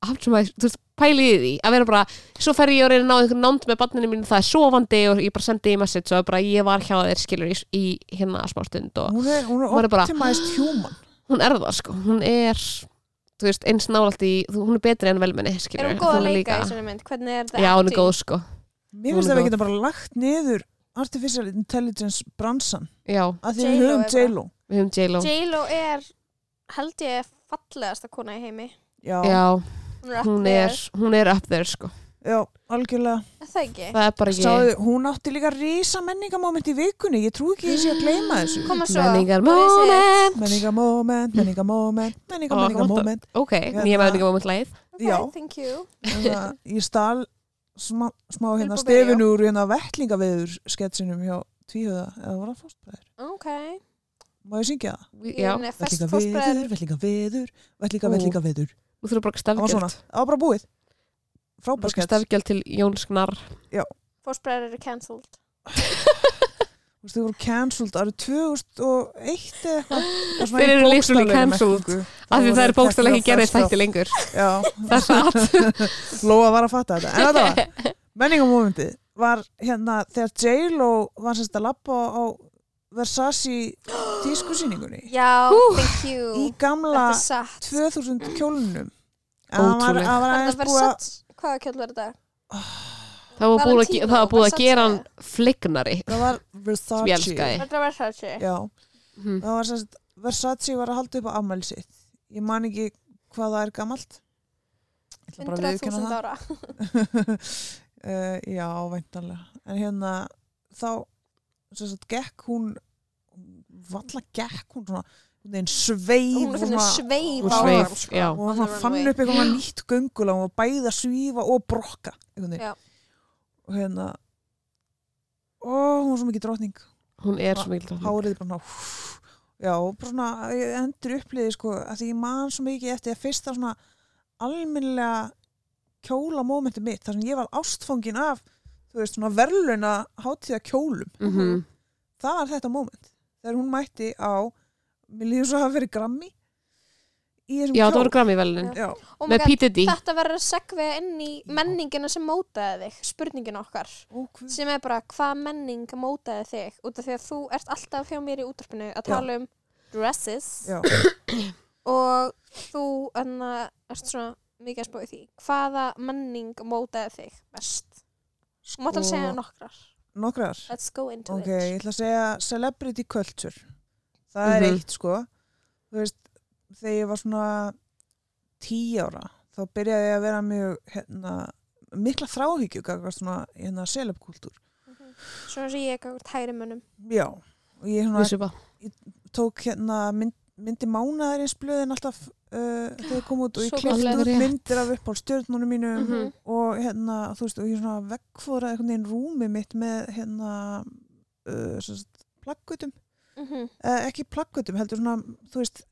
optimæsa, 0.05 0.53
þú 0.61 0.67
veist, 0.69 0.81
pæli 1.01 1.25
í 1.27 1.37
því 1.43 1.53
að 1.67 1.75
vera 1.75 1.87
bara, 1.89 2.03
svo 2.39 2.53
fer 2.55 2.71
ég 2.75 2.85
að 2.87 2.93
reyna 2.93 3.05
að 3.05 3.09
ná 3.09 3.15
einhvern 3.25 3.41
nánd 3.43 3.65
með 3.71 3.79
barninu 3.81 4.11
mínu, 4.13 4.27
það 4.29 4.41
er 4.43 4.47
sofandi 4.47 5.01
og 5.11 5.23
ég 5.25 5.33
bara 5.35 5.47
sendi 5.49 5.73
í 5.75 5.79
message 5.81 6.15
og 6.15 6.27
bara 6.29 6.43
ég 6.45 6.67
var 6.69 6.85
hjá 6.87 6.99
þér 7.01 7.23
skilur 7.23 7.51
í, 7.51 7.57
í 7.75 7.85
hérna 8.21 8.45
smástund 8.51 9.01
og 9.03 9.17
hún 9.17 9.27
er, 9.27 9.43
hún 9.49 9.65
er 9.67 9.89
er 9.89 9.91
bara- 9.91 10.05
optimized 10.07 10.53
human. 10.59 10.95
hún 11.33 11.43
er 11.43 11.57
það 11.59 11.75
sko, 11.81 11.97
hún 12.05 12.21
er 12.23 12.61
þú 13.41 13.49
veist, 13.49 13.67
eins 13.71 13.89
nálægt 13.91 14.25
í, 14.27 14.35
hún 14.55 14.77
er 14.77 14.83
betri 14.85 15.11
en 15.11 15.23
velmenni 15.23 15.55
er 15.55 15.63
skilur, 15.63 15.91
hún 15.91 16.03
góð 16.03 16.19
að 16.19 16.29
leika 16.29 16.61
í 16.61 16.69
svona 16.69 16.85
mynd? 16.87 17.03
Hvernig 17.09 17.41
er 17.41 17.51
það 17.51 17.67
já, 17.67 17.71
hún 17.75 17.91
er 17.91 17.99
góð 17.99 18.13
sko. 18.21 18.41
Mér 18.95 19.17
finnst 19.19 19.31
er 19.31 19.35
að 19.35 19.41
við 19.41 19.49
getum 19.49 19.65
bara 19.65 19.81
lagt 19.89 20.19
niður 20.19 20.67
artificial 21.05 21.47
intelligence 21.51 22.23
bransan. 22.39 22.87
Já, 23.11 23.25
að 23.43 23.59
því 23.59 23.67
við 23.71 23.83
höfum 23.83 24.05
er 24.05 24.15
J-Lo. 24.15 24.45
Við 24.71 24.81
höfum 24.81 24.93
J-Lo. 24.95 25.25
J-Lo 25.27 25.65
er 25.75 26.07
held 26.77 27.05
ég 27.09 27.33
fallegasta 27.51 28.11
kona 28.13 28.39
í 28.39 28.45
heimi. 28.45 28.71
Já, 29.05 29.19
já, 29.27 29.45
hún 30.05 30.15
er, 30.15 30.21
up 30.21 30.31
hún 30.31 30.47
there. 30.47 30.71
er, 30.71 30.81
hún 31.03 31.19
er 31.19 31.33
up 31.35 31.51
there 31.51 31.69
sko 31.69 31.91
já, 32.25 32.39
algjörlega. 32.75 33.23
Er 33.45 33.49
það 33.53 33.63
ekki? 33.67 33.89
Það 33.95 34.07
er 34.09 34.15
bara 34.19 34.33
ekki 34.35 34.45
Sáðu, 34.47 34.75
hún 34.85 35.09
átti 35.11 35.33
líka 35.35 35.51
rísa 35.55 36.01
menningamoment 36.05 36.71
í 36.71 36.75
vikunni. 36.79 37.21
Ég 37.27 37.35
trú 37.37 37.51
ekki 37.55 37.69
að 37.69 37.75
ég 37.75 37.83
sé 37.85 37.93
að 37.93 38.01
gleyma 38.05 38.39
þessu. 38.43 38.63
Koma 38.69 38.87
svo. 38.89 39.05
Menningar 39.05 39.45
what 39.45 39.61
is 39.61 39.77
it? 39.77 39.85
moment 39.95 40.41
menningamoment, 40.45 41.35
menningamoment 41.39 42.17
menninga, 42.33 42.55
Ó, 42.55 42.59
menningamoment 42.65 43.27
ok, 43.35 43.53
Hérna- 43.53 43.85
nýja 43.87 43.99
menningar 44.03 44.29
moment 44.31 44.45
leið 44.51 44.69
ok, 44.95 45.01
Já. 45.05 45.17
thank 45.33 45.57
you. 45.59 45.87
Þannig 46.03 46.35
að 46.35 46.77
ég 46.79 46.83
stál 46.89 47.25
smá, 47.77 48.09
smá 48.31 48.49
hérna 48.59 48.77
byrjó. 48.77 48.85
stefin 48.85 49.25
úr 49.27 49.39
hérna 49.45 49.67
vettlingaveður 49.69 50.59
sketsinum 50.67 51.21
hjá 51.27 51.43
tvíhöða. 51.71 52.07
Eða 52.23 52.39
var 52.39 52.49
það 52.55 52.63
fórstbræður 52.63 53.35
ok. 53.35 53.49
Má 54.45 54.59
ég 54.61 54.67
syngja 54.69 54.93
það? 54.93 55.05
Ég 55.25 55.37
já, 55.41 55.53
er 55.55 55.61
með 55.63 55.73
fest 55.73 55.81
Vettlingaveður, 55.81 56.15
fósbræður 56.15 56.69
vettlingaveður 56.75 57.49
vettlinga, 57.81 58.09
Ú. 58.09 58.13
vettlingaveður 58.15 58.73
þú 59.05 59.09
þurfum 59.09 59.25
bara 59.25 59.41
það 59.45 59.61
var 59.61 59.73
svona, 59.73 59.89
stafgjöld 59.89 60.13
það 60.13 60.21
var 60.21 60.27
bara 60.31 60.43
búið 60.45 60.65
frábær 61.63 61.85
bara 61.85 61.95
skets 61.95 62.11
stafgjöld 62.11 62.49
til 62.49 62.63
Jóns 62.67 63.07
Gnar 63.11 63.37
fósbræður 64.25 64.71
eru 64.71 64.81
cancelled. 64.81 65.39
Þú 65.69 67.05
veist, 67.05 67.17
þau 67.17 67.25
voru 67.27 67.37
cancelled 67.43 67.97
árið 68.01 68.15
2001 68.25 69.67
eða 69.69 69.81
eitthvað. 69.85 70.55
Þeir 70.55 70.73
eru 70.73 70.87
bókstaflegri 70.89 71.37
cancelled. 71.37 71.91
af 72.31 72.47
því 72.47 72.55
það 72.55 72.63
er 72.65 72.75
bókstæðlega 72.79 73.19
teknir 73.19 73.19
ekki 73.19 73.31
gerðið 73.31 73.53
þætti 73.53 73.81
lengur. 73.81 74.13
Já, 74.33 74.49
það 74.89 74.97
er 74.97 75.05
satt. 75.05 75.83
Lóa 76.31 76.49
var 76.55 76.69
að 76.69 76.73
fatta 76.73 77.01
þetta. 77.03 77.13
En 77.13 77.29
þetta 77.29 77.45
var, 77.45 77.93
menningamomentið 78.23 78.97
var 79.25 79.45
hérna 79.61 80.01
þegar 80.15 80.35
J-Lo 80.41 80.91
var 81.27 81.39
sérst 81.39 81.61
að 81.61 81.67
lappa 81.69 82.01
á 82.17 82.25
Versace 82.95 83.75
tískusýningunni. 84.25 85.03
Já, 85.19 85.51
thank 85.77 86.09
you. 86.09 86.33
Í 86.41 86.49
gamla 86.57 87.11
þetta 87.11 87.13
er 87.13 87.21
satt. 87.21 87.69
2000 87.69 88.39
kjólnum. 88.39 88.89
En 89.55 89.61
hann 89.61 89.83
var, 89.83 90.01
aðeins 90.01 90.57
búið 90.59 90.81
að 90.87 91.11
hvaða 91.45 91.61
kjöld 91.67 91.79
var 91.83 91.93
þetta? 91.95 92.09
það 93.35 93.51
var 93.51 93.61
búið 93.65 93.81
að, 93.83 93.89
ge- 93.91 94.01
Valentino, 94.01 94.07
það 94.11 94.21
var 94.23 94.29
búið 94.33 94.45
að 94.45 94.51
Versace. 94.51 94.63
gera 94.65 94.83
hann 94.89 94.99
flignari 95.29 95.95
það 96.09 96.21
var 96.25 96.37
sem 96.39 96.51
ég 96.55 96.67
Versace 96.69 97.15
elskaði 97.19 97.59
Var 97.59 97.67
þetta 97.67 97.81
Versace? 97.85 98.35
Já, 98.41 98.55
Mhm. 99.17 99.41
það 99.45 99.55
var 99.59 99.65
sérst 99.71 99.97
Versace 100.25 100.77
var 100.79 100.89
að 100.93 100.99
halda 101.01 101.19
upp 101.19 101.27
á 101.27 101.33
afmæli 101.41 101.65
sitt. 101.67 101.97
Ég 102.35 102.43
man 102.43 102.65
ekki 102.69 102.91
hvað 103.35 103.51
það 103.55 103.63
er 103.67 103.71
gamalt. 103.75 104.21
Ég 105.25 105.35
ætla 105.35 105.45
bara 105.45 105.57
að 105.57 105.65
viðurkenna 105.65 105.99
100.000 105.99 106.11
það 106.11 106.19
ára. 106.21 106.35
Uh, 108.05 108.39
já, 108.59 108.69
væntanlega. 108.93 109.47
En 109.67 109.79
hérna 109.81 110.13
þá 110.77 111.05
sem 111.75 111.89
sagt, 111.91 112.07
gekk 112.09 112.45
hún 112.47 112.75
valla 113.91 114.21
gekk 114.37 114.77
hún 114.77 114.85
svona 114.87 115.03
sveif 115.69 116.37
hún 116.39 116.49
og 116.49 116.55
er 116.55 116.59
fyrir 116.59 116.71
svona- 116.73 116.93
sveif 116.97 117.45
sveif, 117.61 117.97
sko. 117.99 118.17
og 118.41 118.57
hann 118.57 118.69
fann 118.81 118.95
upp 119.09 119.19
eitthvað 119.19 119.51
nýtt 119.55 119.85
göngula 119.91 120.33
og 120.45 120.55
að 120.89 120.97
svífa 120.97 121.43
og 121.45 121.67
brokka 121.69 122.13
og 123.69 123.75
hérna 123.75 124.15
ó, 125.65 125.73
hún 126.03 126.11
var 126.11 126.19
svo 126.19 126.27
mikið 126.31 126.45
drotning 126.47 126.75
hún 127.25 127.39
er 127.41 127.55
svo 127.57 127.69
mikil 127.73 127.89
tótt 127.89 128.03
hárið 128.05 128.39
bara 128.39 128.59
já, 129.61 129.75
bara 129.99 130.11
svona 130.11 130.29
ég 130.53 130.75
endur 130.81 131.17
uppliði 131.21 131.53
sko 131.53 131.73
að 131.77 131.97
því 132.01 132.09
ég 132.13 132.17
man 132.25 132.51
svo 132.51 132.65
mikið 132.67 132.93
eftir 132.97 133.13
að 133.15 133.23
fyrsta 133.25 133.55
svona 133.55 133.75
almennilega 134.41 135.31
kjóla 136.05 136.43
mómenti 136.45 136.83
mitt 136.85 137.05
þar 137.05 137.15
sem 137.17 137.29
ég 137.31 137.37
var 137.39 137.49
ástfangin 137.53 138.17
af 138.21 138.43
þú 138.93 139.01
veist 139.01 139.15
svona 139.17 139.31
verðluna 139.33 139.95
hátíða 140.25 140.61
kjólum 140.61 141.11
Mhm. 141.21 141.65
það 142.21 142.37
var 142.41 142.47
þetta 142.53 142.71
móment 142.71 143.11
þegar 143.43 143.57
hún 143.61 143.71
mætti 143.73 144.13
á 144.19 144.53
mér 145.19 145.31
líður 145.31 145.51
svo 145.51 145.61
að 145.61 145.65
hafa 145.67 145.77
verið 145.79 145.93
grammi 145.97 146.31
í 147.45 147.59
þessum 147.61 147.77
já, 147.77 147.83
það 147.85 147.91
kjól 147.93 147.99
voru 148.01 148.13
grammi 148.15 148.37
velin 148.39 148.71
já, 148.73 148.87
Oh 149.19 149.29
með 149.29 149.43
God, 149.43 149.47
P. 149.47 149.57
Diddy 149.65 149.85
þetta 149.89 150.15
verður 150.17 150.39
að 150.39 150.45
segja 150.47 150.87
inn 151.01 151.11
í 151.21 151.33
menningina 151.59 152.09
sem 152.13 152.25
mótaði 152.25 152.89
þig 152.89 153.11
spurningin 153.11 153.59
okkar 153.61 153.91
hvað 154.15 154.47
sem 154.55 154.71
er 154.73 154.81
bara 154.85 155.03
hvað 155.13 155.43
menning 155.43 155.99
mótaði 156.01 156.47
þig 156.53 156.79
út 156.89 157.03
af 157.03 157.09
því 157.09 157.19
að 157.19 157.27
þú 157.27 157.41
ert 157.59 157.75
alltaf 157.77 158.15
hjá 158.15 158.21
mér 158.25 158.45
í 158.45 158.49
útarpinu 158.49 158.89
að 158.95 159.11
tala 159.11 159.37
um 159.43 159.45
dresses 159.93 160.49
já, 160.71 160.81
og 161.97 162.33
þú 162.71 162.87
enna 163.21 163.53
ert 163.93 164.09
svona 164.09 164.33
mikið 164.65 164.97
að 164.97 165.05
í 165.05 165.11
því 165.11 165.23
hvaða 165.45 165.89
menning 166.01 166.65
mótaði 166.65 167.13
þig 167.19 167.43
best? 167.53 168.05
Þú 168.65 168.87
mátt 168.87 168.97
alveg 168.97 169.11
segja 169.11 169.33
nokkrar. 169.37 169.81
Nokkrar? 170.17 170.61
Let's 170.71 170.89
go 170.95 171.11
into 171.13 171.35
ok, 171.37 171.51
ég 171.51 171.75
it 171.75 171.83
ætla 171.83 171.93
að 171.93 171.99
segja 171.99 172.27
celebrity 172.41 173.05
culture 173.05 173.74
það 174.35 174.51
er 174.57 174.61
Mhm. 174.63 174.75
eitt 174.75 174.91
sko 174.91 175.15
þú 175.93 176.01
veist, 176.01 176.17
þegar 176.81 176.99
ég 177.01 177.09
var 177.09 177.17
svona 177.17 177.73
tíu 178.65 179.01
ára 179.07 179.25
þá 179.55 179.67
byrjaði 179.75 180.07
ég 180.11 180.17
að 180.19 180.25
vera 180.27 180.43
mjög 180.43 180.77
hérna, 180.95 181.33
mikla 181.95 182.27
þráhyggju 182.27 182.83
svona 183.15 183.47
hérna 183.55 183.85
selebkultúr 183.87 184.55
svona 185.49 185.71
sem 185.71 185.81
ég 185.81 186.01
gafur 186.03 186.25
hægri 186.33 186.53
mönnum 186.57 186.81
já, 187.11 187.27
og 187.29 187.87
ég 187.87 188.05
svona 188.09 188.19
Vissu 188.25 188.39
bara. 188.39 188.53
tók 189.33 189.63
hérna 189.67 190.13
mynd, 190.13 190.33
myndi 190.59 190.87
mánaðarins 190.87 191.55
blöðin 191.59 191.91
alltaf 191.95 192.19
uh, 192.55 192.91
þegar 192.99 193.17
ég 193.21 193.25
kom 193.27 193.41
út 193.47 193.57
og 193.59 193.65
ég 193.65 193.71
Rétt. 194.27 194.39
myndir 194.43 194.79
af 194.79 194.91
upp 194.95 195.09
á 195.11 195.13
stjörnunum 195.15 195.69
mínum 195.71 196.05
Mhm. 196.07 196.33
og 196.47 196.77
hérna, 196.79 197.17
þú 197.35 197.41
veist, 197.47 197.59
og 197.59 197.67
ég 197.67 197.79
svona 197.79 198.09
veggfóra 198.11 198.71
einhvern 198.73 198.89
veginn 198.89 199.07
rúmi 199.11 199.49
mitt 199.51 199.75
með 199.75 200.11
hérna 200.15 200.85
uh, 201.47 201.81
sem 201.81 201.97
plaggutum 203.35 203.45
Mhm. 203.45 203.69
uh, 203.85 204.01
ekki 204.09 204.25
plaggutum, 204.31 204.77
heldur 204.79 204.97
svona 205.01 205.17
þú 205.51 205.61
veist 205.63 205.83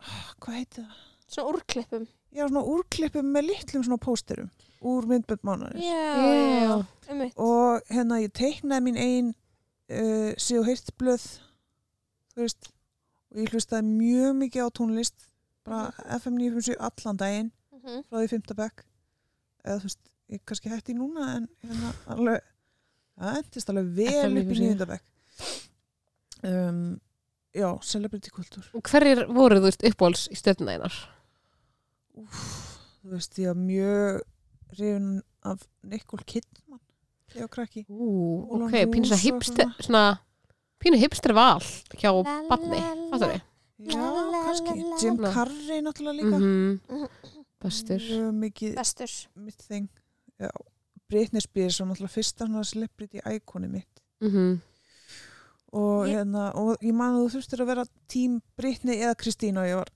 ah, 0.00 0.34
hvað 0.40 0.54
heitir 0.60 0.84
það? 0.84 0.96
svona 1.30 1.52
úrklippum 1.54 2.06
Já, 2.32 2.44
svona 2.46 2.62
úrklippum 2.62 3.30
með 3.34 3.46
litlum 3.48 3.82
svona 3.84 3.98
pósterum 3.98 4.50
úr 4.80 5.06
myndbönd 5.10 5.42
mánaðarins 5.44 5.84
já, 5.84 6.02
Já. 6.16 6.66
já, 6.66 6.86
um 7.10 7.22
og 7.36 7.82
hérna 7.90 8.20
ég 8.22 8.32
teiknaði 8.32 8.84
mín 8.86 8.96
ein 8.98 9.32
uh, 9.90 10.32
sé 10.38 10.58
og 10.58 10.66
heirt 10.70 10.92
blöð 10.98 11.24
þú 12.34 12.44
veist 12.46 12.70
og 13.30 13.38
ég 13.42 13.50
hlustaði 13.52 13.90
mjög 13.90 14.36
mikið 14.44 14.64
á 14.66 14.68
tónlist 14.78 15.26
bara 15.66 15.90
FM 16.18 16.38
957 16.38 16.76
allan 16.78 17.16
daginn 17.16 17.50
Mhm. 17.80 18.02
frá 18.10 18.16
því 18.20 18.28
fymta 18.28 18.54
bekk 18.54 18.84
eða 19.64 19.78
þú 19.80 19.82
veist, 19.88 20.00
ég 20.30 20.40
kannski 20.46 20.68
hætti 20.70 20.94
núna 20.94 21.36
en 21.36 21.48
hérna 21.64 21.92
alveg 22.06 22.40
það 23.20 23.36
endist 23.42 23.70
alveg 23.70 23.86
vel 23.96 24.08
upp 24.08 24.50
í 24.50 24.54
957. 24.54 24.60
nýjunda 24.60 24.86
bekk 24.86 25.04
um, 26.44 27.00
já, 27.54 27.68
celebrity 27.82 28.30
kultúr 28.30 28.64
Og 28.74 28.82
hverjir 28.82 29.26
voru 29.28 29.58
þú 29.60 29.66
veist 29.68 29.82
uppbóls 29.90 30.28
í 30.30 30.36
stöðuna 30.38 30.76
einar 30.78 30.94
þú 33.00 33.14
veist, 33.14 33.38
ég 33.40 33.50
var 33.50 33.58
mjög 33.58 34.20
hrifin 34.74 35.10
af 35.46 35.62
Nicole 35.88 36.24
Kidman 36.28 36.80
þegar 37.30 37.40
ég 37.40 37.46
var 37.46 37.52
krakki 37.54 37.84
Ú, 37.88 38.08
ok, 38.58 38.74
pínu 38.92 39.08
svona 39.08 39.22
hipster 39.24 39.70
svona. 39.80 40.02
pínu 40.82 40.98
hipster 41.00 41.34
val 41.36 41.62
hjá 41.96 42.10
barni, 42.48 42.80
fattur 43.12 43.32
við? 43.34 43.40
já, 43.90 44.08
kannski. 44.44 44.74
Jim. 45.00 45.16
Carrey 45.32 45.80
náttúrulega 45.84 46.18
líka 46.20 46.38
Mhm. 46.38 47.08
Bestur 47.60 48.00
mjög 48.00 48.34
mikið 48.40 48.74
bestur 48.76 49.10
mitt 49.36 49.62
þing 49.68 49.88
já, 50.40 50.50
Britney 51.08 51.40
Spears 51.40 51.80
var 51.80 51.88
náttúrulega 51.90 52.14
fyrsta 52.14 52.46
celebrity 52.64 53.20
íkoni 53.20 53.68
mitt 53.68 54.00
Mhm. 54.20 54.60
Og 55.72 56.06
Ég- 56.08 56.16
hérna, 56.18 56.50
og 56.54 56.76
ég 56.82 56.92
man 56.94 57.14
að 57.16 57.24
þú 57.26 57.30
þurftir 57.36 57.60
að 57.64 57.66
vera 57.66 57.84
tím 58.08 58.40
Britney 58.58 58.96
eða 59.04 59.14
Kristína 59.20 59.62
og 59.62 59.68
ég 59.70 59.76
var 59.76 59.90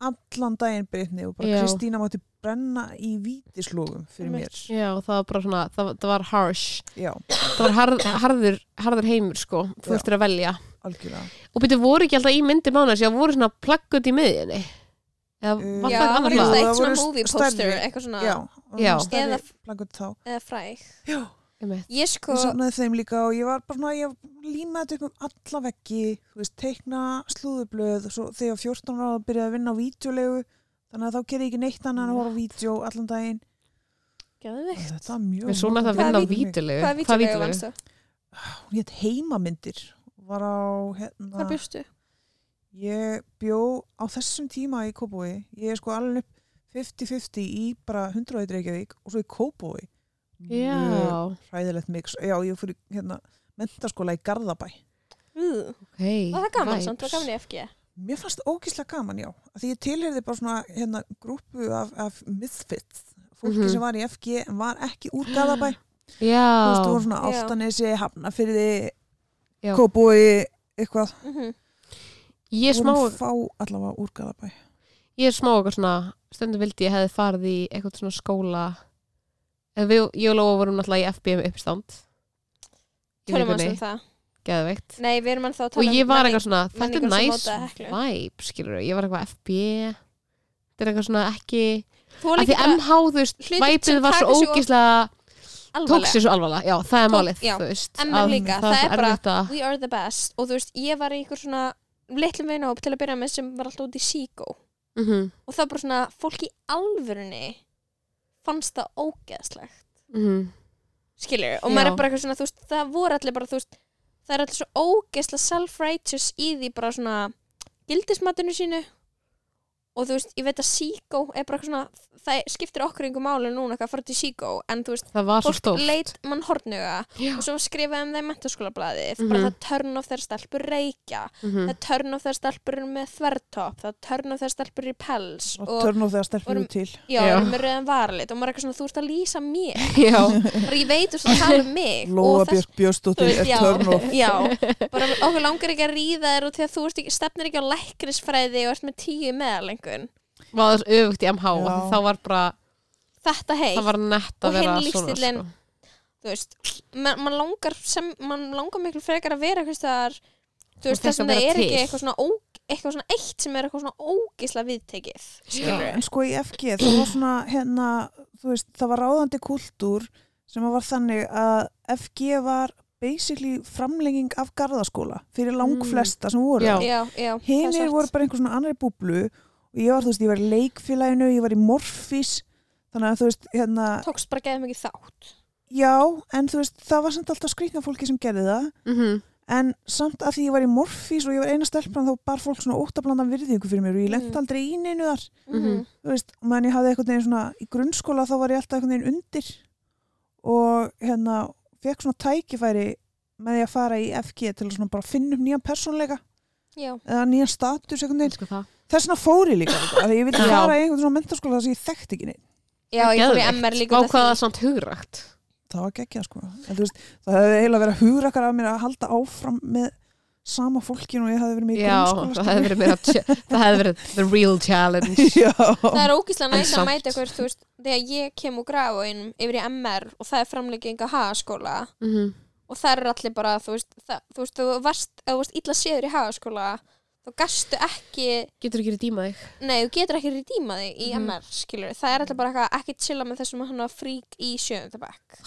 allan 0.00 0.56
daginn 0.56 0.88
Britney 0.90 1.26
og 1.28 1.36
bara. 1.36 1.60
Kristína 1.62 1.98
mátti 2.00 2.20
brenna 2.42 2.86
í 2.96 3.18
vítislógum 3.20 4.06
fyrir 4.08 4.30
mér. 4.32 4.48
Já, 4.72 4.94
það 5.04 5.12
var 5.18 5.24
bara 5.28 5.40
svona, 5.44 5.62
það, 5.76 5.90
það 6.00 6.08
var 6.14 6.22
harsh. 6.30 6.82
Já, 6.96 7.12
Það 7.28 7.60
var 7.66 7.74
harð, 7.76 8.04
harður, 8.22 8.58
harður 8.80 9.04
heimur 9.10 9.36
sko 9.36 9.64
Þú 9.82 9.90
þurftir 9.92 10.16
að 10.16 10.22
velja. 10.24 10.54
Algjörlega. 10.88 11.24
Og 11.54 11.60
byrju, 11.62 11.78
voru 11.82 12.06
ekki 12.06 12.16
alltaf 12.16 12.32
í 12.32 12.40
myndir 12.42 12.72
mánuðs 12.72 13.02
Já, 13.04 13.10
voru 13.12 13.34
svona 13.36 13.50
plaggut 13.60 14.06
í 14.08 14.14
miðjunni? 14.16 14.62
Eða 15.40 15.52
Uh, 15.60 15.80
var 15.82 15.90
já, 15.90 16.00
það 16.00 16.24
það 16.30 16.54
eitt 16.56 16.76
svona 16.76 16.88
voru 16.94 17.04
movie 17.04 17.24
stærri. 17.24 17.40
poster 17.40 17.70
eitthvað 17.80 18.02
svona 18.04 18.20
já, 18.24 18.34
Já. 18.80 18.94
stærri 19.00 19.32
Eða- 19.36 19.52
plaggut 19.64 19.92
þá. 19.92 20.16
eða 20.26 20.40
fræg. 20.44 20.78
Já. 21.08 21.20
Ég 21.60 22.08
sko 22.08 22.32
ég 22.32 22.40
safnaði 22.40 22.72
þeim 22.78 22.94
líka 22.96 23.18
og 23.26 23.34
ég 23.36 23.44
var 23.44 23.60
bara 23.68 23.76
svona 23.78 23.92
ég 23.98 24.14
límaði 24.46 24.94
þetta 24.94 25.04
upp 25.10 25.10
um 25.10 25.26
alla 25.28 25.60
veggi 25.68 26.04
þú 26.32 26.40
veist, 26.40 26.54
teikna 26.56 27.00
slúðublöð 27.34 28.06
og 28.08 28.14
svo 28.14 28.24
þegar 28.32 28.48
ég 28.48 28.56
var 28.56 28.62
14 28.64 28.96
ára 29.04 29.10
að 29.18 29.24
byrja 29.28 29.44
að 29.46 29.54
vinna 29.58 29.74
á 29.76 29.80
vídeolegu 29.80 30.40
þannig 30.90 31.06
að 31.06 31.14
þá 31.18 31.20
gerði 31.32 31.44
ég 31.44 31.52
ekki 31.52 31.60
neitt 31.66 31.86
annað 31.90 32.02
en 32.02 32.10
að 32.10 32.18
horfa 32.20 32.32
á 32.32 32.38
vídeo 32.40 32.72
allan 32.88 33.06
daginn. 33.12 33.40
Geðveikt. 34.40 34.86
þetta 34.88 35.12
var 35.12 35.20
mjög 35.26 35.48
Við 35.50 35.58
svona 35.60 35.80
það 35.84 35.90
að 35.90 35.96
Hvaða 36.00 36.06
vinna 36.08 36.20
á 36.20 36.24
vídeó- 36.24 36.46
vítulegu 36.48 36.80
Hvaða 36.80 36.98
vítjulegu 37.00 37.40
vannst 37.44 37.64
þú? 37.64 37.70
hún 38.70 38.78
hétt 38.80 38.90
heimamyndir 39.02 39.78
var 40.30 40.40
á 40.40 40.56
hérna 40.96 41.30
Hvað 41.36 41.48
bjóstu? 41.52 41.84
ég 42.80 43.22
bjó 43.42 43.58
á 44.00 44.04
þessum 44.08 44.48
tíma 44.48 44.86
í 44.88 44.92
Kópói 44.96 45.44
ég 45.58 45.70
er 45.74 45.76
sko 45.76 45.90
alveg 45.92 46.22
upp 46.24 46.36
50-50 46.72 47.42
í 47.42 47.64
bara 47.84 48.06
100 48.14 48.46
Reykjavík 48.48 48.94
og 49.04 49.12
svo 49.12 49.20
í 49.20 49.26
Kópói 49.28 49.88
hræðilegt 51.50 51.88
mix 51.88 52.14
já 52.20 52.36
ég 52.46 52.56
fyrir 52.58 52.76
hérna 52.90 53.18
mentaskóla 53.60 54.14
í 54.16 54.22
Garðabæ 54.24 54.70
Uh, 55.40 55.70
ok 55.70 56.00
Var 56.34 56.42
það 56.42 56.54
gaman 56.56 56.80
samt? 56.82 57.02
Var 57.04 57.10
gaman 57.12 57.28
í 57.30 57.34
FG? 57.38 57.60
Mér 58.02 58.18
fannst 58.18 58.40
ógíslega 58.50 58.88
gaman, 58.96 59.18
já. 59.22 59.28
Af 59.54 59.60
Því 59.62 59.68
ég 59.70 59.78
tilheyrði 59.86 60.22
bara 60.26 60.36
svona 60.36 60.56
hérna, 60.74 61.02
grúpu 61.22 61.68
af, 61.70 61.92
af 61.96 62.18
misfits. 62.26 63.04
Fólki 63.38 63.60
Mhm. 63.62 63.68
sem 63.70 63.80
var 63.80 63.94
í 63.94 64.02
FG 64.08 64.42
en 64.48 64.58
var 64.58 64.76
ekki 64.82 65.08
úr 65.14 65.24
Garðabæ. 65.30 65.70
Þú 66.18 66.26
Já, 66.26 66.50
veist, 66.66 66.82
þú 66.82 66.90
voru 66.90 67.04
svona. 67.04 67.20
Áltanesi, 67.30 67.94
Hafnafyrði, 67.96 68.90
Já. 69.62 69.74
Kópói, 69.78 70.44
eitthvað. 70.76 71.14
Mhm. 71.24 71.54
ég 72.52 72.68
er 72.74 72.82
Vorum 72.82 72.96
smá 72.96 73.18
fá 73.22 73.30
allavega 73.62 73.94
úr 74.02 74.10
Garðabæ. 74.12 74.50
Ég 75.16 75.26
er 75.30 75.32
smá 75.32 75.54
eitthvað 75.54 75.74
svona 75.78 76.12
Stundum 76.34 76.60
vildi 76.60 76.84
ég 76.84 76.90
hefði 76.92 77.14
farið 77.14 77.44
í 77.46 77.68
eitthvað 77.70 77.96
svona 78.02 78.18
skóla 78.18 78.76
við, 79.76 80.10
ég 80.14 80.30
og 80.30 80.36
Lóa 80.36 80.56
vorum 80.60 80.76
náttúrulega 80.80 81.08
í 81.08 81.12
FBM 81.14 81.44
uppstand 81.50 81.84
Í 83.28 83.32
Tölum 83.32 83.48
vikunni, 83.52 83.68
um 83.70 83.76
það. 83.76 84.00
Geðveikt. 84.48 84.94
Nei, 85.04 85.20
við 85.20 85.28
erum 85.34 85.44
ennþá 85.50 85.60
að 85.60 85.66
og 85.68 85.72
tala 85.76 85.86
um 85.86 85.94
ég 85.94 86.06
var 86.08 86.16
menning- 86.24 86.32
eitthvað 86.34 86.44
svona, 86.46 86.60
þetta 86.70 86.76
er 86.76 86.80
menninguna 86.80 87.16
sem 87.16 87.26
næs 87.28 87.34
mótaði 87.44 87.68
Heklu. 87.68 87.88
vibe, 88.00 88.42
skilur 88.50 88.78
ég 88.80 88.94
var 88.96 89.04
eitthvað 89.06 89.26
FB 89.28 89.48
þetta 90.70 90.80
er 90.80 90.90
eitthvað 90.90 91.06
svona 91.10 91.24
ekki 91.34 91.62
Þú 92.20 92.28
var 92.30 92.38
af 92.40 92.46
því 92.48 92.54
líka 92.56 92.66
MH, 92.70 92.88
þú 92.90 93.12
veist, 93.20 93.36
hlutir 93.36 93.60
sem 93.60 93.62
væpið 93.62 94.00
var 94.02 94.12
svo 94.12 94.26
taka 94.26 94.34
sig 94.34 94.48
of 94.48 94.56
ógislega 94.56 95.08
tók 95.70 95.80
alvarlega. 95.80 96.10
sér 96.10 96.20
svo 96.24 96.30
alvarlega, 96.34 96.64
já, 96.66 96.76
það 96.90 96.98
er 97.04 97.08
Tók- 97.08 97.14
málið 97.14 97.38
já. 97.46 97.54
þú 97.60 97.68
veist, 97.70 97.92
MR 98.00 98.18
að 98.24 98.30
líka, 98.34 98.56
það, 98.60 98.72
er 98.74 98.84
er 98.90 98.96
bara- 98.96 99.10
erfitt 99.12 99.26
að 99.30 99.50
We 99.50 99.60
are 99.62 99.76
the 99.78 99.88
best. 99.88 100.34
Og 100.36 100.48
þú 100.48 100.52
veist, 100.56 100.70
ég 100.74 100.98
var 100.98 101.10
í 101.10 101.20
ykkur 101.24 101.38
svona 101.38 101.72
litlum 102.10 102.48
vinahóp 102.50 102.80
til 102.80 102.92
að 102.92 102.98
byrja 102.98 103.16
með 103.20 103.30
sem 103.30 103.56
var 103.56 103.66
alltaf 103.70 103.86
út 103.86 103.94
í 103.94 104.00
Síkó 104.02 104.56
mhm, 104.98 105.30
og 105.46 105.54
það 105.54 105.58
var 105.58 105.66
bara 105.66 105.78
svona, 105.84 106.00
fólk 106.18 106.42
í 106.42 106.48
alvörunni 106.68 107.56
fannst 108.46 108.74
það 108.74 108.88
ógeðslegt. 108.96 109.86
Mhm, 110.14 110.52
skilur, 111.20 111.58
og 111.62 111.70
Já. 111.70 111.74
maður 111.76 111.90
er 111.92 111.96
bara 111.96 112.08
eitthvað 112.08 112.24
svona 112.24 112.38
veist, 112.40 112.62
það 112.70 112.92
voru 112.94 113.14
allir 113.18 113.36
bara, 113.36 113.46
þú 113.46 113.58
veist 113.60 113.78
það 114.26 114.34
er 114.36 114.44
allir 114.44 114.58
svo 114.60 114.66
ógeðslega 114.86 115.44
self-righteous 115.44 116.26
í 116.38 116.48
því 116.60 116.72
bara 116.74 116.92
svona 116.96 117.16
gildismatinu 117.90 118.54
sínu 118.54 118.84
og 119.96 120.06
þú 120.06 120.12
veist, 120.16 120.32
ég 120.38 120.44
veit 120.46 120.60
að 120.62 120.68
Síkó 120.70 121.20
er 121.34 121.44
bara 121.44 121.58
eitthvað 121.58 121.66
svona, 121.70 121.88
það 122.20 122.42
skiptir 122.52 122.82
okkur 122.84 123.06
einhver 123.08 123.24
máli 123.24 123.50
núna 123.50 123.76
að 123.80 123.88
fara 123.90 124.02
til 124.06 124.14
Síkó 124.14 124.50
en 124.70 124.84
þú 124.84 124.92
veist, 124.94 125.06
það 125.14 125.24
var 125.30 125.42
svo 125.42 125.50
fólk 125.50 125.58
stórt 125.60 125.84
leit 125.88 126.12
mann 126.30 126.42
hortnuga 126.46 127.04
Já. 127.18 127.32
og 127.36 127.42
svo 127.42 127.54
skrifaði 127.58 128.02
um 128.06 128.12
það 128.14 128.20
í 128.22 128.26
mentaskólablaðið 128.28 129.18
Mhm. 129.20 129.28
bara 129.28 129.40
það 129.46 129.56
törn 129.66 129.96
of 129.98 130.08
þeirra 130.08 130.26
stelpur 130.28 130.62
reykja 130.70 131.22
Mhm. 131.42 131.66
það 131.70 131.78
törn 131.86 132.14
of 132.14 132.22
þeirra 132.22 132.38
stelpur 132.40 132.76
með 132.86 133.06
þvertopp 133.16 133.76
það 133.82 133.94
törn 134.06 134.32
of 134.32 134.40
þeirra 134.40 134.54
stelpur 134.54 134.84
í 134.84 134.94
pels 134.94 135.48
og 135.60 135.68
og, 135.68 135.82
törn 135.82 136.02
og 136.02 136.10
þegar 136.12 136.28
stelpur 136.30 136.50
og- 136.50 136.56
eru 136.56 136.66
til 136.68 136.86
já, 137.08 137.20
Já. 137.26 137.40
með 137.40 137.58
rauðan 137.64 137.86
varalit 137.90 138.30
og 138.30 138.36
maður 138.38 138.48
er 138.48 138.52
eitthvað 138.52 138.66
svona, 138.66 138.78
þú 138.78 138.84
ert 138.84 139.00
að 139.00 139.10
lýsa 139.10 139.40
mér 139.40 139.76
bara 140.70 140.76
ég 140.76 140.86
veit 140.86 141.10
þú 141.10 141.18
ert 141.18 141.26
að 141.26 141.40
tala 141.40 141.60
um 141.64 141.74
mig 141.74 142.08
Lóa 142.08 142.40
og 142.40 142.46
þess, 142.48 142.66
Björk 142.66 142.76
Björnsdóttir 142.76 143.26
Þú 143.26 143.26
veist, 143.26 143.50
er 143.50 143.58
törn 143.58 143.88
og 143.88 144.02
já, 144.22 144.30
bara 144.90 145.06
okkur 145.26 145.40
langar 145.42 145.70
ekki 145.74 145.84
að 145.88 145.94
ríða 145.96 146.28
þér 146.36 146.44
og 146.46 146.52
að 149.86 150.08
og 150.50 150.56
var 150.56 150.76
þess 150.76 150.88
öfugt 150.88 151.22
í 151.22 151.30
MH 151.32 151.44
Já. 151.60 151.76
þá 151.92 151.96
var 152.02 152.18
bara, 152.24 152.42
þetta 153.24 153.56
það 153.60 153.84
var 153.84 153.98
nett 153.98 154.36
Og 154.44 154.48
að 154.50 154.52
vera 154.58 154.74
hinn 154.76 154.92
svona 154.92 155.14
lífstíllinn- 155.14 155.40
sko. 155.40 155.90
þú 156.20 156.28
veist 156.28 156.82
man, 156.94 157.20
man 157.24 157.32
langar 157.40 157.74
sem, 157.80 158.14
man 158.20 158.50
langar 158.52 158.80
miklu 158.84 159.00
frekar 159.00 159.32
að 159.36 159.40
vera 159.40 159.60
eitthvað 159.64 159.78
staðar 159.80 160.16
þú 160.80 160.88
veist 160.90 161.04
Og 161.04 161.04
þess 161.04 161.20
frekar 161.20 161.24
að 161.24 161.28
það 161.28 161.36
vera 161.36 161.50
er 161.50 161.56
ekki 161.60 161.68
til. 161.68 161.78
eitthvað 161.84 162.00
svona, 162.00 162.14
ó, 162.16 162.26
eitthvað 162.70 162.92
svona 162.96 163.08
eitt 163.16 163.40
sem 163.44 163.56
er 163.56 163.64
eitthvað 163.68 163.80
svona 163.84 164.14
ógisla 164.14 164.64
viðtekið 164.64 165.24
skilur 165.50 165.86
en 165.90 166.02
sko 166.02 166.20
í 166.24 166.32
FG 166.40 166.76
það 166.80 166.98
var 166.98 167.06
svona 167.12 167.32
hérna 167.50 167.88
þú 168.40 168.52
veist, 168.54 168.68
það 168.78 168.88
var 168.94 168.98
ráðandi 169.04 169.40
kultúr 169.44 170.06
sem 170.50 170.62
var 170.72 170.82
þannig 170.82 171.26
að 171.30 171.68
FG 171.98 172.40
var 172.42 172.72
basically 173.00 173.60
framlenging 173.64 174.30
af 174.36 174.50
garðaskóla 174.54 175.20
fyrir 175.32 175.52
langflesta 175.56 176.28
sem 176.30 176.40
voru 176.40 176.64
Já. 176.66 176.76
já, 176.84 177.00
já, 177.16 177.32
það 177.38 177.40
er 177.40 177.46
hinir 177.46 177.72
satt. 177.72 177.92
voru 177.94 178.10
bara 178.12 178.24
einhver 178.26 178.40
svona 178.42 178.56
annari 178.58 178.76
búblu 178.76 179.22
og 179.74 179.80
ég 179.80 179.92
var, 179.94 180.02
þú 180.02 180.10
veist, 180.12 180.20
ég 180.24 180.28
var 180.32 180.40
í 180.42 180.50
leikfélaginu 180.54 181.28
ég 181.34 181.42
var 181.44 181.54
í 181.54 181.60
Morfís 181.60 182.42
þannig 182.92 183.08
að 183.12 183.18
þú 183.20 183.28
veist, 183.30 183.46
hérna, 183.54 183.88
tókst 184.04 184.28
bara 184.30 184.40
geðið 184.46 184.64
mikið 184.66 184.80
þátt. 184.84 185.34
Já 185.70 185.92
en 186.34 186.48
þú 186.50 186.56
veist, 186.62 186.80
það 186.82 187.02
var 187.06 187.12
samt 187.14 187.30
alltaf 187.30 187.50
skrýtna 187.54 187.82
fólki 187.84 188.06
sem 188.06 188.18
gerði 188.18 188.46
það. 188.48 188.70
Mhm. 188.86 189.22
en 189.50 189.74
samt 189.86 190.22
að 190.22 190.34
því 190.36 190.42
ég 190.46 190.52
var 190.54 190.62
í 190.62 190.66
Morfís 190.70 191.24
og 191.26 191.32
ég 191.34 191.40
var 191.42 191.48
eina 191.50 191.64
stelpan 191.66 192.06
þá 192.06 192.12
bar 192.24 192.38
fólk 192.38 192.60
svona 192.62 192.78
óttablandan 192.78 193.30
virðingu 193.32 193.66
fyrir 193.66 193.82
mér 193.82 193.96
og 193.98 194.04
ég 194.06 194.10
lendi 194.12 194.30
Mm. 194.30 194.36
aldrei 194.38 194.60
í 194.62 194.76
neinu 194.78 195.02
þar. 195.10 195.22
Mhm. 195.50 195.86
þú 196.04 196.08
veist, 196.12 196.30
og 196.40 196.46
meðan 196.48 196.66
ég 196.68 196.72
hafði 196.76 196.90
eitthvað 196.94 197.08
neginn 197.08 197.24
svona 197.26 197.54
í 197.60 197.66
grunnskóla 197.68 198.26
þá 198.30 198.38
var 198.38 198.48
ég 198.50 198.56
alltaf 198.60 198.78
eitthvað 198.78 198.88
neginn 198.92 199.08
undir. 199.14 199.46
Og 200.44 200.92
hérna 201.02 201.52
fekk 201.82 202.02
svona 202.04 202.18
tækifæri 202.22 202.86
með 203.40 203.56
því 203.56 203.62
að 203.64 203.72
fara 203.74 203.96
í 203.98 204.08
FG 204.22 204.52
til 204.54 204.66
að 204.68 204.74
svona 204.76 204.90
bara 204.90 205.02
finna 205.02 205.34
upp 205.34 205.40
nýjan 205.44 205.62
persónleika 205.64 206.18
já, 206.76 206.92
eða 207.08 207.24
nýjan 207.26 207.48
status 207.50 208.02
eitthvað 208.04 208.20
neginn 208.20 208.66
Elsku 208.90 208.96
það. 208.96 208.96
þess 208.96 209.06
vegna 209.06 209.18
fór 209.24 209.50
ég 209.54 209.58
líka 209.62 209.78
af 209.78 210.06
því 210.10 210.18
ég 210.20 210.28
vildi 210.28 210.42
Já. 210.42 210.50
fara 210.50 210.76
í 210.78 210.82
einhvern 210.84 211.00
svona 211.04 211.16
mentarskóla 211.18 211.56
þar 211.58 211.62
sem 211.66 211.74
ég 211.74 211.82
þekkti 211.86 212.16
ekki 212.18 212.26
neitt 212.30 212.42
já, 212.90 213.04
ég 213.14 213.22
fór 213.30 213.38
í. 213.38 213.46
MR 213.60 213.78
líka 213.78 213.94
Vá 213.94 214.00
út 214.00 214.04
af 214.04 214.10
hvað 214.10 214.20
það 214.20 214.28
því. 214.28 214.34
er 214.34 214.40
samt 214.42 214.60
hugrakt 214.64 215.22
það 215.70 215.84
var 215.86 215.92
geggjað 216.00 216.24
sko 216.26 216.40
en, 216.42 216.74
þú 216.74 216.80
veist, 216.84 217.00
það 217.26 217.36
hefði 217.40 217.58
eiginlega 217.60 217.84
verið 217.86 218.00
hugrakkar 218.04 218.46
af 218.50 218.54
mér 218.58 218.70
að 218.72 218.80
halda 218.84 219.10
áfram 219.20 219.60
með 219.62 219.90
sama 220.50 220.80
fólkinu 220.82 221.26
og 221.28 221.30
ég 221.30 221.38
hefði 221.44 221.56
verið 221.60 221.68
með 221.68 221.76
í 221.76 221.82
Já, 221.84 221.98
grunnskóla 222.10 222.42
það 222.42 222.56
hefði 222.56 222.78
verið 222.80 223.10
það 223.52 223.62
hefði 223.62 223.80
verið 223.80 224.04
the 224.16 224.24
real 224.32 224.56
challenge 224.58 225.26
Já, 225.36 225.52
það 225.84 226.00
er 226.02 226.14
ógislega 226.16 226.48
En 226.50 226.56
næst 226.58 226.78
að 226.80 226.88
mæta 226.88 227.10
eitthvað 227.12 227.34
þú 227.36 227.44
veist, 227.46 227.60
þegar 227.84 228.14
ég 228.16 228.32
kem 228.40 228.58
úr 228.58 228.66
grafuinn 228.72 229.20
yfir 229.38 229.58
í 229.60 229.64
MR 229.68 230.08
og 230.16 230.26
það 230.26 230.40
er 230.42 230.48
framlegging 230.50 231.04
á 231.04 231.08
hagaskóla 231.12 231.76
Mhm. 232.02 232.32
og 232.70 232.78
það 232.80 232.92
eru 232.96 233.10
allir 233.12 233.34
bara, 233.36 233.52
þú 233.62 233.76
veist, 233.76 233.88
það, 234.08 234.20
þú 234.34 234.42
veist, 234.44 234.56
þú 234.58 234.66
varst, 234.88 235.10
þú 235.28 235.36
varst 235.42 235.54
illa 235.60 235.74
séður 235.84 236.08
í 236.08 236.12
hagaskóla 236.16 236.66
þá 237.26 237.30
gastu 237.36 237.76
ekki 237.84 238.26
Getur 238.64 238.80
ekki 238.82 238.96
dýma 239.02 239.26
þig 239.28 239.40
Nei, 239.68 239.76
þú 239.84 239.90
getur 239.96 240.18
ekki 240.18 240.32
redeema 240.34 240.76
þig 240.80 240.96
í 240.96 241.08
Mhm. 241.10 241.26
MR, 241.26 241.42
skilur 241.52 241.94
Það 241.98 242.14
er 242.14 242.24
alltaf 242.24 242.36
bara 242.40 242.50
eitthvað 242.52 242.78
ekki 242.80 242.94
chilla 243.06 243.24
með 243.28 243.40
þessum 243.42 243.66
hann 243.68 243.88
frík 243.92 244.38
í 244.40 244.50
sjöndabæk 244.56 245.38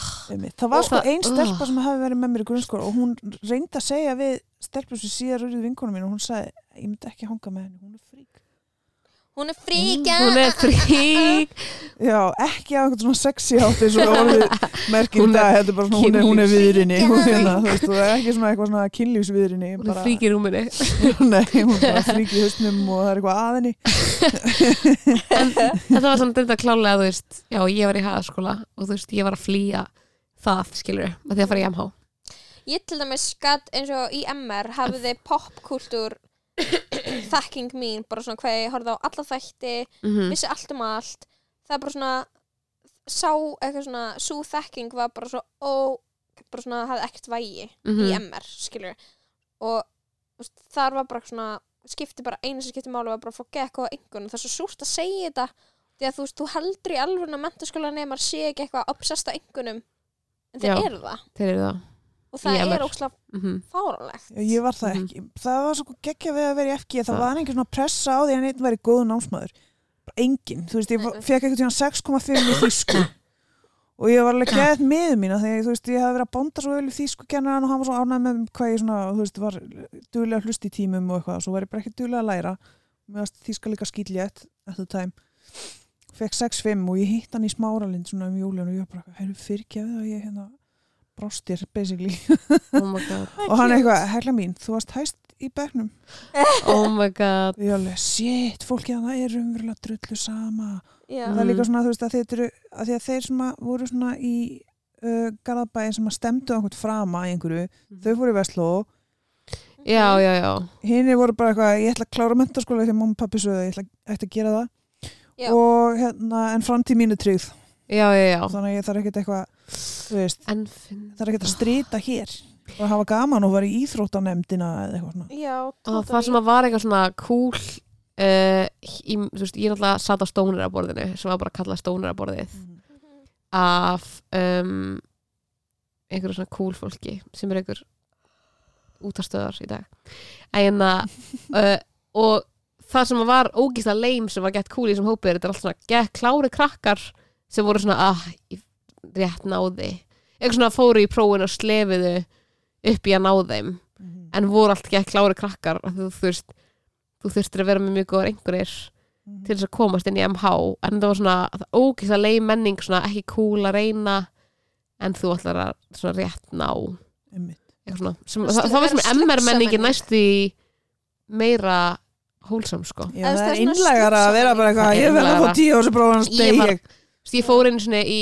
það 0.53 0.69
var 0.69 0.79
Og 0.79 0.85
sko 0.85 0.95
það- 1.01 1.09
ein 1.13 1.23
stelpa 1.23 1.57
Ugh. 1.57 1.65
sem 1.67 1.81
hefði 1.87 2.03
verið 2.05 2.19
með 2.23 2.31
mér 2.33 2.43
í 2.45 2.49
grunnskóla 2.51 2.83
og 2.87 2.93
hún 2.93 3.15
reyndi 3.41 3.77
að 3.79 3.87
segja 3.89 4.15
við 4.15 4.39
stelpur 4.63 4.97
sem 5.01 5.09
síðar 5.09 5.43
urðið 5.47 5.65
vinkonum 5.67 5.93
mín 5.97 6.05
og 6.05 6.13
hún 6.13 6.23
sagði, 6.23 6.51
ég 6.77 6.87
myndi 6.87 7.09
ekki 7.11 7.27
hanga 7.27 7.49
með 7.51 7.63
henni, 7.67 7.79
hún 7.83 7.93
er 7.97 8.03
frík 8.09 8.32
Hún 9.33 9.49
er 9.49 9.55
fríka 9.57 10.15
Hún 10.21 10.35
er 10.37 10.51
frík 10.53 11.53
Já, 12.03 12.19
ekki 12.43 12.75
á 12.77 12.83
einhvern 12.83 12.99
svona 13.01 13.17
sexy 13.17 13.57
hátt 13.61 13.79
eins 13.81 13.95
og 13.97 14.11
orðið 14.13 14.43
merkir 14.93 15.23
er 15.23 15.31
það, 15.33 15.55
þetta 15.55 15.71
er 15.71 15.77
bara 15.77 15.87
svona, 15.87 16.01
hún 16.03 16.17
er, 16.17 16.25
hún 16.27 16.41
er 16.43 16.49
viðrinni 16.51 16.99
hún, 17.01 17.21
hérna, 17.25 17.53
þú 17.63 17.69
veist, 17.69 17.85
það 17.87 18.01
er 18.03 18.11
ekki 18.17 18.33
svona 18.35 18.49
eitthvað 18.51 18.69
svona 18.69 18.83
kynlífsviðrinni 18.97 19.69
Hún 19.79 19.89
er 19.93 19.99
frík 20.05 20.25
í 20.25 20.31
rúminni 20.33 20.63
Nei, 21.33 21.47
hún 21.55 21.73
er 21.77 21.81
bara 21.87 22.03
frík 22.11 22.33
í 22.33 22.43
hausnum 22.43 22.77
og 22.93 23.01
það 23.01 23.09
er 23.09 23.21
eitthvað 23.21 23.41
að 23.41 23.57
henni. 23.57 23.73
En 25.39 25.53
þetta 25.55 26.05
var 26.09 26.21
samt 26.21 26.37
þetta 26.41 26.59
klálega 26.65 26.99
þú 27.01 27.07
veist 27.07 27.41
Já, 27.47 27.61
ég 27.73 27.89
var 27.89 28.01
í 28.01 28.05
hagaskóla 28.05 28.55
og 28.61 28.85
þú 28.85 28.91
veist, 28.93 29.15
ég 29.17 29.29
var 29.29 29.37
að 29.39 29.45
flýja 29.47 29.85
það, 30.43 30.73
skilur 30.83 31.15
með 31.23 31.33
því 31.39 31.45
að 31.47 31.53
fara 31.53 31.63
í 31.63 31.67
MH 31.71 31.87
Ég 32.73 32.85
til 32.87 32.99
dæmis 33.01 33.25
skatt 33.33 33.73
eins 33.75 33.89
og 33.91 34.13
í 34.15 34.21
MR 34.33 34.69
hafiði 34.77 35.17
popkultúr 35.27 36.19
þekking 37.33 37.71
mín, 37.73 38.03
bara 38.09 38.21
svona 38.21 38.37
hvað 38.41 38.57
ég 38.61 38.71
horfði 38.73 38.93
á 38.93 38.97
alla 39.09 39.25
þætti, 39.31 39.75
Mhm. 40.03 40.29
vissi 40.33 40.47
allt 40.49 40.71
um 40.71 40.81
allt. 40.81 41.25
Það 41.67 41.75
er 41.75 41.79
bara 41.79 41.91
svona 41.95 42.25
sá 43.07 43.31
eitthvað 43.61 43.83
svona, 43.87 44.03
sú 44.19 44.35
þekking 44.47 44.93
var 44.93 45.09
bara 45.09 45.27
svo 45.29 45.41
ó, 45.61 45.97
bara 46.51 46.61
svona 46.63 46.87
hafði 46.87 47.03
ekkert 47.07 47.27
vægi 47.33 47.65
í 47.65 47.69
Mhm. 47.85 48.29
MR, 48.29 48.43
skilur 48.43 48.95
og 49.61 49.83
þar 50.73 50.93
var 50.93 51.03
bara 51.05 51.21
svona 51.21 51.59
skipti 51.87 52.23
bara, 52.23 52.37
einu 52.43 52.61
sem 52.61 52.71
skipti 52.71 52.89
máli 52.89 53.05
var 53.11 53.17
bara 53.17 53.31
að 53.31 53.39
fá 53.41 53.45
gekk 53.51 53.79
og 53.79 53.89
einhvern, 53.91 54.29
það 54.29 54.33
er 54.33 54.43
svo 54.47 54.67
súrt 54.67 54.81
að 54.81 54.87
segja 54.93 55.29
þetta 55.31 55.49
því 55.99 56.07
að 56.07 56.15
þú 56.15 56.23
veist, 56.23 56.35
þú 56.37 56.47
heldur 56.53 56.91
í 56.95 57.01
alveg 57.03 57.29
að 57.29 57.43
mentaskóla 57.43 57.91
nefnir 57.93 58.19
sé 58.19 58.39
ekki 58.53 58.67
eitthvað 58.67 58.87
obsessed 58.87 59.27
á 59.27 59.35
einhvernum. 59.35 59.83
En 60.53 60.59
þeir 60.61 60.85
eru 60.85 60.99
það. 61.01 61.19
Þeir 61.35 61.49
eru 61.49 61.59
það 61.59 61.81
og 62.33 62.39
það 62.41 62.59
MR. 62.63 62.73
er 62.75 62.85
ókslega 62.87 63.11
Mhm. 63.33 63.61
fáránlegt 63.71 64.27
Já, 64.33 64.41
Ég 64.53 64.61
var 64.63 64.73
það 64.73 64.93
Mhm. 64.93 65.03
ekki. 65.03 65.29
Það 65.39 65.63
var 65.67 65.73
svo 65.75 65.95
geggja 66.03 66.31
við 66.33 66.45
að 66.51 66.55
vera 66.55 66.69
í 66.73 66.77
FG. 66.79 66.99
Það 66.99 67.05
Það- 67.13 67.19
var 67.19 67.37
engin 67.37 67.55
svona 67.55 67.71
pressa 67.71 68.11
á 68.11 68.19
því 68.25 68.33
að 68.33 68.47
einn 68.49 68.63
væri 68.65 68.77
góð 68.83 69.03
námsmaður. 69.07 69.51
Bara 70.05 70.17
engin. 70.17 70.65
Þú 70.67 70.73
veist, 70.79 70.89
ég 70.91 70.99
nei. 70.99 71.21
fekk 71.21 71.43
eitthvað 71.43 71.59
tíma 71.61 71.71
6,5 71.71 72.35
í 72.35 72.53
þýsku. 72.63 73.09
Og 73.99 74.09
ég 74.09 74.23
var 74.25 74.33
alveg 74.33 74.49
geðið 74.49 74.81
með 74.89 75.13
mína 75.21 75.37
þegar 75.39 75.63
þú 75.63 75.69
veist, 75.71 75.85
ég 75.87 76.01
hafði 76.01 76.15
verið 76.17 76.25
að 76.27 76.31
bonda 76.33 76.61
svo 76.61 76.71
vel 76.73 76.89
í 76.89 76.95
þýsku 76.97 77.27
kennaran 77.29 77.63
og 77.63 77.69
hann 77.69 77.79
var 77.79 77.87
svo 77.87 77.97
ánægð 78.01 78.23
með 78.25 78.49
hvað 78.51 78.71
ég 78.73 78.79
svona, 78.81 79.13
þú 79.13 79.21
veist, 79.21 79.37
var 79.37 79.51
duðlega 80.11 80.39
að 80.41 80.45
hlusta 80.49 80.65
í 80.67 80.73
tímum 80.73 81.11
og 81.11 81.21
eitthvað. 81.23 81.41
Svo 81.45 81.51
var 81.53 81.61
ég 81.61 81.69
bara 81.69 81.81
ekki 81.83 81.93
duðlega 81.95 82.23
að 82.23 82.29
læra. 82.33 82.57
Þýska 83.45 83.69
líka 83.71 83.85
skýtlétt 83.85 84.45
at 84.67 84.75
the 84.75 84.85
time. 84.85 85.13
Fekk 86.13 86.33
6,5 86.33 86.89
og 86.89 86.97
ég 86.97 87.07
hitt 87.07 87.31
hann 87.33 87.43
í 87.45 87.49
smáralind 87.53 88.05
svona 88.09 88.27
um 88.27 88.35
júlun 88.37 88.67
og 88.67 88.73
ég 88.73 88.79
var 88.85 88.91
bara, 88.91 89.15
hefur 89.19 89.37
fyrirgefið 89.37 89.97
að 90.01 90.09
ég 90.09 90.23
hérna 90.25 90.49
brostir 91.19 91.61
basically. 91.75 92.15
Oh 92.77 92.95
og 93.49 93.57
hann 93.59 93.75
eitthvað, 93.75 94.07
herla 94.13 94.33
mín, 94.35 94.55
þú 94.59 94.77
varst 94.77 94.95
hæst 94.97 95.17
í 95.43 95.49
bekknum. 95.53 95.89
Oh 96.69 96.87
my 96.91 97.09
god. 97.13 97.57
Og 97.57 97.65
ég 97.65 97.75
alveg, 97.75 97.99
shit, 98.01 98.65
fólki 98.67 98.95
að 98.95 99.07
það 99.07 99.23
er 99.25 99.37
umverulega 99.39 99.87
drullu 99.87 100.19
sama. 100.19 100.69
Já, 101.11 101.25
það 101.27 101.41
er 101.43 101.49
líka 101.49 101.67
svona, 101.67 101.83
þú 101.83 101.93
veist, 101.93 102.05
að, 102.05 102.17
þeir, 102.17 102.43
að 102.71 102.91
þeir 103.07 103.29
að 103.47 103.63
voru 103.69 103.89
svona 103.89 104.13
í 104.17 104.35
uh, 105.03 105.29
Garðabæin 105.45 105.95
sem 105.97 106.09
að 106.09 106.17
stemdu 106.17 106.55
einhvern 106.55 106.77
frama 106.79 107.25
í 107.27 107.33
einhverju, 107.33 107.65
þau 108.03 108.13
fóru 108.21 108.33
í 108.33 108.37
Vestló. 108.37 108.69
Já, 109.83 110.15
já, 110.23 110.31
já. 110.39 110.51
Hinni 110.87 111.17
voru 111.19 111.35
bara 111.35 111.51
eitthvað, 111.51 111.81
ég 111.83 111.91
ætla 111.91 112.07
að 112.07 112.15
klára 112.15 112.39
mentaskóla 112.39 112.85
því 112.85 112.93
að 112.93 113.01
mamma 113.01 113.17
og 113.17 113.19
pappi 113.19 113.41
sögðu, 113.43 113.65
ég 113.65 113.73
ætla 113.73 113.83
ætla 114.15 114.29
að 114.29 114.33
gera 114.37 114.55
það. 114.55 114.71
Já. 115.33 115.49
og 115.49 115.97
hérna, 115.97 116.53
en 116.53 116.61
framtíð 116.61 116.99
mínu 116.99 117.17
tryggð. 117.17 117.49
Já, 117.89 118.05
já, 118.13 118.25
já. 118.31 118.39
Þannig 118.53 118.69
að 118.69 118.75
ég 118.75 118.85
þarf 118.85 118.99
ekkert 119.01 119.17
eitthvað 119.21 119.45
veist, 120.13 120.43
En 120.51 120.65
finn 120.67 121.07
þarf 121.17 121.31
ekkert 121.31 121.47
að 121.47 121.53
strýta 121.53 122.01
hér. 122.03 122.33
Og 122.77 122.87
hafa 122.87 123.07
gaman 123.07 123.43
og 123.43 123.55
vera 123.57 123.67
í 123.67 123.81
íþróttanemdina 123.83 124.69
eða 124.85 124.99
eitthvað 124.99 125.15
svona. 125.17 125.39
Já, 125.41 125.57
og 125.67 126.05
það 126.07 126.27
sem 126.27 126.37
að 126.39 126.45
var 126.47 126.67
eitthvað 126.67 126.85
svona 126.85 127.01
cool 127.19 127.57
uh, 127.57 128.67
í, 128.67 129.17
þú 129.17 129.41
veist, 129.41 129.57
ég 129.59 129.73
náttúrulega 129.73 130.03
satt 130.03 130.23
á 130.23 130.27
stóniraborðinu 130.31 131.07
sem 131.19 131.33
var 131.33 131.41
bara 131.41 131.51
að 131.51 131.57
kalla 131.59 131.79
stóniraborðið 131.81 132.55
af 133.53 134.07
um, 134.33 134.95
einhverju 136.09 136.39
svona 136.39 136.55
cool 136.55 136.71
fólki 136.77 137.19
sem 137.35 137.51
er 137.51 137.61
einhver 137.61 137.83
útastöðar 139.03 139.59
í 139.59 139.69
dag. 139.69 139.85
En 140.55 140.81
að 140.87 141.19
uh, 141.51 141.77
og 142.23 142.47
það 142.93 143.09
sem 143.09 143.25
var 143.27 143.49
ógíslega 143.57 143.99
leim 143.99 144.29
sem 144.31 144.43
var 144.45 144.53
gett 144.55 144.71
cool 144.71 144.89
í 144.89 144.93
þessum 144.93 145.09
hópið 145.11 145.37
þetta 145.37 145.47
er 145.49 145.53
allt 145.53 145.63
svona 145.63 145.89
gett 145.89 146.19
klári 146.19 146.51
krakkar 146.53 147.01
sem 147.51 147.65
voru 147.65 147.81
svona 147.81 148.11
ah, 148.11 148.27
ég 148.53 148.61
rétt 149.15 149.43
náði 149.45 149.91
eitthvað 150.39 150.57
svona 150.57 150.73
fóru 150.73 151.03
í 151.03 151.07
prófin 151.11 151.43
og 151.45 151.51
slefiðu 151.51 152.15
upp 152.93 153.07
í 153.07 153.13
að 153.15 153.23
ná 153.23 153.31
þeim 153.47 153.79
Mhm. 154.03 154.29
en 154.33 154.47
voru 154.49 154.73
allt 154.73 154.89
gett 154.89 155.07
klári 155.07 155.35
krakkar. 155.37 155.77
Af 155.83 155.93
því 155.93 156.09
þú, 156.09 156.11
þú 156.11 156.27
veist 156.27 156.53
þú 157.23 157.29
þurftir 157.31 157.61
að 157.61 157.65
vera 157.69 157.79
með 157.79 157.93
mjög 157.97 158.05
góðar 158.11 158.27
einhverjir 158.31 158.71
Mhm. 159.27 159.45
til 159.45 159.55
þess 159.55 159.63
að 159.63 159.71
komast 159.77 160.07
inn 160.07 160.17
í 160.17 160.25
MH 160.27 160.75
en 160.83 160.99
það 160.99 161.07
var 161.07 161.15
svona 161.15 161.49
ógíslega 161.73 162.23
leið 162.25 162.41
menning 162.43 162.77
svona 162.83 163.03
ekki 163.07 163.23
cool 163.27 163.61
að 163.63 163.73
reyna 163.73 164.27
en 164.99 165.13
þú 165.13 165.31
ætlar 165.37 165.55
að 165.55 165.73
svona 165.95 166.13
rétt 166.17 166.51
ná. 166.51 166.97
Svona 167.95 168.15
sem, 168.25 168.43
það, 168.43 168.63
það 168.67 168.81
var 168.81 168.89
vera 168.89 169.13
MR 169.13 169.41
menningin 169.47 169.79
slöggsa 169.79 169.87
næstu 169.87 170.15
í 170.19 170.53
meira 171.29 171.97
hólsam 172.49 172.83
sko. 172.85 173.07
Já, 173.15 173.23
Eða 173.31 173.39
það 173.39 173.53
er 173.53 173.61
innlegar 173.63 174.13
að 174.19 174.33
vera 174.35 174.55
bara 174.55 174.73
Það 174.73 174.75
eitthvað, 174.75 174.99
ég 174.99 175.13
verð 175.15 175.31
að 175.31 175.43
fá 175.47 175.53
tíu 175.55 175.77
og 175.77 175.83
svo 175.85 175.91
bara 175.95 176.13
hans 176.13 176.29
Ég 176.29 176.37
ég 177.39 177.45
fór 177.47 177.69
einu 177.69 177.79
svona 177.79 178.03
í 178.03 178.19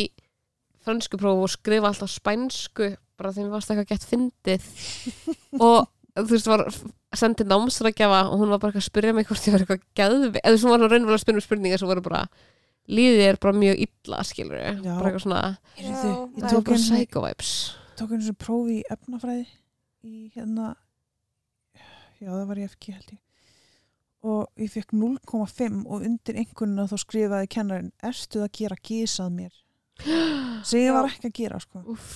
fransku 0.85 1.17
próf 1.21 1.43
og 1.45 1.51
skrifa 1.53 1.89
alltaf 1.91 2.09
spænsku 2.13 2.91
bara 3.21 3.31
þegar 3.35 3.47
mér 3.47 3.53
varst 3.55 3.71
eitthvað 3.73 3.91
gett 3.91 4.07
fyndið. 4.09 4.69
Og 5.67 5.85
þú 6.17 6.25
veist, 6.33 6.47
var 6.49 6.63
sendið 7.15 7.47
námsrækjafa 7.51 8.21
og 8.31 8.39
hún 8.41 8.49
var 8.51 8.59
bara 8.63 8.79
að 8.79 8.83
spyrja 8.87 9.13
mig 9.15 9.27
hvort 9.29 9.45
ég 9.47 9.53
var 9.53 9.61
eitthvað 9.63 9.83
geðvi 9.99 10.39
eða 10.41 10.49
þú 10.49 10.55
veist, 10.55 10.65
hún 10.65 10.73
var 10.73 10.81
raunverulega 10.87 11.17
að 11.19 11.23
spyrja 11.25 11.39
um 11.41 11.45
spurningar 11.45 11.81
sem 11.81 11.91
voru 11.91 12.03
bara 12.05 12.21
líðið 12.91 13.21
er 13.29 13.37
bara 13.43 13.53
mjög 13.61 13.81
illa, 13.85 14.19
skilur 14.27 14.57
Já. 14.59 14.71
bara 14.97 15.09
eitthvað 15.11 15.23
svona, 15.25 15.41
Já, 15.77 15.83
ég 15.85 15.97
það 16.01 16.15
það 16.41 16.53
tók 16.55 16.65
bara 16.65 16.75
einu 16.75 16.83
sinni- 16.83 17.01
psycho 17.05 17.23
vibes. 17.27 17.51
tók 18.01 18.11
einu 18.15 18.25
sem 18.27 18.37
prófi 18.41 18.77
í 18.79 18.85
efnafræði 18.95 19.45
í 20.03 20.15
hérna 20.35 20.69
já 22.21 22.29
það 22.31 22.47
var 22.51 22.61
í 22.61 22.65
FG 22.69 22.93
held 22.95 23.11
ég. 23.15 23.19
Og 24.21 24.61
ég 24.61 24.69
fekk 24.75 24.91
0,5 24.93 25.79
og 25.87 26.03
undir 26.05 26.37
einhvern 26.37 26.75
þá 26.89 26.97
skrifaði 27.01 27.47
kennarinn 27.55 27.91
erstu 28.05 28.43
að 28.43 28.51
gera 28.59 28.77
gísað 28.85 29.31
mér 29.39 29.53
sem 30.05 30.79
ég 30.85 30.93
var 30.95 31.09
ekki 31.09 31.29
að 31.31 31.35
gera 31.41 31.59
sko. 31.63 31.83
Úff. 31.93 32.11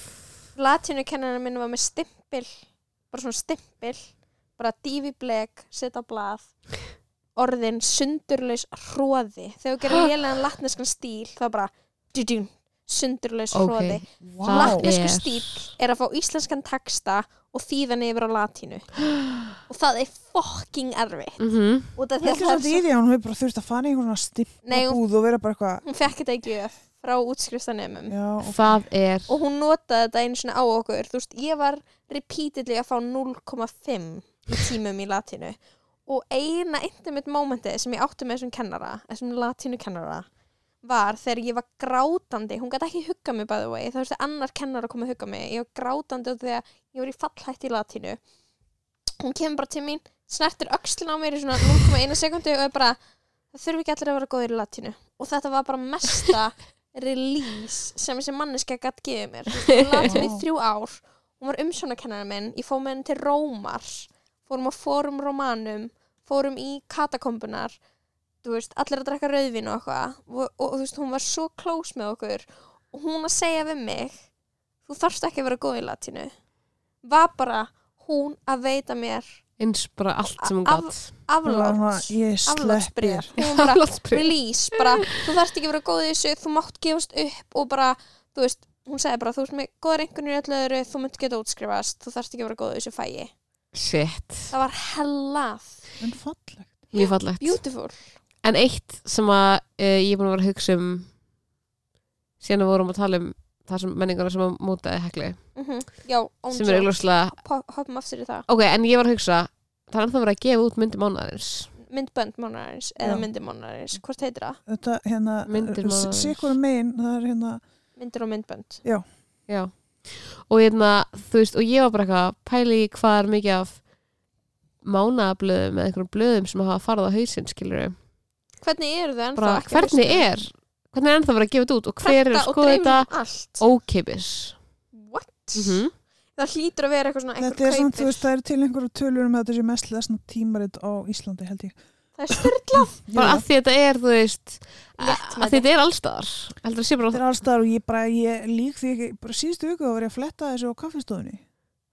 Latínukennarinn 0.57 1.43
minn 1.43 1.59
var 1.59 1.67
með 1.71 1.83
stimpil 1.85 2.45
bara 3.11 3.21
svona 3.25 3.35
stimpil 3.37 3.97
bara 4.55 4.71
dífibleg, 4.85 5.51
setja 5.69 5.99
á 5.99 6.03
blað 6.07 6.43
orðin 7.35 7.81
sundurlaus 7.83 8.63
hróði 8.91 9.49
þegar 9.59 9.73
þú 9.75 9.79
gerir 9.83 10.05
lélegan 10.13 10.43
latneskan 10.45 10.87
stíl 10.87 11.27
þá 11.35 11.49
bara 11.51 11.65
dudun, 12.15 12.45
sundurlaus 12.87 13.55
hróði 13.57 13.97
ok, 13.99 14.05
Vá. 14.37 14.45
Það 14.47 14.61
latnesku 14.61 15.07
er- 15.09 15.15
stíl 15.17 15.41
er 15.83 15.91
að 15.91 15.99
fá 15.99 16.05
íslenskan 16.21 16.63
texta 16.63 17.17
og 17.55 17.63
þýða 17.63 17.95
yfir 18.03 18.25
á 18.27 18.29
latínu. 18.35 18.77
Og 19.71 19.77
það 19.79 19.99
er 20.01 20.09
fucking 20.35 20.89
erfitt. 20.99 21.37
Mhm. 21.39 21.77
Út 21.95 22.11
af 22.11 22.19
því 22.19 22.27
Heldur 22.27 22.33
að 22.35 22.41
það 22.41 22.49
samt 22.51 22.65
er 22.67 22.71
svo 22.75 22.89
að 22.91 22.97
hún 22.99 23.11
hefur 23.13 23.23
bara 23.25 23.37
þurft 23.39 23.59
að 23.61 23.67
fara 23.69 23.87
í 23.87 23.91
einhvern 23.93 24.09
svona 24.09 24.15
Nei, 24.15 24.19
stimpla 24.25 24.79
hún- 24.89 24.97
búð 24.99 25.15
og 25.19 25.23
vera 25.27 25.39
bara 25.39 25.55
eitthvað 25.55 25.87
hún 25.87 25.97
fekk 25.99 26.17
þetta 26.21 26.35
ekki 26.35 26.51
gjöf 26.55 26.75
frá 27.05 27.15
útskristanemum 27.21 28.09
það 28.57 28.89
er 28.97 29.25
og 29.29 29.45
hún 29.45 29.59
notaði 29.61 30.07
þetta 30.07 30.23
einu 30.25 30.39
svona 30.41 30.57
á 30.57 30.63
okkur. 30.65 31.09
Þú 31.11 31.19
veist, 31.21 31.35
ég 31.45 31.59
var 31.61 31.79
repeatedly 32.11 32.79
að 32.81 32.89
fá 32.89 32.95
0,5 32.97 34.07
í 34.49 34.61
tímum 34.67 35.01
í 35.01 35.09
latínu. 35.09 35.51
Og 36.05 36.21
eina 36.29 36.81
intimate 36.85 37.31
momentið 37.33 37.79
sem 37.81 37.95
ég 37.95 38.03
átti 38.05 38.27
með 38.27 38.39
þessum 38.39 38.53
kennara 38.53 38.91
þessum 39.09 39.31
latínu 39.41 39.79
kennara 39.81 40.23
var 40.85 41.17
þegar 41.17 41.41
ég 41.41 41.57
var 41.57 41.65
grátandi. 41.81 42.59
Hún 42.61 42.69
gæti 42.69 42.85
ekki 42.89 43.05
hugga 43.07 43.33
mig 43.33 43.47
by 43.49 43.63
the 43.63 43.69
way. 43.71 43.87
Það 43.89 44.03
þurfti 44.03 44.19
annar 44.27 44.53
kennar 44.53 44.85
að 44.85 44.93
koma 44.93 45.07
að 45.07 45.15
hugga 45.15 45.29
mig. 45.31 45.47
Ég 45.55 45.63
var 45.63 45.71
grátandi 45.81 46.35
því 46.41 46.53
að 46.59 46.73
ég 46.75 47.01
var 47.01 47.09
í 47.09 47.15
fallhætti 47.23 47.69
í 47.69 47.73
latínu. 47.73 48.13
Hún 49.23 49.33
kemur 49.33 49.61
bara 49.63 49.71
til 49.73 49.85
mín 49.85 50.03
snertir 50.29 50.69
öxlin 50.77 51.09
á 51.09 51.17
mér 51.21 51.37
í 51.37 51.41
svona 51.41 51.57
0,1 51.61 52.15
sekundi 52.19 52.53
og 52.53 52.65
er 52.67 52.73
bara 52.73 52.91
það 52.99 53.65
þurfi 53.65 53.83
ekki 53.83 53.95
allir 53.95 54.11
að 54.11 54.17
vera 54.19 54.31
góðir 54.35 54.53
í 54.53 54.59
latínu. 54.59 54.93
Og 55.21 55.29
þetta 55.31 55.51
var 55.53 55.67
bara 55.67 55.81
mesta 55.81 56.45
release 57.03 57.93
sem 57.99 58.17
þessi 58.19 58.33
manneska 58.35 58.77
gætt 58.79 59.03
gefið 59.05 59.33
mér. 59.33 59.49
Hún 59.91 60.19
í 60.21 60.29
Vá. 60.29 60.37
þrjú 60.41 60.59
ár. 60.59 60.99
Hún 61.39 61.51
var 61.51 61.61
umsjónakennara 61.63 62.27
minn. 62.27 62.53
Ég 62.55 62.67
fóð 62.67 62.85
með 62.85 62.93
henni 62.95 63.09
til 63.09 63.17
Rómar 63.19 63.89
fórum 64.45 64.69
á 64.69 64.73
Fórum 64.73 65.19
Romanum. 65.21 65.89
Fórum 66.25 66.57
í 66.57 66.79
katakombunar 66.89 67.73
þú 68.45 68.55
veist, 68.55 68.73
allir 68.77 69.01
að 69.01 69.07
drekka 69.09 69.29
rauðvín 69.29 69.69
og 69.69 69.79
eitthvað. 69.79 70.17
Og, 70.29 70.49
og, 70.61 70.73
þú 70.75 70.81
veist, 70.83 70.99
hún 71.01 71.13
var 71.13 71.23
svo 71.25 71.47
close 71.57 71.97
með 71.97 72.11
okkur. 72.13 72.45
Og 72.93 73.05
hún 73.05 73.25
að 73.25 73.33
segja 73.33 73.65
við 73.71 73.81
mig 73.87 74.19
þú 74.85 74.97
þarfst 74.99 75.25
ekki 75.27 75.41
að 75.41 75.49
vera 75.49 75.61
góð 75.65 75.79
í 75.79 75.85
latínu. 75.85 76.25
Var 77.09 77.33
bara 77.37 77.63
hún 78.05 78.37
að 78.49 78.67
veita 78.67 78.97
mér 78.97 79.25
eins 79.61 79.85
bara 79.95 80.13
allt 80.19 80.41
sem 80.47 80.57
hún 80.59 80.67
Af- 80.67 80.83
gatt 80.83 81.01
Það 81.25 81.43
var 81.45 81.53
svona, 81.55 81.67
afláts 81.71 82.07
ég 82.11 82.39
slepp 82.43 82.59
aflátsbréf. 82.65 83.27
Þér 83.35 83.45
hún 83.49 83.57
bara 83.57 83.73
Aflátsbréf. 83.75 84.19
release, 84.19 84.69
bara 84.77 84.95
þú 85.25 85.35
þarfst 85.37 85.55
ekki 85.57 85.65
að 85.65 85.71
vera 85.73 85.85
góð 85.89 86.01
í 86.03 86.09
þessu 86.11 86.33
þú 86.43 86.51
mátt 86.57 86.79
gefast 86.85 87.15
upp 87.23 87.55
og 87.61 87.69
bara 87.71 87.87
þú 88.35 88.43
veist, 88.45 88.67
hún 88.85 89.01
segði 89.01 89.21
bara, 89.23 89.33
þú 89.33 89.41
veist 89.45 89.55
með 89.57 89.69
góðar 89.81 90.03
einhvernir 90.05 90.35
í 90.35 90.39
öllu 90.41 90.59
öðru, 90.59 90.81
þú 90.91 91.01
munt 91.05 91.17
geta 91.23 91.39
útskrifast 91.41 92.03
þú 92.05 92.13
þarfst 92.13 92.35
ekki 92.35 92.43
að 92.43 92.49
vera 92.51 92.59
góð 92.61 92.75
í 92.75 92.77
þessu 92.81 92.93
fæi. 92.93 93.25
Shit, 93.75 94.37
það 94.51 94.61
var 94.65 94.75
hellað, 94.81 95.65
en 96.05 96.13
fallegt. 96.15 96.69
Mjög 96.95 97.09
fallegt. 97.15 97.39
Beautiful. 97.43 97.89
En 98.45 98.55
eitt 98.55 98.99
sem 99.09 99.25
að 99.33 99.55
uh, 99.57 99.97
ég 100.05 100.11
er 100.13 100.19
búin 100.21 100.29
að 100.29 100.35
vera 100.35 100.45
að 100.45 100.51
hugsa 100.53 100.75
um 100.77 100.85
síðan 102.45 102.61
við 102.63 102.69
vorum 102.69 102.91
að 102.93 102.99
tala 103.01 103.19
um 103.23 103.31
það 103.69 103.81
sem 103.83 103.93
menninguna 104.01 104.31
sem 104.33 104.43
að 104.45 104.57
mótaði 104.61 105.03
hekli 105.05 105.29
mm 105.55 105.79
já, 106.09 106.19
sem 106.51 106.67
er 106.69 106.79
augljóslega, 106.79 107.29
hoppum 107.75 107.97
aftur 108.01 108.21
í 108.21 108.27
það. 108.27 108.43
Ok, 108.53 108.61
en 108.67 108.85
ég 108.89 108.99
var 108.99 109.07
að 109.09 109.15
hugsa 109.15 109.39
það 109.91 110.01
er 110.01 110.07
ennþá 110.07 110.21
verið 110.25 110.35
að 110.35 110.43
gefa 110.45 110.65
út 110.67 110.77
myndi 110.81 111.01
mánaðarins. 111.01 111.49
Myndbönd 111.95 112.37
mánarins 112.41 112.89
eða 112.99 113.13
Já. 113.13 113.19
myndi 113.21 113.39
mánarins, 113.45 113.93
hvort 114.03 114.21
heitir 114.25 114.43
það? 114.43 114.55
þetta 114.73 114.95
hérna, 115.05 115.35
Myndir 115.47 115.85
maður. 115.87 116.13
sikur 116.17 116.55
megin 116.59 116.89
það 116.97 117.11
er 117.15 117.27
hérna 117.29 117.51
myndir 117.95 118.25
og 118.25 118.31
myndbönd. 118.33 118.79
Já. 118.83 119.61
Og 120.49 120.59
hérna, 120.59 120.89
þú 121.29 121.39
veist, 121.39 121.55
og 121.55 121.63
ég 121.63 121.85
var 121.85 121.93
bara 121.93 122.03
eitthvað 122.05 122.25
að 122.25 122.35
pæla 122.51 122.75
í 122.81 122.89
hvað 122.97 123.19
er 123.21 123.29
mikið 123.35 123.53
af 123.61 123.71
mánaðablöðum 124.85 125.79
eða 125.79 125.87
einhverjum 125.89 126.11
blöðum 126.13 126.49
sem 126.49 126.61
hafa 126.65 126.83
farið 126.83 127.07
á 127.09 127.15
hausinn, 127.15 127.47
skilur 127.49 127.87
hvernig 128.65 128.99
eru 129.05 129.15
þau 129.17 129.25
ennþá 129.29 129.53
hvernig 129.71 130.11
er 130.17 130.43
hvernig 130.95 131.11
er 131.11 131.19
ennþá 131.19 131.35
verið 131.35 131.47
að 131.49 131.53
gefa 131.55 131.65
þetta 131.67 131.77
út? 131.81 131.91
Og 131.91 132.05
hver 132.05 132.21
er 132.23 132.39
að 132.39 132.47
skoða 132.47 132.73
þetta 132.73 132.97
allt. 133.21 133.61
ókeipis 133.67 134.31
what? 135.11 135.29
mm 135.59 135.93
það 136.35 136.53
hlýtur 136.55 136.87
að 136.87 136.95
vera 136.95 137.09
eitthvað 137.09 137.25
svona 137.25 137.41
þetta 137.41 137.67
er 137.67 137.75
samt, 137.77 137.97
þú 137.97 138.07
veist, 138.09 138.23
það 138.23 138.33
er 138.35 138.45
til 138.49 138.57
einhverju 138.61 138.91
tölur 138.99 139.27
um 139.27 139.35
að 139.35 139.43
þetta 139.43 139.57
sé 139.57 139.67
mest 139.69 139.91
lesna 139.93 140.17
tímarit 140.31 140.79
á 140.83 140.91
Íslandi 141.11 141.47
held 141.47 141.67
ég. 141.67 141.75
Það 142.15 142.25
er 142.25 142.33
styrlað 142.39 142.95
bara 143.15 143.35
að 143.35 143.45
þetta 143.49 143.75
er, 143.79 143.99
þú 144.01 144.11
veist 144.11 144.57
að 144.99 145.55
þetta 145.55 145.71
er 145.71 145.83
allstaðar 145.83 146.29
Þetta 146.59 147.19
er 147.19 147.27
allstaðar 147.29 147.63
og 147.65 147.71
ég 147.71 147.85
bara, 147.87 148.05
ég 148.11 148.47
lík 148.51 148.79
því 148.79 148.93
ekki, 148.93 149.09
bara 149.23 149.37
síðustu 149.39 149.71
viku 149.71 149.87
að 149.87 149.97
vera 149.99 150.11
að 150.11 150.17
fletta 150.17 150.51
þessu 150.53 150.71
á 150.71 150.79
kaffistofunni. 150.83 151.37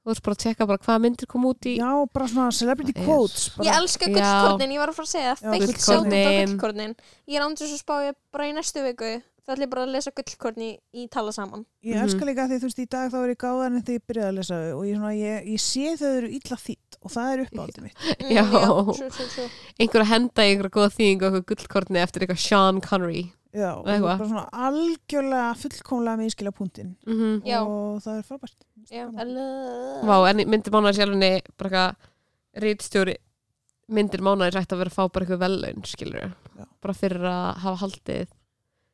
Þú 0.03 0.11
veist 0.11 0.23
bara 0.27 0.35
að 0.35 0.43
tjekka 0.43 0.67
bara 0.67 0.79
hvaða 0.83 1.01
myndir 1.05 1.27
kom 1.31 1.45
út 1.47 1.67
í 1.71 1.77
Já, 1.79 1.91
bara 2.13 2.27
svona 2.27 2.51
celebrity 2.53 2.93
Það 2.93 3.03
er- 3.03 3.07
quotes. 3.07 3.49
Ég 3.51 3.65
Bara, 3.65 3.77
elska 3.83 4.07
Já. 4.09 4.15
gullkornin, 4.19 4.73
ég 4.75 4.79
var 4.83 4.89
að 4.91 4.97
fara 4.99 5.07
að 5.07 5.15
segja 5.17 5.35
feitt 5.37 5.63
gullkornin. 5.63 6.13
sjátt 6.13 6.13
á 6.13 6.47
gullkornin 6.47 6.95
Ég 7.29 7.37
er 7.39 7.43
ándur 7.47 7.69
svo 7.71 7.79
spá 7.79 7.95
ég 8.09 8.15
bara 8.33 8.45
í 8.51 8.53
næstu 8.57 8.83
viku 8.83 9.23
þá 9.43 9.51
ætlum 9.57 9.65
ég 9.67 9.71
bara 9.71 9.83
að 9.87 9.93
lesa 9.93 10.11
gullkorni 10.15 10.67
í, 10.71 10.79
í 11.03 11.09
tala 11.11 11.33
saman 11.33 11.65
ég 11.85 11.95
Mhm. 11.97 12.03
elska 12.05 12.25
líka 12.27 12.47
því 12.47 12.59
þú 12.59 12.67
veist, 12.69 12.79
í 12.79 12.89
dag 12.89 13.11
þá 13.11 13.17
er 13.23 13.29
ég 13.35 13.39
gáðan 13.43 13.75
en 13.77 13.83
þegar 13.83 13.99
ég 13.99 14.07
byrjaði 14.07 14.31
að 14.31 14.37
lesa 14.39 14.55
þau 14.55 14.79
og 14.79 14.85
ég, 14.87 14.97
svona, 14.97 15.15
ég, 15.19 15.47
ég 15.51 15.61
sé 15.61 15.87
þau 15.99 16.13
eru 16.19 16.29
illa 16.31 16.57
þýtt 16.63 16.99
og 17.03 17.11
það 17.11 17.33
er 17.33 17.45
uppáldið 17.47 17.83
mitt. 17.83 17.97
Mm, 18.23 18.31
Já. 18.31 18.45
einhver 19.83 20.03
að 20.05 20.11
henda 20.13 20.43
einhverja 20.47 20.75
góða 20.77 20.91
þýðingu 20.95 21.23
og 21.27 21.35
eitthvað 21.35 21.47
gullkorni 21.57 22.03
eftir 22.03 22.23
eitthvað 22.23 22.39
Sean 22.39 22.81
Connery 22.81 23.33
Já, 23.53 23.83
bara 23.85 24.17
svona 24.25 24.49
algjörlega 24.51 25.51
fullkomlega 25.61 26.17
með 26.23 26.29
ískilja 26.31 26.53
punktin 26.57 26.95
mm 27.05 27.43
Já. 27.45 27.61
og 27.67 28.01
það 28.01 28.19
er 28.19 28.23
frábært. 28.25 28.57
Vá, 28.91 30.17
en 30.31 30.43
myndir 30.51 30.75
mánaðar 30.75 30.99
sjálfinni 30.99 31.33
bara 31.61 31.71
eitthvað 31.71 32.63
rítstjóri 32.65 33.17
myndir 33.93 34.23
mánaðar 34.25 34.63
ætti 34.63 34.77
að 34.77 34.83
vera 34.83 34.93
að 34.93 34.97
fá 34.99 35.03
bara 35.09 35.27
eitthvað 35.27 35.43
vellaun 35.45 35.85
skilur 35.89 36.23
Já. 36.23 36.67
bara 36.83 36.95
fyrir 36.97 37.27
að 37.29 37.49
hafa 37.65 37.81
haldið 37.83 38.23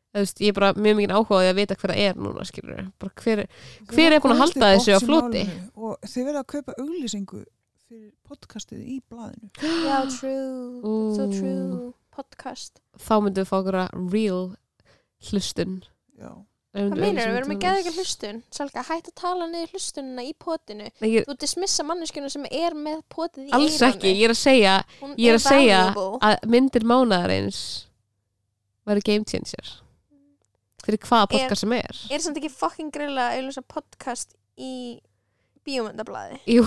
þú 0.09 0.23
veist, 0.23 0.41
ég 0.43 0.51
er 0.53 0.57
bara 0.57 0.73
mjög 0.79 0.99
mikið 0.99 1.15
áhugaði 1.19 1.51
að 1.53 1.59
vita 1.61 1.77
hver 1.79 1.93
það 1.93 2.03
er 2.07 2.19
núna 2.25 2.47
skilur 2.49 2.83
bara 2.99 3.23
hver, 3.23 3.45
Hver 3.93 4.17
er 4.17 4.23
búinn 4.25 4.35
að 4.37 4.43
halda 4.45 4.73
þessu 4.75 4.97
á 4.97 5.01
floti? 5.05 5.45
Og 5.77 6.09
þið 6.09 6.29
verða 6.31 6.43
að 6.43 6.51
kaupa 6.55 6.77
auglýsingu 6.81 7.43
fyrir 7.89 8.11
podcastið 8.29 8.81
í 8.85 8.99
blaðinu. 9.09 9.51
Já, 9.89 9.99
true, 10.13 10.81
so 11.17 11.25
Ú. 11.25 11.33
true 11.33 11.93
Podcast 12.19 12.81
þá 12.99 13.13
myndum 13.23 13.45
við 13.45 13.51
fá 13.53 13.57
okkur 13.61 13.79
real 14.11 14.41
hlustun 15.29 15.77
Já. 16.19 16.33
Hvað 16.77 17.01
meinar 17.01 17.31
við 17.33 17.37
erum 17.41 17.53
að 17.55 17.61
geða 17.65 17.79
ekki 17.81 17.93
hlustun. 17.97 18.39
Salka, 18.53 18.83
hætt 18.85 19.07
að 19.09 19.15
tala 19.17 19.47
niður 19.49 19.71
hlustunina 19.73 20.25
í 20.27 20.35
potinu. 20.39 20.91
Ég, 21.01 21.25
Þú 21.27 21.37
dismissa 21.41 21.87
manneskjuna 21.89 22.29
sem 22.31 22.45
er 22.51 22.77
með 22.77 23.01
potið 23.09 23.49
í 23.49 23.55
alls 23.57 23.79
eyranu. 23.81 23.97
ekki, 23.97 24.13
ég 24.19 24.25
er 24.29 24.35
að 24.35 24.41
segja 24.43 24.75
Hún 25.01 25.15
ég 25.17 25.33
er 25.33 25.39
að 25.39 25.45
segja 25.47 25.81
að 25.97 26.37
myndir 26.53 26.85
mánaðarins 26.85 27.61
væri 28.89 29.05
game 29.09 29.25
changer 29.29 29.73
fyrir 30.85 31.01
hvaða 31.09 31.27
podcast 31.33 31.65
sem 31.65 31.73
er. 31.77 31.99
Er 32.13 32.23
samt 32.25 32.39
ekki 32.41 32.53
fucking 32.53 32.93
grilla 32.95 33.31
að 33.33 33.41
auðvitað 33.43 33.67
podcast 33.75 34.37
í 34.57 34.73
bíómyndablaði? 35.69 36.39
Jú, 36.49 36.65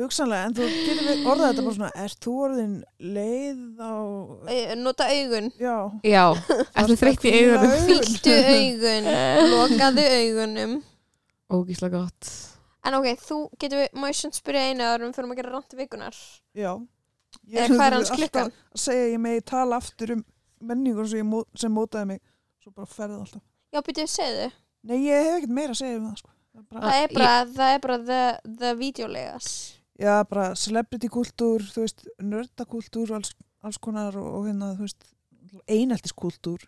Hugsanlega, 0.00 0.46
en 0.48 0.54
þú 0.56 0.66
getur 0.72 1.02
við 1.04 1.26
orðað 1.28 1.50
þetta 1.50 1.64
bara 1.66 1.74
svona, 1.76 1.90
ert 2.00 2.22
þú 2.24 2.32
orðin 2.46 2.76
leið 3.12 3.58
á... 3.76 3.92
Au- 3.92 4.76
Nota 4.80 5.08
augun 5.12 5.50
Já. 5.60 5.74
já, 6.08 6.22
ertu 6.80 6.96
þreytt 7.02 7.26
í 7.28 7.32
augunum 7.42 7.74
Fylgdu 7.90 8.36
augun 8.54 9.10
Lokaðu 9.52 10.06
augunum 10.16 10.72
Ógíslega 11.52 12.00
gott 12.00 12.30
En 12.88 12.96
ok, 12.98 13.10
þú 13.20 13.36
getur 13.60 13.82
við, 13.82 13.92
má 14.00 14.08
ég 14.08 14.16
svona 14.18 14.38
spyrja 14.40 14.62
einu 14.72 14.88
árum 14.88 15.12
fyrir 15.14 15.28
að 15.28 15.42
gera 15.42 15.52
randi 15.58 15.78
vikunar 15.82 16.16
Já. 16.56 16.72
Eða 17.52 17.68
hvað 17.76 17.84
er 17.86 17.96
hans 17.98 18.14
klukkan? 18.16 18.50
Að 18.72 18.82
segja 18.86 19.04
að 19.04 19.12
ég 19.12 19.22
megi 19.28 19.44
tala 19.52 19.78
aftur 19.82 20.14
um 20.16 20.24
menningur 20.72 21.06
sem, 21.12 21.26
mó, 21.28 21.42
sem 21.58 21.72
mótaði 21.74 22.08
mig, 22.14 22.20
svo 22.62 22.72
bara 22.74 22.88
ferði 22.88 23.20
alltaf. 23.20 23.44
Já, 23.72 23.80
byrjuðu, 23.84 24.10
segðu 24.16 24.48
Nei, 24.88 24.96
ég 25.04 25.28
hef 25.28 25.36
ekkert 25.38 25.54
meira 25.60 25.76
að 25.76 25.80
segja 25.84 26.00
um 26.00 26.08
það, 26.08 26.18
sko. 26.22 26.32
Það 26.52 26.58
er 26.58 26.66
bara, 26.72 26.82
Það 26.82 26.98
er 27.04 27.14
bara, 27.14 27.30
það 27.60 27.76
er 27.76 27.80
bara 27.86 28.00
the, 28.08 28.22
the 28.62 28.72
já, 29.98 30.22
bara 30.28 30.54
celebrity 30.54 31.08
kultúr, 31.08 31.62
þú 31.62 31.84
veist, 31.84 32.06
nördakultúr 32.22 33.12
alls, 33.16 33.34
alls 33.62 33.78
konar 33.78 34.16
og, 34.16 34.28
og 34.40 34.46
hérna, 34.48 34.72
þú 34.78 34.86
veist, 34.86 35.04
eineltiskultúr 35.68 36.62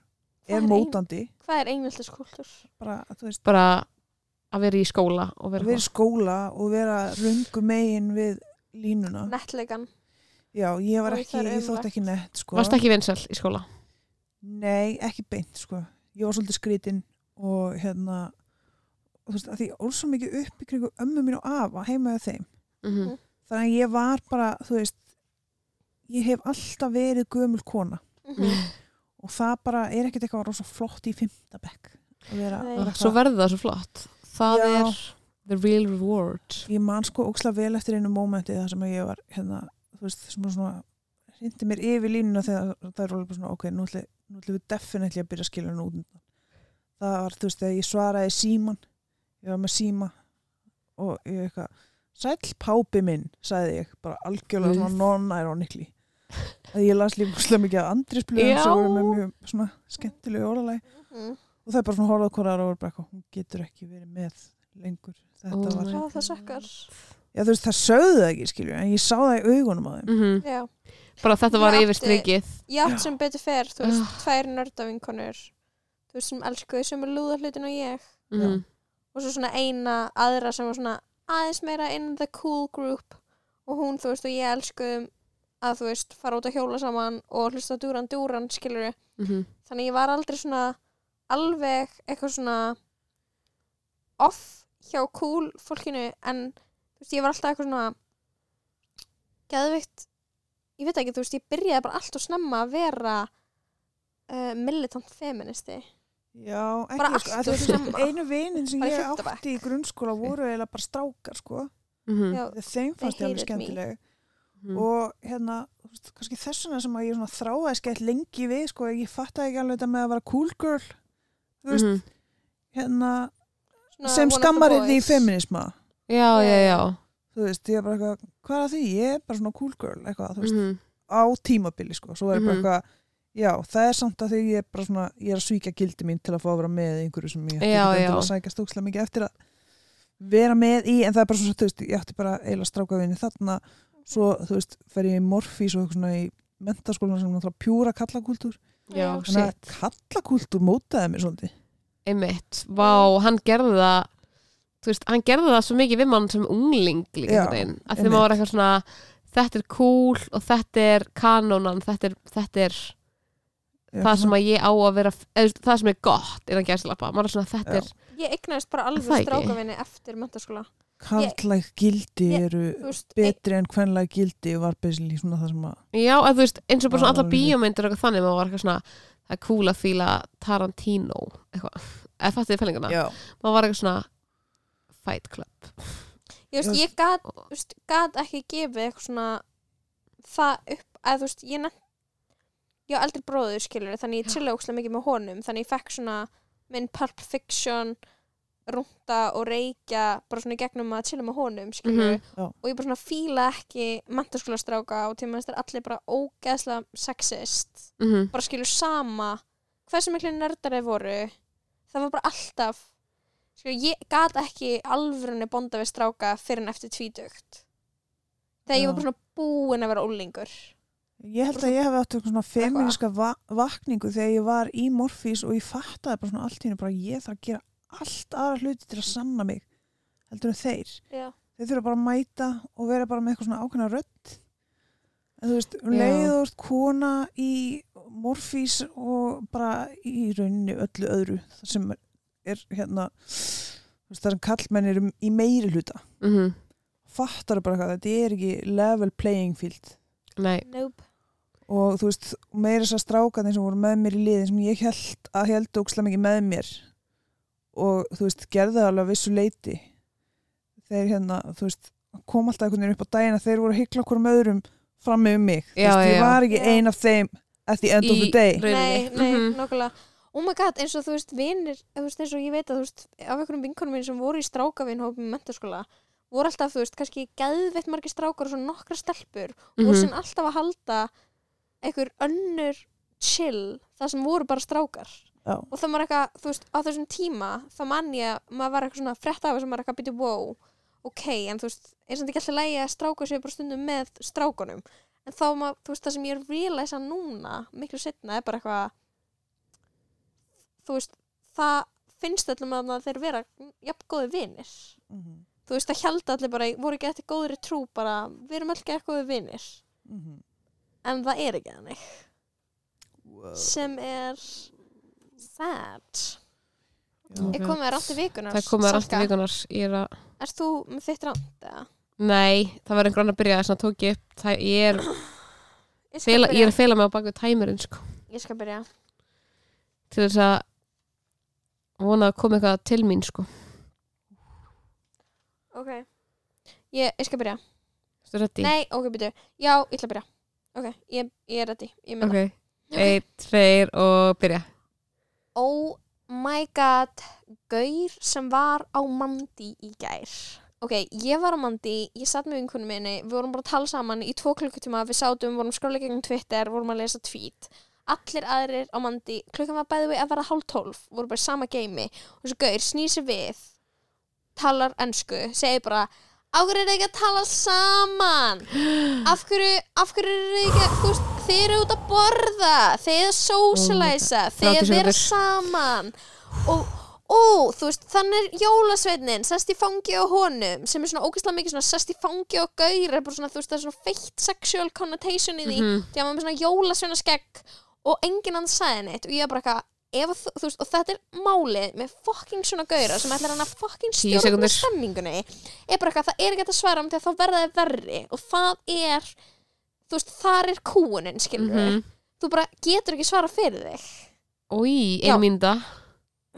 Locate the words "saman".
86.82-87.20, 353.88-354.24, 367.50-368.60, 375.24-376.12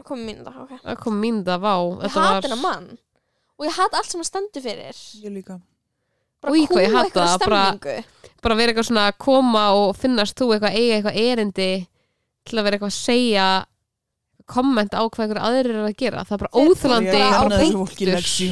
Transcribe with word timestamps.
komið 0.07 0.25
mín 0.29 0.43
það, 0.45 0.57
ok. 0.63 0.79
Það 0.85 0.99
kom 1.03 1.15
mínda, 1.21 1.57
vá. 1.59 1.73
Ég 2.03 2.13
var 2.13 2.41
hennar 2.41 2.61
mann. 2.61 2.97
Og 3.59 3.65
ég 3.65 3.73
hata 3.73 3.97
allt 3.97 4.05
sem 4.11 4.19
hann 4.21 4.25
stendur 4.29 4.61
fyrir. 4.61 4.95
Ég 5.23 5.31
líka. 5.33 5.59
bara 6.41 6.53
Új, 6.53 6.67
hvað 6.67 6.83
ég 6.85 6.91
kúa 6.91 6.97
hata 6.97 7.07
eitthvað 7.09 7.27
það, 7.27 7.39
bara- 7.49 8.03
bara 8.43 8.55
vera 8.55 8.71
eitthvað 8.71 8.87
svona 8.91 9.07
að 9.11 9.17
koma 9.17 9.63
og 9.73 9.95
finnast 9.97 10.35
þú 10.37 10.53
eitthvað 10.53 10.75
eiga 10.77 11.01
eitthvað 11.01 11.17
erindi 11.17 11.87
að 12.55 12.63
vera 12.63 12.77
eitthvað 12.77 12.93
að 12.93 12.97
segja 12.97 13.47
kommenta 14.47 15.01
á 15.01 15.03
hvað 15.03 15.23
einhver 15.25 15.41
aðrir 15.43 15.75
er 15.75 15.87
að 15.89 15.97
gera. 15.99 16.23
Það 16.23 16.35
er 16.37 16.41
bara 16.43 16.51
bara 16.53 16.53
á 16.55 16.59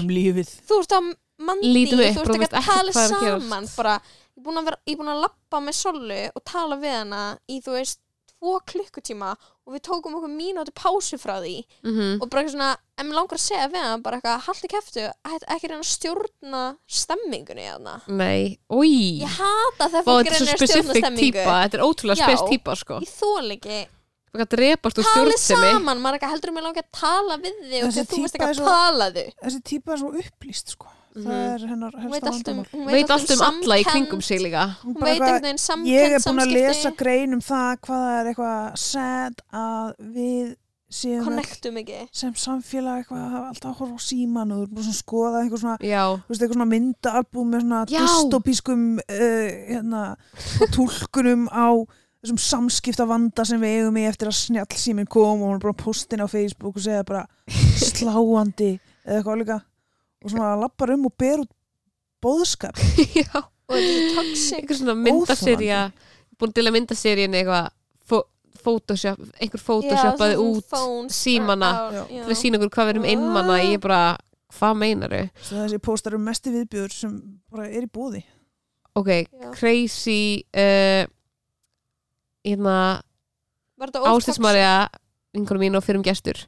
um 0.02 0.10
lífið. 0.12 0.50
þú 0.68 0.80
ert 0.82 0.92
á 0.92 1.00
mandi, 1.46 1.72
þú 1.92 2.00
ert 2.04 2.30
ekki 2.36 2.42
veist 2.44 2.58
að 2.60 2.66
tala 2.70 2.92
saman 2.96 3.68
bara, 3.76 3.94
ég 4.36 4.42
er 4.42 4.46
búin 4.46 4.60
að, 4.60 4.70
að 5.14 5.22
lappa 5.24 5.62
með 5.64 5.76
Sollu 5.80 6.20
og 6.36 6.44
tala 6.44 6.76
við 6.80 6.96
hana 7.00 7.22
í 7.48 7.62
þú 7.64 7.72
veist 7.80 8.00
tvo 8.40 8.60
klukkutíma 8.68 9.32
og 9.66 9.74
við 9.74 9.82
tókum 9.88 10.16
okkur 10.20 10.30
mínúti 10.30 10.74
pásu 10.76 11.18
frá 11.18 11.40
því 11.42 11.64
Mhm. 11.84 12.22
og 12.22 12.30
bara 12.30 12.44
eitthvað 12.44 12.52
svona, 12.56 12.78
en 12.98 13.08
mér 13.10 13.16
langar 13.18 13.38
að 13.40 13.46
segja 13.46 13.68
við 13.72 13.82
hann 13.82 14.02
bara 14.02 14.18
eitthvað, 14.20 14.42
haldi 14.46 14.68
kæftu, 14.68 15.06
ekki 15.26 15.68
reyna 15.70 15.82
að 15.82 15.90
stjórna 15.96 16.64
stemmingunni 16.88 17.66
þarna 17.66 18.02
nei, 18.08 18.58
új 18.70 19.22
ég 19.24 19.36
hata 19.40 19.90
þegar 19.90 20.04
fólk 20.06 20.32
svo 20.36 20.46
að 20.46 20.68
stjórna 20.70 20.96
stemmingu 21.00 21.32
típa 21.32 21.58
þetta 21.64 21.80
er 21.80 21.86
ótrúlega 21.88 22.18
Já. 22.22 22.26
spes 22.30 22.46
típa 22.50 22.76
sko 22.76 23.00
ég 23.02 23.14
þól 23.16 23.52
ekki, 23.58 23.80
það 24.36 24.42
er 24.42 24.46
að 24.46 24.54
drepast 24.56 24.98
úr 25.00 25.04
talið 25.10 25.38
stjórnsemi 25.40 25.72
saman 25.72 26.02
maður 26.06 26.30
heldur 26.30 26.50
um 26.54 26.58
að 26.62 26.68
langa 26.70 26.84
að 26.84 26.92
tala 27.00 27.38
við 27.38 27.56
þig 27.72 27.84
og 27.84 27.90
þú 27.96 28.22
veist 28.22 28.36
ekki 28.36 28.50
að 28.52 28.60
svo- 28.60 28.70
tala 28.70 29.10
þau 29.16 29.26
Þessi 29.46 29.64
típa 29.64 29.92
er 29.94 29.98
svo 30.04 30.12
upplýst, 30.22 30.68
sko. 30.76 30.88
Mhm. 31.16 31.24
Það 31.26 31.46
er 31.54 31.68
hennar 31.70 31.94
helsta 32.04 32.28
allt 32.28 32.48
um, 32.50 32.58
vandamál. 32.58 32.68
hún 32.74 32.86
veit 32.92 33.10
allt 33.16 33.30
um 33.32 33.42
alla 33.48 33.76
í 33.80 33.84
kringum 33.88 34.22
sig 34.22 34.40
líka 34.44 34.66
Hún 34.84 34.94
veit 35.00 35.06
eitthvað- 35.06 35.26
einhvern 35.30 35.46
veginn 35.48 35.64
samkend 35.64 35.88
Ég 35.96 36.12
er 36.12 36.20
búin 36.26 36.44
að 36.44 36.54
lesa 36.54 36.92
grein 36.92 37.34
um 37.34 37.42
það 37.42 37.72
hvað 37.88 38.06
er 38.20 38.30
eitthvað 38.34 38.78
sad 38.78 39.42
að 39.54 39.94
við 40.16 40.56
séum 40.96 41.28
sem 42.12 42.34
samfélag 42.36 43.02
eitthvað 43.02 43.22
að 43.24 43.32
hafa 43.32 43.48
alltaf 43.50 43.70
að 43.72 43.80
horfa 43.80 43.96
á 43.96 44.02
síman 44.06 44.52
og 44.52 44.58
þú 44.58 44.64
er 44.64 44.74
bara 44.76 44.84
svona 44.86 44.96
að 44.96 45.02
skoða 45.02 45.42
eitthvað 45.42 45.62
svona, 45.64 45.78
já, 45.82 46.04
eitthvað 46.30 46.54
svona 46.54 46.70
myndaalbúm 46.74 47.50
með 47.52 47.62
svona 47.66 47.82
Já. 47.90 48.00
dystopískum 48.06 48.84
uh, 49.00 49.50
hérna, 49.72 50.04
tólkunum 50.76 51.48
á 51.52 51.68
þessum 52.26 52.40
samskipta 52.42 53.06
vanda 53.08 53.46
sem 53.46 53.60
við 53.62 53.80
eigum 53.82 53.98
í 54.02 54.06
eftir 54.10 54.28
að 54.32 54.38
snjall 54.40 54.78
síminn 54.80 55.08
kom 55.10 55.42
og 55.42 55.50
hún 55.50 55.56
er 55.60 55.64
bara 55.66 55.78
postin 55.78 56.24
á 56.24 56.28
Facebook 56.28 56.76
og 56.80 56.86
segja 56.86 57.04
bara 57.08 57.26
sláandi 57.90 58.76
eða 59.06 59.20
eitthvað 59.20 59.42
líka 59.44 59.60
og 60.24 60.32
svona 60.32 60.56
lappar 60.60 60.94
um 60.96 61.08
og 61.10 61.16
ber 61.20 61.44
út 61.44 61.52
bóðskap 62.24 62.80
já 63.22 63.36
og 63.36 63.74
þetta 63.74 63.94
er 63.94 64.12
toxic. 64.20 64.60
Einhver 64.60 64.78
svona 64.78 64.96
myndaserja 65.00 65.80
búin 66.38 66.54
til 66.54 66.66
að 66.68 66.76
myndaseríin 66.76 67.38
eitthvað 67.40 67.72
photoshop, 68.66 69.20
einhver 69.42 69.62
photoshopaði 69.62 70.38
út 70.42 71.12
símana. 71.14 71.72
Já. 71.94 72.04
til 72.10 72.34
að 72.34 72.40
sína 72.40 72.60
okkur 72.60 72.72
hvað 72.74 72.88
við 72.88 72.94
erum 72.96 73.10
einmanna 73.12 73.58
ég 73.62 73.82
bara, 73.84 74.16
hvað 74.56 74.80
meinaru 74.82 75.20
svo 75.38 75.60
þessi 75.64 75.82
póstar 75.86 76.18
um 76.18 76.26
mesti 76.26 76.54
viðbjöður 76.54 76.96
sem 76.96 77.18
bara 77.52 77.68
er 77.70 77.86
í 77.86 77.92
búði 77.92 78.24
ok, 78.96 79.12
Já. 79.12 79.50
crazy 79.58 80.46
uh, 80.56 81.04
hérna 82.46 82.78
Ástismarja 84.08 84.88
vinkonum 85.36 85.66
mín 85.66 85.78
og 85.78 85.84
fyrir 85.86 86.00
um 86.00 86.06
gestur 86.06 86.40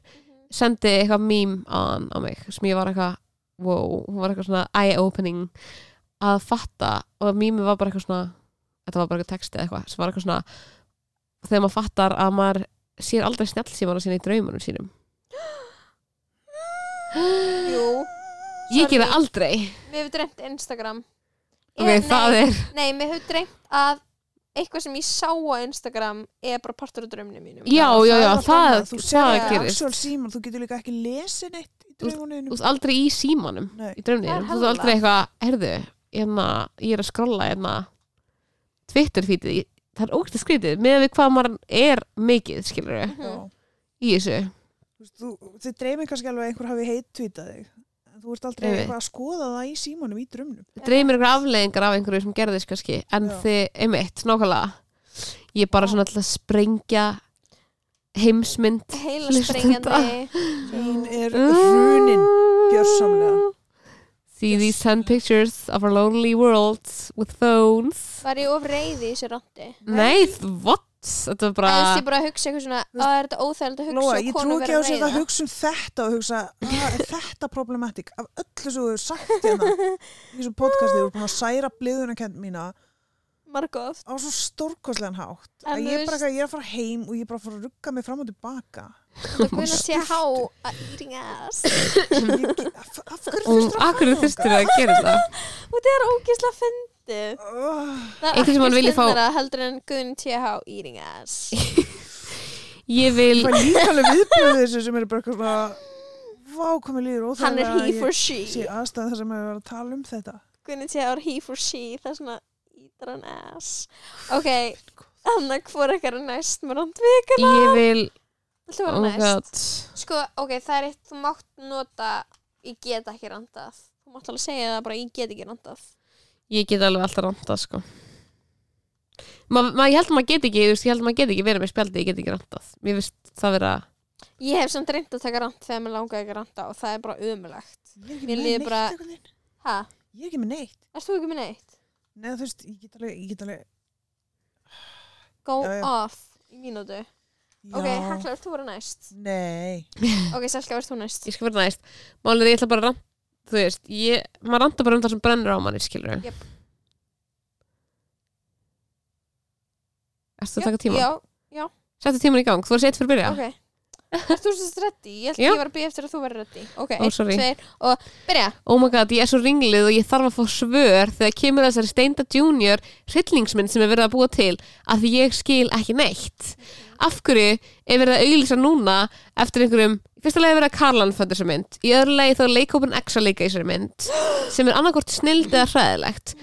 sendi 0.50 0.94
eitthvað 1.02 1.26
mím 1.28 1.58
á 1.68 1.78
hann 1.92 2.08
á 2.08 2.18
mig 2.24 2.40
sem 2.48 2.70
ég 2.70 2.78
var 2.78 2.90
eitthvað, 2.90 3.18
wow, 3.58 4.04
hún 4.06 4.20
var 4.22 4.32
eitthvað 4.32 4.48
svona 4.50 4.64
eye-opening 4.78 5.46
að 6.24 6.42
fatta 6.46 6.92
og 7.22 7.36
mými 7.38 7.62
var 7.62 7.78
bara 7.78 7.90
eitthvað 7.90 8.06
svona 8.06 8.24
þetta 8.88 9.00
var 9.02 9.10
bara 9.10 9.22
eitthvað 9.22 9.34
texti 9.36 9.58
eða 9.58 9.66
eitthvað 9.66 9.92
sem 9.92 10.02
var 10.02 10.12
eitthvað 10.12 10.26
svona 10.26 10.42
þegar 11.48 11.62
maður 11.64 11.76
fattar 11.76 12.16
að 12.18 12.34
maður 12.38 12.64
sér 13.08 13.26
aldrei 13.26 13.46
snjallsímana 13.46 14.02
sína 14.02 14.18
í 14.18 14.22
draumunum 14.24 14.62
sínum. 14.62 14.88
Jú, 17.74 17.86
ég 18.74 18.90
gera 18.90 19.06
aldrei. 19.16 19.68
Mér 19.92 20.04
hefur 20.04 20.12
dreymt 20.16 20.44
Instagram. 20.50 20.98
Ok, 21.78 21.86
Ég- 21.86 22.06
það 22.10 22.34
nei, 22.34 22.42
er 22.42 22.52
Nei, 22.74 22.88
mér 22.98 23.12
hefur 23.14 23.26
dreymt 23.30 23.56
að 23.70 24.00
eitthvað 24.58 24.82
sem 24.82 24.96
ég 24.98 25.06
sá 25.06 25.30
á 25.30 25.54
Instagram 25.62 26.24
er 26.42 26.58
bara 26.58 26.74
partur 26.74 27.06
af 27.06 27.10
draumni 27.12 27.38
mínum. 27.38 27.62
Já, 27.70 27.86
já, 28.02 28.16
já, 28.18 28.32
það, 28.42 28.90
sér 28.90 29.22
það 29.22 29.36
ekki 29.36 29.54
gerist. 29.54 29.82
Þú 30.34 30.40
getur 30.42 30.64
líka 30.64 30.80
ekki 30.80 30.94
lesið 31.04 31.54
neitt. 31.54 31.70
í 31.70 31.77
Þú- 31.98 32.10
draumuninu 32.12 32.50
þú 32.50 32.54
ert 32.58 32.66
aldrei 32.70 32.94
í 32.94 33.08
símanum 33.10 33.70
Nei. 33.76 33.92
í 33.98 34.02
er 34.02 34.18
þú 34.18 34.28
ert 34.28 34.46
hella. 34.52 34.68
aldrei 34.70 34.92
eitthvað 34.94 35.28
herðu, 35.42 35.72
hérna, 36.14 36.68
ég 36.80 36.92
er 36.94 37.02
að 37.02 37.08
skrolla 37.10 37.48
hérna 37.50 37.72
Twitter 38.88 39.22
feedið 39.26 39.64
það 39.98 40.04
er 40.06 40.14
ógst 40.14 40.36
að 40.38 40.42
skrítið, 40.44 40.78
með 40.78 41.00
við 41.02 41.10
hvað 41.16 41.32
maður 41.34 41.56
er 41.68 41.98
mikið, 42.16 42.60
skilur 42.70 42.94
við, 43.00 43.16
Mhm. 43.16 43.24
Já. 43.26 43.50
í 44.00 44.14
þessu 44.14 44.38
Þú 44.98 45.02
veist, 45.02 45.16
þú, 45.18 45.28
þið 45.62 45.74
dreymir 45.78 46.06
kannski 46.10 46.28
alveg 46.28 46.42
að 46.44 46.48
einhver 46.52 46.68
hafi 46.70 46.86
heittvíta 46.86 47.42
þig 47.48 47.66
en 48.14 48.22
þú 48.22 48.32
ert 48.34 48.44
aldrei 48.48 48.66
Einmitt. 48.68 48.80
eitthvað 48.86 48.98
að 48.98 49.08
skoða 49.10 49.46
það 49.54 49.66
í 49.68 49.74
símanum 49.78 50.18
í 50.18 50.26
drömnum 50.30 50.64
það 50.78 50.84
dreymir 50.88 51.14
ykkur 51.18 51.28
afleðingar 51.34 51.82
af 51.88 51.94
einhverju 51.98 52.22
sem 52.22 52.32
gerðist 52.34 52.66
kannski, 52.70 53.02
en 53.12 53.28
Já. 53.28 53.34
þið, 53.42 53.68
einmitt, 53.74 54.24
nákvæmlega 54.24 54.72
ég 55.54 55.62
er 55.62 55.66
bara 55.66 55.86
svona 55.86 56.04
alltaf 56.06 56.22
að 56.22 56.30
sprengja 56.38 57.20
heimsmynd 58.18 58.82
Heila 58.90 59.28
Hlustenda. 59.30 59.82
sprengjandi 59.82 60.28
Þín 60.68 61.04
er 61.10 61.30
hrunin 61.36 62.24
gjörsamlega. 62.72 63.52
See 64.38 64.56
these 64.56 64.78
10 64.78 65.02
pictures 65.04 65.68
of 65.68 65.82
our 65.82 65.90
lonely 65.90 66.34
worlds 66.38 67.10
with 67.16 67.32
phones. 67.34 68.20
Var 68.22 68.38
ég 68.44 68.52
of 68.54 68.66
reyði 68.70 69.08
í 69.10 69.14
þessu 69.16 69.32
randi? 69.32 69.72
Nei, 69.88 70.26
what? 70.62 70.84
þetta 71.08 71.48
þú 71.48 71.54
bara 71.54 71.68
veist, 71.72 71.98
ég 72.00 72.04
bara 72.08 72.16
að 72.18 72.24
hugsa 72.26 72.48
eitthvað 72.50 72.62
svona 72.64 72.78
að 72.82 73.12
er 73.18 73.26
þetta 73.28 73.44
óþægilegt 73.44 73.80
að 73.80 73.86
hugsa 73.88 73.98
Lóa, 73.98 74.14
og 74.18 74.26
ég 74.26 74.34
konu 74.34 74.48
trú 74.48 74.56
ekki 74.58 74.74
á 74.74 74.82
sig 74.88 75.02
að 75.06 75.14
hugsa 75.14 75.44
um 75.44 75.50
þetta 75.52 76.04
og 76.04 76.14
hugsa, 76.16 76.40
"Ah, 76.66 76.88
er 76.88 77.04
þetta 77.12 77.48
problematik 77.54 78.10
af 78.18 78.26
öllu 78.42 78.72
sem 78.74 78.82
þú 78.82 78.88
hefur 78.88 79.02
sagt 79.04 79.46
hérna 79.46 79.68
í 79.78 80.40
þessum 80.40 80.56
podcasti, 80.58 80.98
þú 80.98 81.06
er 81.06 81.12
búin 81.14 81.28
að 81.28 81.34
særa 81.38 81.70
bliðuna 81.80 82.16
kent 82.18 82.36
mína 82.36 82.64
margóft 83.48 84.04
á 84.10 84.12
svo 84.18 84.30
stórkostlegan 84.34 85.16
hátt 85.16 85.48
En 85.64 85.78
að 85.78 85.86
ég 85.86 86.00
er 86.00 86.04
bara 86.04 86.18
veist- 86.18 86.26
ekki 86.26 86.28
að 86.28 86.34
ég 86.34 86.42
er 86.42 86.48
að 86.48 86.54
fara 86.56 86.70
heim 86.74 87.00
og 87.08 87.14
ég 87.14 87.20
er 87.22 87.30
bara 87.30 87.38
að 87.38 87.44
fara 87.46 87.56
að 87.56 87.64
rugga 87.64 87.92
mig 87.94 88.04
fram 88.04 88.20
og 88.20 88.26
tilbaka 88.26 88.84
það 89.18 89.50
kunna 89.54 89.66
sé 89.72 89.98
há 90.08 90.18
að 90.68 90.78
eating 90.84 91.14
ass. 91.18 91.62
Ég- 91.64 92.68
af, 92.78 93.24
hverju 93.24 93.42
og 93.44 93.56
þurftur 93.64 93.82
að 93.82 94.20
þurftir 94.22 94.54
að 94.58 94.70
gera 94.76 94.98
þetta 94.98 95.16
og 95.68 95.82
það 95.82 95.90
er 95.94 96.06
ógislega 96.12 96.54
fyndið 96.60 97.42
þangað? 97.42 97.90
það 98.20 98.28
er 98.28 98.94
fá- 98.94 99.08
fyndnara 99.08 99.26
heldur 99.38 99.64
en 99.68 99.80
Gunn 99.90 100.14
TH 100.22 100.54
eating 100.66 100.98
ass. 101.02 101.38
Ég 102.88 103.12
vil 103.12 103.42
Það 103.44 103.52
er 103.52 103.64
líka 103.66 103.80
alveg 103.92 104.06
viðbröðu 104.16 104.52
þessu 104.62 104.80
sem 104.86 104.96
eru 104.96 105.08
bara 105.10 105.20
eitthvað 105.20 105.36
svona 105.36 105.86
Vá, 106.48 106.68
komið 106.82 107.04
líður 107.04 107.24
óþægilega 107.28 107.44
hann 107.44 107.58
er 107.60 107.66
he 107.68 107.90
að 107.92 107.98
for 108.00 108.08
ég 108.08 108.16
she. 108.16 108.36
sé 108.48 108.62
aðstæðan 108.72 109.10
þar 109.12 109.18
sem 109.20 109.32
er 109.36 109.48
að 109.52 109.58
tala 109.68 109.92
um 109.98 110.04
þetta. 110.08 110.32
Gunni 110.64 110.86
TH 110.88 111.02
er 111.12 111.20
he 111.26 111.34
for 111.44 111.60
she 111.60 111.82
það 112.00 112.08
er 112.08 112.16
svona 112.22 112.36
eater 112.78 113.10
an 113.12 113.26
ass. 113.52 113.68
Ok, 114.32 114.48
þannig 115.28 115.52
að 115.68 115.74
hvor 115.74 115.92
ekkar 115.92 116.16
er 116.16 116.24
næst? 116.30 116.64
Með 116.64 116.80
randvíkana 116.80 117.50
ég 117.60 117.76
vil 117.76 118.02
Viltu 118.68 118.84
oh 118.84 118.90
vera 118.90 119.00
my 119.00 119.12
næst? 119.16 119.60
Sko, 120.02 120.18
ok, 120.44 120.50
það 120.64 120.76
er 120.78 120.86
eitt, 120.90 121.00
þú 121.08 121.20
mátt 121.22 121.46
nota 121.70 122.10
ég 122.68 122.76
get 122.84 123.08
ekki 123.08 123.30
randað 123.32 123.78
þú 124.04 124.12
mátt 124.16 124.28
alveg 124.32 124.44
segja 124.44 124.74
það 124.76 124.82
bara 124.88 124.98
ég 125.00 125.12
get 125.16 125.32
ekki 125.32 125.46
randað 125.48 125.84
ég 126.52 126.68
get 126.68 126.84
alveg 126.84 127.04
alltaf 127.06 127.24
randað 127.28 127.60
sko. 127.64 127.80
Ma, 129.48 129.62
ma, 129.72 129.86
ég 129.88 129.96
held 129.98 130.10
að 130.12 130.16
maður 130.18 130.28
get 130.30 130.44
ekki 130.48 130.62
ég 130.66 130.82
held 130.84 131.00
að 131.00 131.06
maður 131.08 131.18
get 131.22 131.32
ekki 131.34 131.46
verið 131.48 131.64
með 131.64 131.70
spjaldi 131.72 132.02
ég 132.02 132.08
get 132.10 132.20
ekki 132.22 132.34
randað 132.34 132.68
mér 132.84 132.98
finnst 133.00 133.32
það 133.40 133.54
vera 133.56 133.72
ég 134.44 134.60
hef 134.62 134.70
samt 134.74 134.92
reynd 134.94 135.16
að 135.16 135.24
taka 135.24 135.40
rand 135.44 135.64
þegar 135.64 135.82
mér 135.86 135.94
langaði 135.96 136.20
ekki 136.22 136.34
að 136.34 136.38
randa 136.42 136.66
og 136.68 136.76
það 136.78 136.94
er 136.98 137.02
bara 137.08 137.32
umulegt 137.32 137.94
Ég 137.98 138.28
er 138.30 138.42
ekki 138.44 138.64
bara- 138.68 138.84
einhvern 138.92 139.08
veginn. 139.10 139.32
ha, 139.64 139.76
Ég 140.18 140.22
er 140.24 140.28
ekki 140.30 140.38
með 140.42 140.50
neitt. 140.52 140.76
Erst 140.94 141.08
þú 141.10 141.16
ekki 141.18 141.28
með 141.32 141.38
neitt? 141.40 141.74
Nei, 142.18 142.30
þú 142.30 142.44
veist, 142.44 142.62
ég 142.66 142.76
get 142.82 142.94
alveg, 142.98 143.16
ég 143.18 143.28
get 143.32 143.42
alveg 143.44 143.64
go 145.48 145.56
Já, 145.64 145.72
já. 145.78 145.82
off 146.04 146.18
í 146.52 146.60
mínútu 146.62 147.00
ok, 147.68 147.84
já, 147.84 147.98
Hekla, 148.08 148.32
ert 148.36 148.44
þú 148.46 148.52
vera 148.54 148.66
næst? 148.68 149.10
Nei 149.18 149.84
ok, 150.36 150.46
Selka, 150.52 150.78
ert 150.78 150.88
þú 150.88 150.98
næst? 151.02 151.26
ég 151.28 151.36
skal 151.36 151.50
vera 151.50 151.66
næst 151.66 151.80
málið 152.24 152.44
er 152.46 152.52
ég 152.52 152.58
ætla 152.60 152.70
bara 152.70 152.82
að 152.84 152.88
randa 152.90 153.04
þú 153.48 153.56
veist, 153.62 153.82
ég, 153.92 154.26
maður 154.44 154.64
randa 154.66 154.84
bara 154.88 154.96
um 154.98 155.04
það 155.06 155.14
sem 155.16 155.22
brennur 155.24 155.56
á 155.56 155.58
manni 155.64 155.80
skilur 155.82 156.18
Jöp. 156.24 156.42
Ertu 160.42 160.60
að 160.62 160.68
taka 160.70 160.82
tíma? 160.84 161.06
já, 161.54 161.64
Settu 161.98 162.20
tíman 162.22 162.42
í 162.42 162.44
gang, 162.46 162.62
þú 162.62 162.76
er 162.76 162.84
sett 162.84 162.98
fyrir 163.00 163.08
að 163.08 163.14
byrja 163.16 163.32
ok 163.34 163.64
Ert 164.08 164.40
þú 164.40 164.50
sérst 164.56 164.78
reddi? 164.80 165.14
Ég 165.26 165.34
held 165.34 165.42
Já. 165.42 165.50
ég 165.50 165.58
var 165.60 165.68
að 165.68 165.74
býja 165.74 165.88
eftir 165.90 166.06
að 166.06 166.12
þú 166.14 166.20
verður 166.22 166.38
reddi 166.40 166.62
Ok, 166.80 166.92
Ó, 166.96 167.00
einn, 167.04 167.10
sorry. 167.12 167.34
tveir 167.36 167.64
og 167.84 168.06
byrja 168.24 168.46
Oh 168.64 168.78
my 168.80 168.88
god, 168.94 169.10
ég 169.12 169.20
er 169.20 169.28
svo 169.28 169.40
ringlið 169.42 169.84
og 169.84 169.92
ég 169.92 170.06
þarf 170.08 170.30
að 170.30 170.36
fá 170.38 170.44
svör 170.54 171.12
þegar 171.18 171.34
kemur 171.42 171.66
þessari 171.66 171.90
Steinda 171.90 172.24
Junior 172.32 172.80
hryllingsmynd 173.12 173.68
sem 173.74 173.84
er 173.84 173.90
verið 173.92 174.06
að 174.06 174.14
búa 174.14 174.30
til 174.32 174.54
að 174.88 175.02
því 175.04 175.10
ég 175.18 175.36
skil 175.36 175.66
ekki 175.76 175.98
neitt 175.98 176.54
Af 177.06 177.18
hverju 177.26 177.56
er 177.58 178.00
verið 178.02 178.14
að 178.14 178.22
auglýsa 178.26 178.58
núna 178.58 178.96
eftir 179.38 179.64
einhverjum 179.64 179.98
fyrsta 180.22 180.42
lagi 180.42 180.54
er 180.54 180.58
verið 180.58 180.70
að 180.72 180.78
Karlan 180.78 181.12
föndur 181.14 181.36
þessa 181.38 181.48
mynd 181.48 181.78
í 181.86 181.92
öðru 181.94 182.16
lagi 182.18 182.38
þá 182.38 182.42
er 182.44 182.54
leikópin 182.56 182.96
X 182.98 183.18
að 183.18 183.26
leika 183.28 183.44
í 183.44 183.48
þessari 183.48 183.68
mynd 183.68 184.08
sem 184.54 184.70
er 184.70 184.78
annarkort 184.78 185.12
snild 185.12 185.52
eða 185.52 185.68
hræðilegt. 185.72 186.34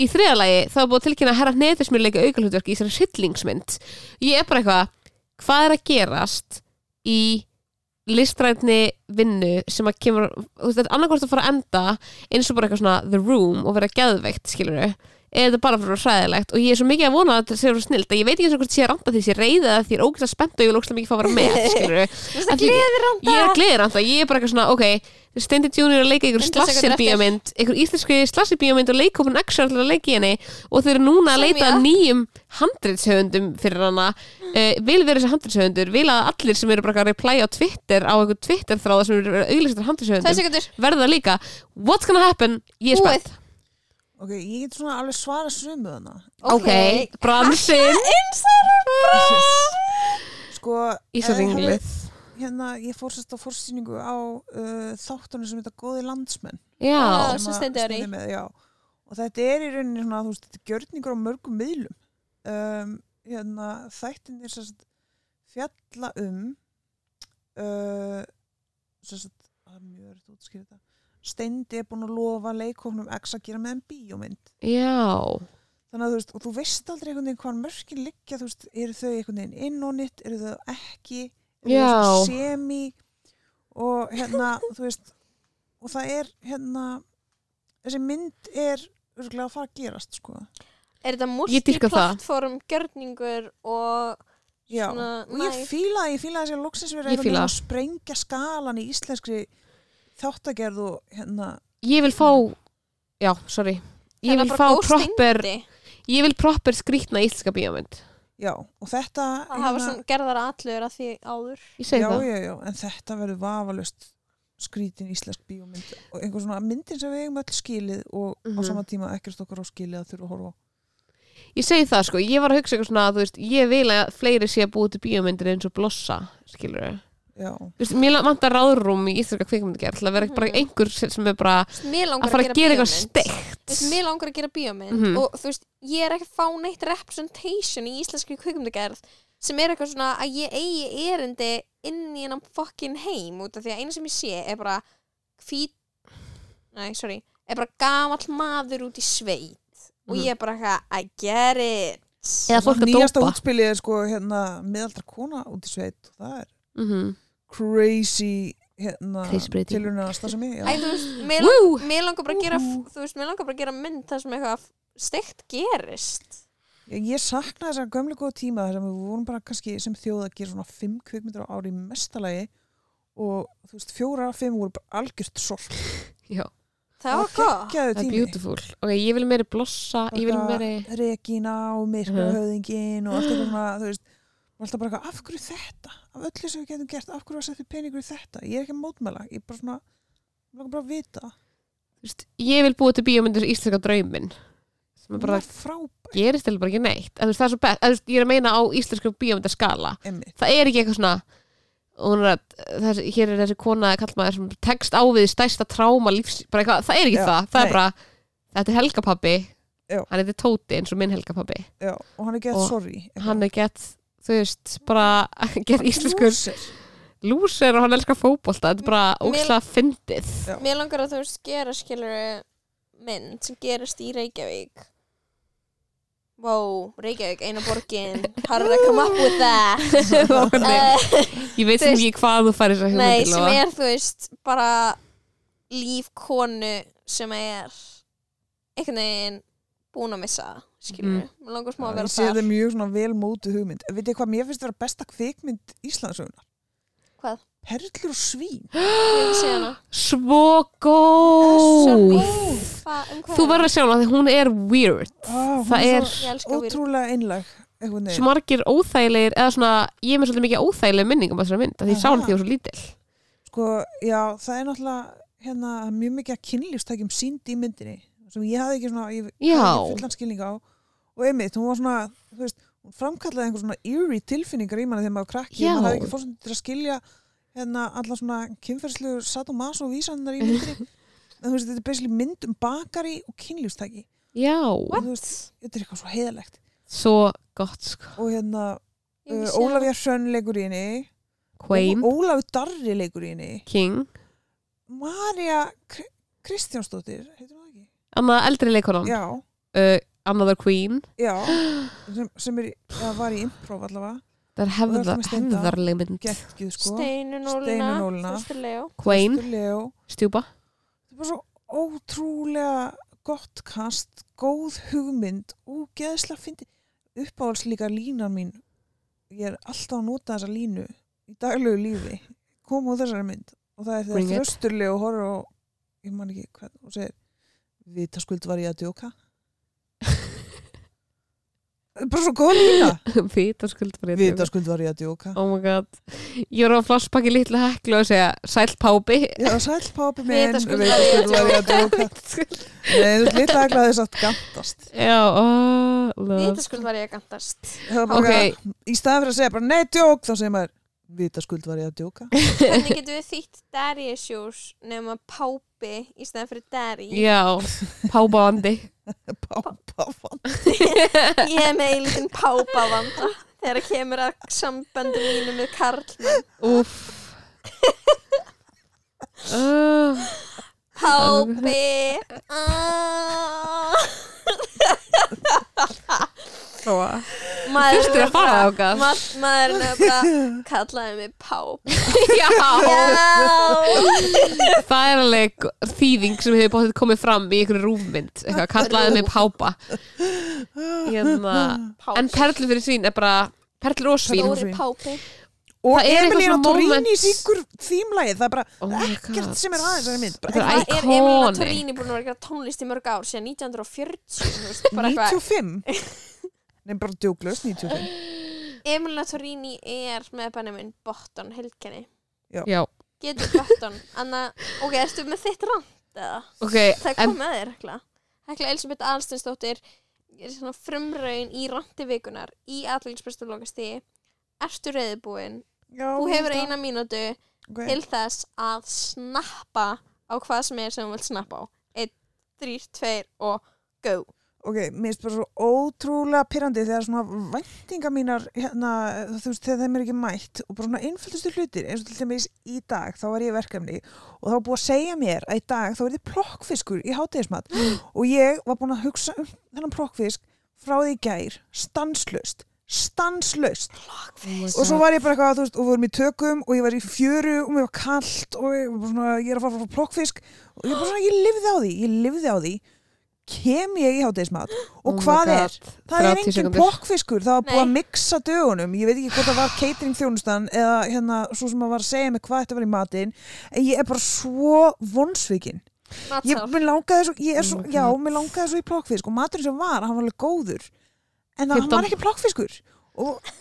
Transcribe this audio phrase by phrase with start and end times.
[0.00, 3.78] Í þriða lagi þá er búið tilkynna að herra hnetusmjör leika augalhutverk í þessari hryllingsmynd.
[4.24, 4.92] Ég er bara eitthvað,
[5.44, 6.62] hvað er að gerast
[7.08, 7.22] í
[8.10, 8.80] listrætni
[9.14, 11.82] vinnu sem að kemur þú veist, þetta er annarkvort að fara að enda
[12.34, 14.80] eins og bara eitthvað svona The Room og vera geðveikt skilur
[15.32, 16.52] eða þetta bara fyrir að vera hræðilegt?
[16.52, 18.28] Og ég er svo mikið að vona að þetta sé að vera snilt að ég
[18.28, 20.04] veit ekki eins og hvort sé að randa því sé reyða eða því ég er
[20.04, 21.98] ógæslega spennt og ég vil ógæslega mikið fá að vera með skilur
[22.52, 26.04] að ég er að gleðir randa, ég er bara eitthvað svona ok, Steindi Junior er
[26.04, 29.88] að leika einhver slassir bíómynd einhver íslenski slassir bíómynd og leikópin X er alltaf að
[29.88, 30.32] leika í henni
[30.68, 32.22] og þau eru núna að leita að nýjum
[32.58, 34.10] handritshöfundum fyrir hana.
[34.52, 38.04] Uh, vil vera þessi handritshöfundur vil að allir sem eru bara að replæja á Twitter
[38.04, 41.38] á einhver Twitter þráða sem eru handritshöfundum sekundur verða það líka.
[41.80, 43.38] What's gonna happen, ég er spennt
[44.22, 46.12] Ok, ég get svona alveg svara sumu þarna.
[46.52, 46.68] Ok,
[47.22, 47.96] bransin
[50.54, 50.76] Sko
[51.10, 51.88] í svo eh, ringlið
[52.38, 56.58] Hérna, ég fór sérst á fórsýningu á uh, þáttunum sem þetta góði landsmenn.
[56.82, 57.98] Já, sem að Steindi er í.
[58.32, 58.40] Já.
[59.06, 61.98] Og þetta er í rauninni svona, þú veist, þetta er gjörningur á mörgum miðlum.
[62.48, 62.96] Um,
[63.28, 64.86] hérna, þættinir sérst
[65.52, 66.40] fjalla um
[67.60, 68.22] uh,
[69.04, 69.30] sérst
[69.66, 70.81] það er mjög verið útskýrið þetta
[71.22, 74.52] Steindi er búin að lofa leikofnum X að gera með en bíómynd.
[74.66, 75.06] Já,
[75.92, 78.66] þannig að þú veist, og þú veist aldrei einhvern veginn hvað mörkin liggja, þú veist,
[78.72, 81.22] eru þau einhvern veginn inn og nitt, eru þau ekki
[81.62, 81.86] eru Já.
[81.86, 82.82] þau semi
[83.82, 85.14] og hérna, þú veist
[85.82, 86.84] og það er hérna
[87.82, 88.84] þessi mynd er
[89.18, 90.36] örgulega að fara að gerast, sko.
[91.02, 94.28] Er þetta multiplattform gjörningur og
[94.72, 99.42] Já, Svona og ég fíla, ég fíla þessi loksins verið að sprengja skalan í íslenskri
[100.22, 101.48] þáttagerð og hérna
[101.82, 102.28] ég vil fá
[103.22, 103.80] já, sorry.
[104.22, 105.42] Ég vil fá proper
[106.08, 108.00] ég vil proper skrýtna íslenska bíómynd.
[108.42, 111.60] Já, og þetta Það hafa svona gerðar allur að því áður.
[111.78, 112.24] Ég segi já, það.
[112.26, 114.08] já, já, en þetta verður vafalust
[114.62, 118.64] skrítin íslensk bíómynd og einhver svona myndin sem við eigum öll skilið og á Mhm.
[118.66, 120.54] sama tíma ekkert okkur á skilið að þurfa að horfa á.
[121.56, 124.12] Ég segi það sko, ég var að hugsa eitthvað svona þú veist, ég vil að
[124.14, 127.00] fleiri sé að búið til bíómyndir eins og blossa, skilur við
[127.38, 130.56] já, veist, Mér vantar ráðrúm í íslenska kvikmyndagerð til að vera bara Mhm.
[130.60, 134.04] einhver sem er bara Þú veist, Mér að langar fara að gera eitthvað steikt Mér
[134.04, 135.16] langar að gera bíómynd Mhm.
[135.18, 139.00] og þú veist, ég er ekki að fá neitt representation í íslenski kvikmyndagerð
[139.40, 143.64] sem er eitthvað svona að ég eigi erindi inn í hennan fokkin heim út af
[143.64, 144.82] því að eina sem ég sé er bara
[145.48, 145.70] hvít
[146.76, 149.56] nei, sorry, er bara gamall maður út í sveit
[150.08, 150.22] og Mhm.
[150.24, 153.92] ég er bara eitthvað, I get it Eða fólk að nýjasta dópa útspilið er sko
[154.06, 156.46] hérna miðaldra kona út í sveit og það er
[156.78, 157.16] mm
[157.52, 159.76] crazy hérna breyting.
[159.76, 160.62] tilhörnast það sem ég
[161.86, 164.32] mér, langar bara að gera þú veist, mér langar bara að gera mynd þar sem
[164.38, 164.64] eitthvað
[165.02, 166.40] steikt gerist.
[166.90, 169.94] Ég, ég sakna þess að gömlega góða tíma þar sem við vorum bara kannski sem
[169.96, 172.48] þjóð að gera svona fimm kvikmyndir á ári í mestalagi
[173.22, 175.68] og þú veist fjóra af fimm voru bara algjört sorg
[176.32, 176.44] Já,
[177.04, 177.76] það var gott.
[177.76, 178.56] það er beautiful.
[178.82, 182.34] Ok, ég vil meiri blossa, ég vil Bara meiri Regína og Myrka Mhm.
[182.38, 184.02] höfðingin og allt eitthvað svona, þú veist
[184.62, 185.96] og alltaf bara eitthvað, af hverju þetta?
[186.12, 188.42] Af öllu sem við getum gert, af hverju að setja peningur í þetta?
[188.46, 191.32] Ég er ekki að mótmæla, ég er bara svona ég langar bara vita.
[191.98, 194.30] Þú veist, ég vil búa til bíómyndir íslenska drauminn
[195.02, 197.14] sem er bara Það er eða bara ekki neitt.
[197.18, 199.96] En, veist, það er en, veist, ég er að meina á íslensku bíómyndaskala.
[200.06, 201.14] Emmi það er ekki eitthvað svona
[202.02, 202.44] er að,
[202.86, 206.86] þessi, hér er þessi kona kallmaður sem tekst á við stærsta tráma lífs, bara eitthvað,
[206.88, 207.50] það er ekki Já, það.
[207.52, 207.68] Það nei.
[207.68, 208.06] er bara,
[208.56, 209.34] þetta er helgapabbi
[209.92, 210.00] Já.
[210.08, 213.52] hann heitir Tóti eins og minn helgapabbi Já, og hann er gett sorry hann er
[213.52, 213.82] gett,
[214.22, 215.26] þú veist, bara
[215.68, 216.32] gett íslenskur
[217.22, 220.32] lúser og hann elskar fótbolta þetta er bara ókslega fyndið.
[220.62, 222.16] Mér langar að þú veist gera skilur
[223.02, 224.88] mynd sem gerist í Reykjavík.
[226.42, 228.24] Wow, Reykjavík, eina borgin.
[228.48, 229.78] How did I come up with that?
[230.32, 231.22] uh,
[231.60, 234.68] ég veit sem ekki hvað þú þess að Nei, hugmyndi sem er þú veist bara
[235.72, 236.74] líf konu
[237.06, 237.70] sem er
[238.76, 239.40] einhvern veginn
[239.94, 240.48] búin að missa
[240.82, 241.20] skilur Mm.
[241.22, 243.84] við, mér langar smá að Ég vera sé þetta þar mjög svona vel mótu hugmynd
[243.92, 246.44] Vitið þið hvað mér finnst vera besta kvikmynd Íslandsögunar?
[247.22, 247.42] Hvað?
[247.62, 250.40] Perlur og svín Ég hana svo
[250.82, 252.16] góð um
[253.32, 256.46] þú er verður að sjá hana því hún er weird ah, hún það er Ég
[256.56, 257.52] ótrúlega einlag
[257.82, 258.26] einhvern svo veginn.
[258.26, 259.70] margir óþægilegir eða svona,
[260.02, 262.18] ég er með svolítið mikið óþægileg minningum á þessari mynd, af því ég sá hann
[262.18, 262.26] Aha.
[262.26, 262.82] því ég var svo lítil
[263.52, 263.64] Sko,
[264.06, 265.00] já, það er náttúrulega
[265.46, 267.96] hérna, mjög mikið að kynlífstækjum sínd í myndinni
[268.32, 269.58] sem ég hafði ekki svona ég Já.
[269.62, 270.50] hafði ekki fullan skilning á
[271.16, 271.96] og einmitt, hún var svona,
[272.32, 275.60] þú veist hún framkallaði einhver svona eerie tilfinningar í manni þegar maður var krakki.
[275.62, 275.74] Já.
[275.74, 276.96] maður hafði ekki fórst til að skilja
[277.52, 280.88] hérna alla svona kynferðslu sadomaso vísannar í myndinni.
[281.42, 284.06] En þú veist, þetta er basically mynd um bakari og kynlífstæki.
[284.38, 285.30] Já, og þú veist,
[285.60, 286.58] þetta er eitthvað svo heiðalegt
[286.92, 287.16] svo
[287.56, 288.10] gott sko.
[288.20, 290.86] Og hérna, uh, Ólafía Hrönn leikur í henni.
[291.62, 293.50] Queen, og Ólafur Darri leikur í henni.
[293.68, 294.02] King.
[294.92, 296.08] Marja Kr
[296.42, 297.84] Kristjánsdóttir, heitir hún það ekki?
[298.18, 299.98] annað eldri leikonan Já, uh,
[300.28, 301.00] Another Queen.
[301.18, 301.34] Já
[302.14, 302.72] sem, sem er,
[303.18, 304.20] var í improv allavega.
[304.52, 305.60] Það er Og hefða, ertu með Steinda?
[305.62, 306.26] hefðarleg mynd
[306.76, 306.90] sko.
[306.92, 308.32] Steinu Nólina Steinunólina.
[308.36, 308.82] Þorstur Leo.
[309.00, 309.38] Queen,
[310.12, 310.42] stjúpa.
[310.44, 311.38] Þetta er bara svo
[311.82, 312.82] ótrúlega
[313.24, 316.68] gott kast, góð hugmynd og geðslega fyndi
[317.22, 318.52] uppáhalds líka línan mín.
[319.32, 320.84] Ég er alltaf að nota þessa línu
[321.30, 322.20] í daglegu lífi.
[322.68, 323.54] Kom úr þessari mynd.
[323.78, 325.44] Og það er þegar þrösturlega og horfður og
[326.04, 327.14] ég man ekki hvað og segir
[327.96, 329.08] vitaskuld var ég að djóka?
[329.16, 329.21] Það
[331.92, 332.88] bara svo góð lína.
[333.36, 334.32] Vitaskuld var ég að djóka.
[334.32, 335.32] vitaskuld var ég að djóka.
[335.36, 335.88] Oh my god.
[336.48, 339.18] Ég var á flosspakki litlu heklu og segja sæll pápi.
[339.36, 342.06] Já, sæll pápi minn, Vitaskuld vitaskuld var var ég að djóka.
[342.92, 344.86] Nei, þú ert litla aglaði satt gantast.
[344.96, 346.38] Já, oh, love.
[346.46, 349.68] Vitaskuld var ég að gandast Það var bara, ok, Í staðan fyrir að segja bara
[349.68, 350.24] nei, djók.
[350.24, 350.74] Þá segir maður,
[351.22, 352.30] vitaskuld var ég að djóka.
[352.32, 357.08] Hvernig getum við þýtt daddy issues nema pápi í stæðan fyrir daddy?
[357.20, 357.58] Já
[358.12, 358.78] pápavandi
[359.42, 360.38] Pápa fann
[361.48, 363.32] Ég er með eilitinn pápavanda
[363.62, 366.46] þegar það kemur að sambandi mínu með karlmenn.
[366.72, 367.22] Uff
[369.50, 370.16] uh,
[370.94, 372.18] Pápi.
[372.48, 373.94] Ah.
[377.72, 379.10] Maður Þurftir er að fara ma-
[379.42, 380.20] Maður er bara
[380.68, 381.80] kallaði mig páp
[382.40, 382.48] já.
[382.52, 382.72] Já.
[384.88, 385.66] Það er alveg
[385.98, 389.72] þýðing sem hefur bóttið komið fram í einhverju rúfmynd eitthvað, kallaði mig pápa.
[391.12, 391.54] Hérna.
[392.18, 393.36] En perlur fyrir sín er bara
[393.82, 394.42] perlur og svín.
[394.46, 395.16] Stóri pápi.
[395.82, 400.20] Og er Torini moment- syngur þýmlægið Það er bara oh ekkert sem er aðeins að
[400.22, 400.36] mynd.
[400.44, 401.48] Bara er Það er Emilina.
[401.58, 405.82] Torini búin að vera tónlist í mörg ár síðan 1940 þú veist, bara eitthvað 95
[406.88, 408.30] Nei, bara djóklaust 95
[408.84, 412.00] Emilina Torini er með Benjamin Botton heilkenni.
[412.50, 412.82] Já,
[413.22, 414.40] Getur Botton Anna,
[414.82, 416.40] ok, ertu með þitt rand eða?
[416.66, 417.94] ok Það en, kom með þér, Hekla.
[418.50, 419.78] Hekla Elisabeth Alstensdóttir
[420.42, 423.92] er svona frumraun í randi vikunar í aðlægisbestu lokasti
[424.62, 425.60] Ertu reyðbúin?
[425.94, 427.38] Já, Þú hefur eina mínútu að-
[427.70, 427.80] ok.
[427.86, 431.64] til þess að snappa á hvað sem er sem þú vilt snappa á.
[431.94, 432.10] 1,
[432.58, 433.60] 3, 2 og
[434.02, 434.24] go
[434.62, 438.92] Ok, mér finnst bara svo ótrúlega pyrrandi þegar svona væntinga mínar hérna,
[439.32, 442.18] þú veist, þegar þeim er ekki mætt og bara svona einföldustu hlutir eins og til
[442.20, 443.98] dæmis í dag, þá var ég í verkefni
[444.38, 447.16] og þá var búið að segja mér að í dag þá er þið plokkfiskur í
[447.18, 447.74] hátegismat
[448.16, 450.46] og ég var búin að hugsa um þennan plokkfisk
[450.82, 452.62] frá því gær, stanslust
[452.92, 453.94] stanslust
[454.76, 456.84] og svo var ég bara eitthvað, þú veist, og við vorum í tökum og ég
[456.84, 459.94] var í fjöru og mér var kallt og ég, svona, ég er að fara frá
[459.96, 462.74] plokkfisk og ég bara svona, ég lifði á því, ég lifði á því
[463.52, 464.72] kem ég í hátegismat
[465.02, 465.76] og Oh hvað er?
[466.08, 466.80] Það er 30 engin sekúndur.
[466.80, 468.98] plokkfiskur, það var búið að mixa dögunum.
[468.98, 472.10] Ég veit ekki hvort það var catering þjónustan eða hérna, svo sem að var að
[472.10, 473.34] segja mig hvað þetta var í matinn.
[473.72, 474.82] En ég er bara svo
[475.14, 475.82] vonsvikin
[476.44, 479.68] ég, mér langaði svo, ég svo Oh já, mér langaði svo í plokkfisk og maturinn
[479.68, 480.88] sem var, hann var alveg góður.
[481.58, 481.96] En það, hann 15.
[481.96, 482.78] var ekki plokkfiskur
[483.22, 483.52] og,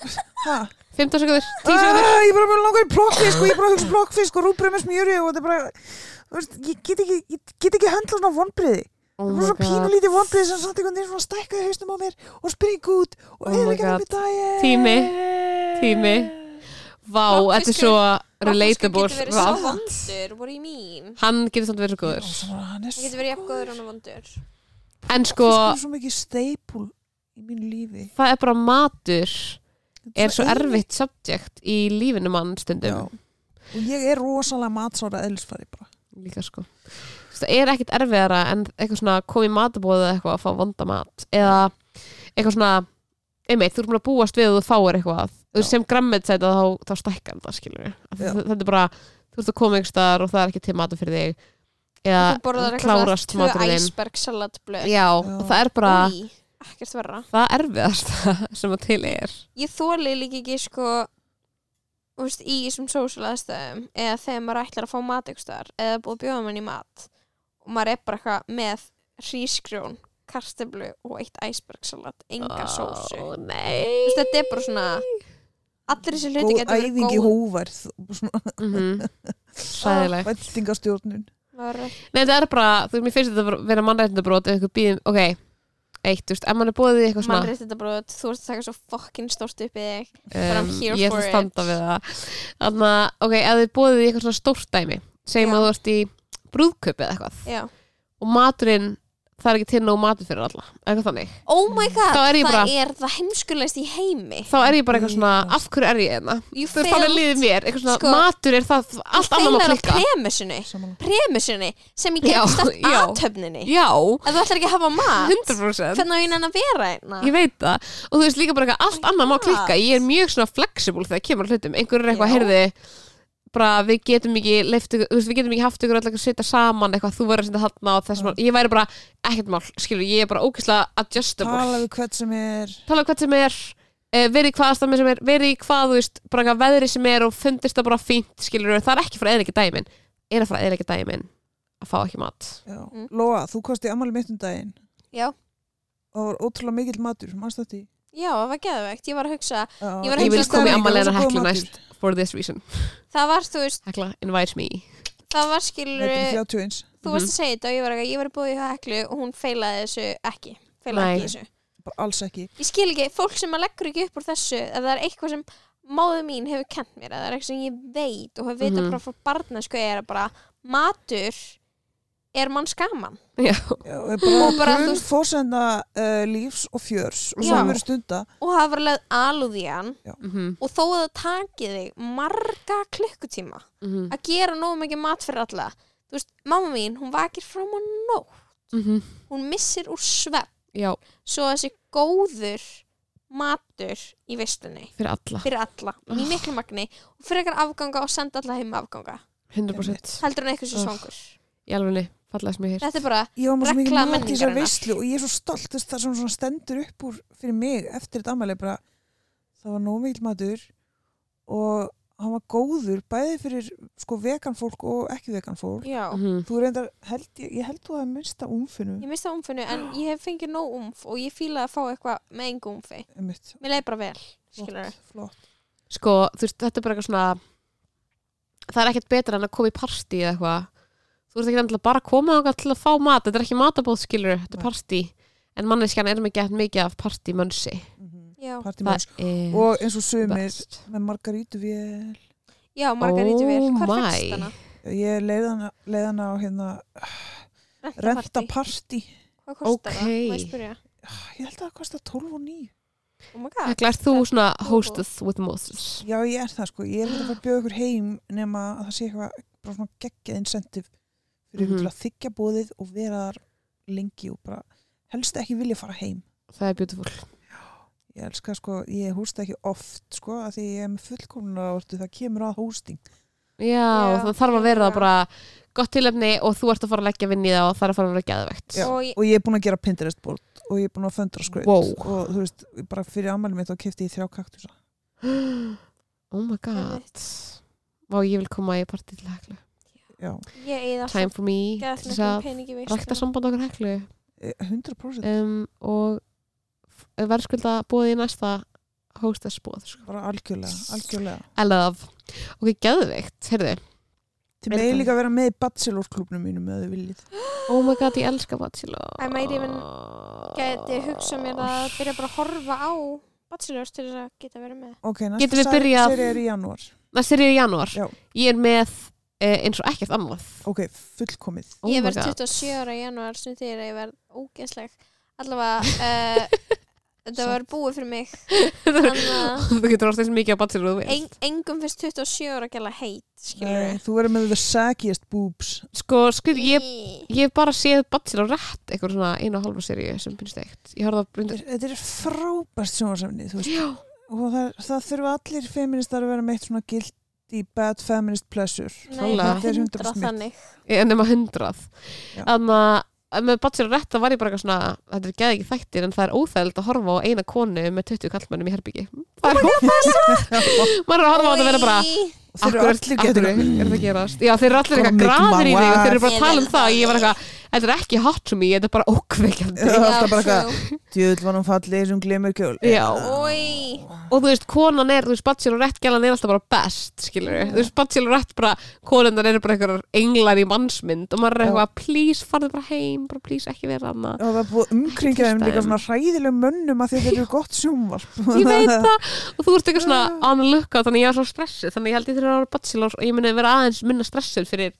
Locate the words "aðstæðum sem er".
134.72-135.24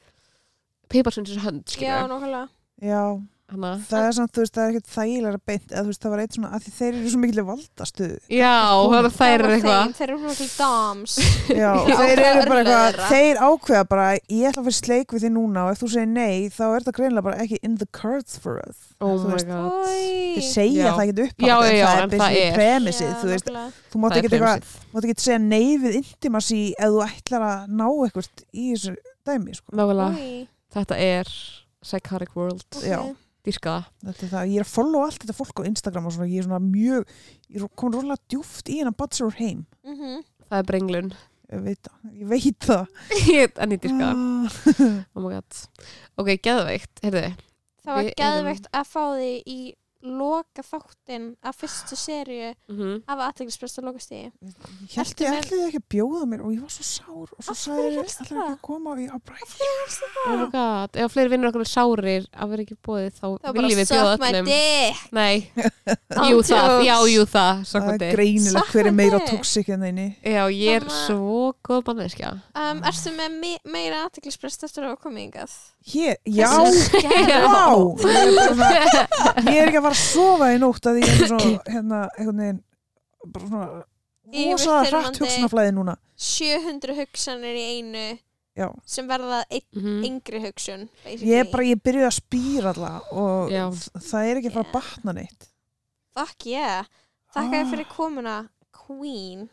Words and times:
Piparsons 0.92 1.32
hönd, 1.46 1.64
Já, 1.66 1.74
skilur 1.74 2.02
við 2.02 2.12
nokkulega 2.12 2.48
Já, 2.82 3.04
hana, 3.52 3.72
það 3.90 4.06
er 4.08 4.16
samt, 4.18 4.32
þú 4.36 4.44
veist, 4.44 4.54
það 4.56 4.64
er 4.64 4.72
ekkert 4.72 4.92
þægilega 4.96 5.40
beint 5.52 5.72
eða 5.72 5.82
þú 5.82 5.92
veist, 5.92 6.02
það 6.06 6.14
var 6.16 6.22
eitt 6.24 6.38
svona, 6.38 6.52
að 6.56 6.66
því 6.66 6.72
þeir 6.78 6.92
eru 6.92 7.12
svo 7.14 7.22
mikil 7.22 7.46
valdastuð 7.50 8.14
já, 8.32 8.54
og 8.72 8.94
það 8.96 9.08
þær 9.18 9.34
eru 9.36 9.52
eitthvað. 9.56 9.94
Þeir 10.00 10.14
eru 10.16 10.20
svona 10.22 10.38
Já, 11.52 11.70
og 11.72 11.90
Já, 11.92 11.98
þeir 12.02 12.22
eru 12.26 12.46
bara 12.52 12.62
eitthvað, 12.62 13.00
þeir 13.12 13.42
ákveða 13.48 13.84
bara 13.92 14.08
ég 14.16 14.48
ætla 14.52 14.62
að 14.64 14.68
fyrir 14.70 14.78
sleik 14.80 15.16
við 15.16 15.26
þig 15.26 15.34
núna 15.36 15.66
og 15.68 15.74
ef 15.76 15.82
þú 15.82 15.90
segir 15.96 16.12
nei 16.12 16.50
þá 16.52 16.64
er 16.70 16.86
það 16.88 16.98
greinilega 17.00 17.26
bara 17.28 17.46
ekki 17.46 17.60
in 17.68 17.78
the 17.82 17.88
cards 17.96 18.38
for 18.42 18.62
us. 18.64 18.82
Oh 19.02 19.16
Þú 19.18 19.32
my 19.32 19.36
veist, 19.36 19.50
god. 19.50 19.90
þeir 19.92 20.46
segja 20.48 20.86
Já. 20.86 20.92
það 20.96 21.04
ekki 21.08 21.26
upp 21.26 21.46
Já, 21.48 21.56
já, 21.72 21.86
það 21.88 22.02
er 22.02 22.12
basically 22.12 22.52
premisið, 22.58 23.14
þú 23.22 23.32
veist. 23.32 23.52
þú 23.92 24.04
mátt 24.04 24.18
ekki 24.20 24.32
eitthvað 24.32 24.76
mátt 24.94 25.08
ekki 25.10 25.26
segja 25.26 25.40
nei 25.42 25.66
við 25.82 25.98
intimacy 26.02 26.62
ef 26.78 26.94
þú 26.94 27.02
ætlar 27.08 27.48
að 27.48 27.74
ná 27.82 27.88
eitthvað 27.90 28.30
í 28.52 28.68
þessu 28.76 28.96
dæmi, 29.28 29.58
sko. 29.58 29.74
Nákvæmlega, 29.78 30.30
þetta 30.78 31.02
er 31.02 31.34
psychotic 31.82 32.36
world. 32.38 32.66
Já. 32.86 33.02
Dýrka. 33.48 33.76
Þetta 34.06 34.26
er 34.28 34.32
það, 34.36 34.52
ég 34.54 34.62
er 34.62 34.66
að 34.68 34.72
follow 34.76 35.06
allt 35.06 35.20
þetta 35.24 35.36
fólk 35.38 35.62
á 35.62 35.70
Instagram 35.72 36.08
og 36.08 36.16
svona, 36.16 36.30
ég 36.32 36.44
er 36.44 36.48
svona 36.48 36.62
mjög 36.64 37.12
ég 37.52 37.58
er 37.62 37.68
komin 37.76 37.98
rólega 37.98 38.22
djúft 38.32 38.72
í 38.72 38.80
hennan 38.80 38.98
bachelor 38.98 39.38
heim. 39.40 39.66
Mhm. 39.88 40.24
það 40.48 40.58
er 40.60 40.68
brenglun. 40.72 41.14
Ég 41.52 41.64
veit 41.66 41.88
það, 41.88 42.12
ég 42.16 42.28
veit 42.32 42.68
það. 42.68 42.86
En 43.66 43.72
í 43.76 43.78
dýrka. 43.84 44.12
Ah. 44.12 44.60
oh 45.16 45.24
my 45.24 45.34
god. 45.34 45.64
Ok, 46.22 46.36
geðveikt, 46.40 47.02
heyrðu. 47.04 47.32
Það 47.82 47.98
var 47.98 48.10
geðveikt 48.22 48.68
að 48.78 48.90
fá 48.92 49.02
því 49.18 49.32
í 49.50 49.60
loka 50.02 50.64
þáttinn 50.66 51.28
af 51.46 51.56
fyrstu 51.62 51.96
serju 52.00 52.50
mm 52.70 52.76
-hmm. 52.78 52.96
af 53.08 53.18
aðteglispresta 53.28 53.82
lokastíði 53.86 54.32
Ég 54.32 54.36
held 54.96 55.22
ég 55.22 55.28
ætlaði 55.40 55.66
ekki 55.68 55.78
að 55.82 55.90
bjóða 55.94 56.24
mér 56.32 56.42
og 56.46 56.50
ég 56.56 56.62
var 56.62 56.70
svo 56.74 56.84
sár 56.84 57.28
og 57.38 57.44
svo 57.46 57.54
sagði 57.56 57.82
hverju 57.82 57.92
ég 57.92 57.98
ætlaði 58.06 58.22
ekki 58.22 58.36
það? 58.36 58.52
að 58.52 58.58
koma 58.62 58.90
og 58.92 58.98
ég 59.00 59.10
á 59.12 59.18
bara 59.26 59.38
oh 60.26 60.36
my 60.40 60.48
god, 60.52 60.90
ef 60.96 61.12
fleiri 61.14 61.30
vinnur 61.30 61.50
okkur 61.52 61.66
sárir 61.68 62.24
að 62.34 62.50
vera 62.50 62.62
ekki 62.66 62.78
bóðið 62.88 63.14
þá 63.22 63.28
Það 63.42 63.54
viljum 63.54 63.80
við 63.82 63.88
bjóða 63.92 64.14
öllum. 64.18 64.46
nei, 65.12 65.38
jú 66.32 66.38
það, 66.42 66.84
já, 66.86 66.98
jú 67.16 67.24
það 67.26 67.56
það 67.72 67.84
er 67.92 67.98
greinilegt 68.16 68.72
hver 68.74 68.86
er 68.86 68.92
meira 68.92 69.20
toxic 69.28 69.70
en 69.70 69.82
þeini 69.82 70.16
já, 70.24 70.50
ég 70.50 70.76
er 70.76 70.84
að- 70.86 71.06
svo 71.06 71.54
góð 71.64 71.82
banneskja 71.84 72.32
um, 72.56 72.84
Erstu 72.84 73.10
með 73.16 73.30
me 73.42 73.58
meira 73.66 74.04
aðteglisprest 74.06 74.64
eftir 74.64 74.84
að 74.84 74.98
hingað? 75.22 75.52
Hér, 75.82 76.14
já, 76.26 76.46
Já. 76.46 76.62
ég 79.50 79.58
er 79.58 79.68
ekki 79.68 79.78
að 79.80 79.84
fara 79.92 80.00
að 80.00 80.04
sofa 80.08 80.50
í 80.56 80.58
nótt 80.64 80.88
að 80.92 81.00
ég 81.04 81.14
er 81.14 81.28
svo 81.32 81.40
hérna, 81.76 82.02
einhvern 82.18 82.42
veginn 82.44 82.62
bara 83.32 83.48
svona 83.48 83.70
Yfirþyrmandi. 84.32 84.92
hratt 84.92 85.18
hugsunaflæði 85.22 85.72
núna 85.76 85.96
700 86.22 86.96
hugsanir 87.02 87.58
í 87.58 87.64
einu 87.78 88.04
já, 88.58 88.68
sem 88.86 89.08
verða 89.10 89.42
einn 89.50 89.66
Mhm. 89.76 90.04
yngri 90.08 90.42
hugsun 90.46 90.88
ég 91.08 91.40
er 91.42 91.50
bara, 91.52 91.64
ég 91.68 91.82
byrjuði 91.84 92.08
að 92.08 92.18
spýra 92.20 92.74
alla 92.76 92.94
og 93.12 93.52
Já. 93.52 93.66
það 93.98 94.30
er 94.32 94.40
ekki 94.42 94.52
að 94.52 94.58
fara 94.58 94.66
að 94.66 94.72
Yeah. 94.72 94.76
batna 94.80 95.14
neitt 95.20 95.48
Fuck 96.16 96.46
yeah 96.46 96.86
Þakka 97.36 97.62
Ah. 97.62 97.70
fyrir 97.72 97.88
komuna 97.88 98.38
Queen 98.76 99.50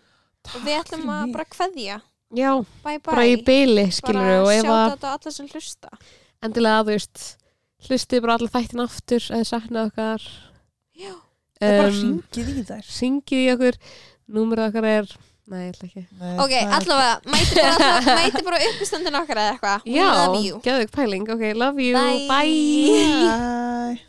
og 0.55 0.61
við 0.63 0.75
Takk 0.77 0.87
ætlum 0.87 1.11
að 1.15 1.33
bara 1.33 1.45
kveðja 1.45 2.01
já, 2.35 2.53
Bye 2.85 2.99
bye 2.99 3.13
bara 3.15 3.23
í 3.27 3.37
byli 3.47 3.85
skilur 3.95 4.19
Bara 4.23 4.43
og 4.43 4.51
ef 4.53 4.63
sjáta 4.65 4.79
að 4.79 4.91
þetta 4.97 5.09
á 5.09 5.15
alla 5.19 5.31
sem 5.33 5.49
hlusta 5.49 5.89
endilega, 6.43 6.83
þú 6.83 6.95
veist 6.95 7.37
hlustið 7.87 8.25
bara 8.25 8.35
allir 8.39 8.51
þættin 8.53 8.83
aftur 8.85 9.29
eða 9.31 9.47
saknað 9.53 9.91
okkar 9.93 10.27
Já. 10.99 11.13
það 11.61 11.69
er 11.71 11.79
bara 11.83 11.89
Um, 11.95 11.99
hringið 12.03 12.53
í 12.63 12.65
þær 12.73 12.85
syngið 12.99 13.45
í 13.45 13.49
okkur 13.55 13.79
númerið 14.39 14.67
okkar 14.71 14.89
er 14.91 15.13
nei, 15.49 15.61
ég 15.69 15.71
ætla 15.77 15.87
ekki 15.89 16.03
Nei, 16.19 16.35
Ok, 16.45 16.55
allavega, 16.79 17.15
mæti 17.33 17.55
bara, 17.63 17.93
alla, 17.95 18.19
mæti 18.19 18.45
bara 18.51 18.61
upp 18.69 18.83
í 18.85 18.91
standin 18.91 19.21
okkar 19.23 19.43
eða 19.45 19.55
eitthvað 19.55 19.87
We 19.89 19.97
já, 19.97 20.11
love 20.19 20.43
you 20.45 20.61
geðvig 20.67 20.93
pæling, 20.99 21.31
ok, 21.37 21.47
love 21.57 21.87
you, 21.89 21.95
Bye. 21.97 22.27
bye. 22.29 23.25
Bye. 23.25 24.05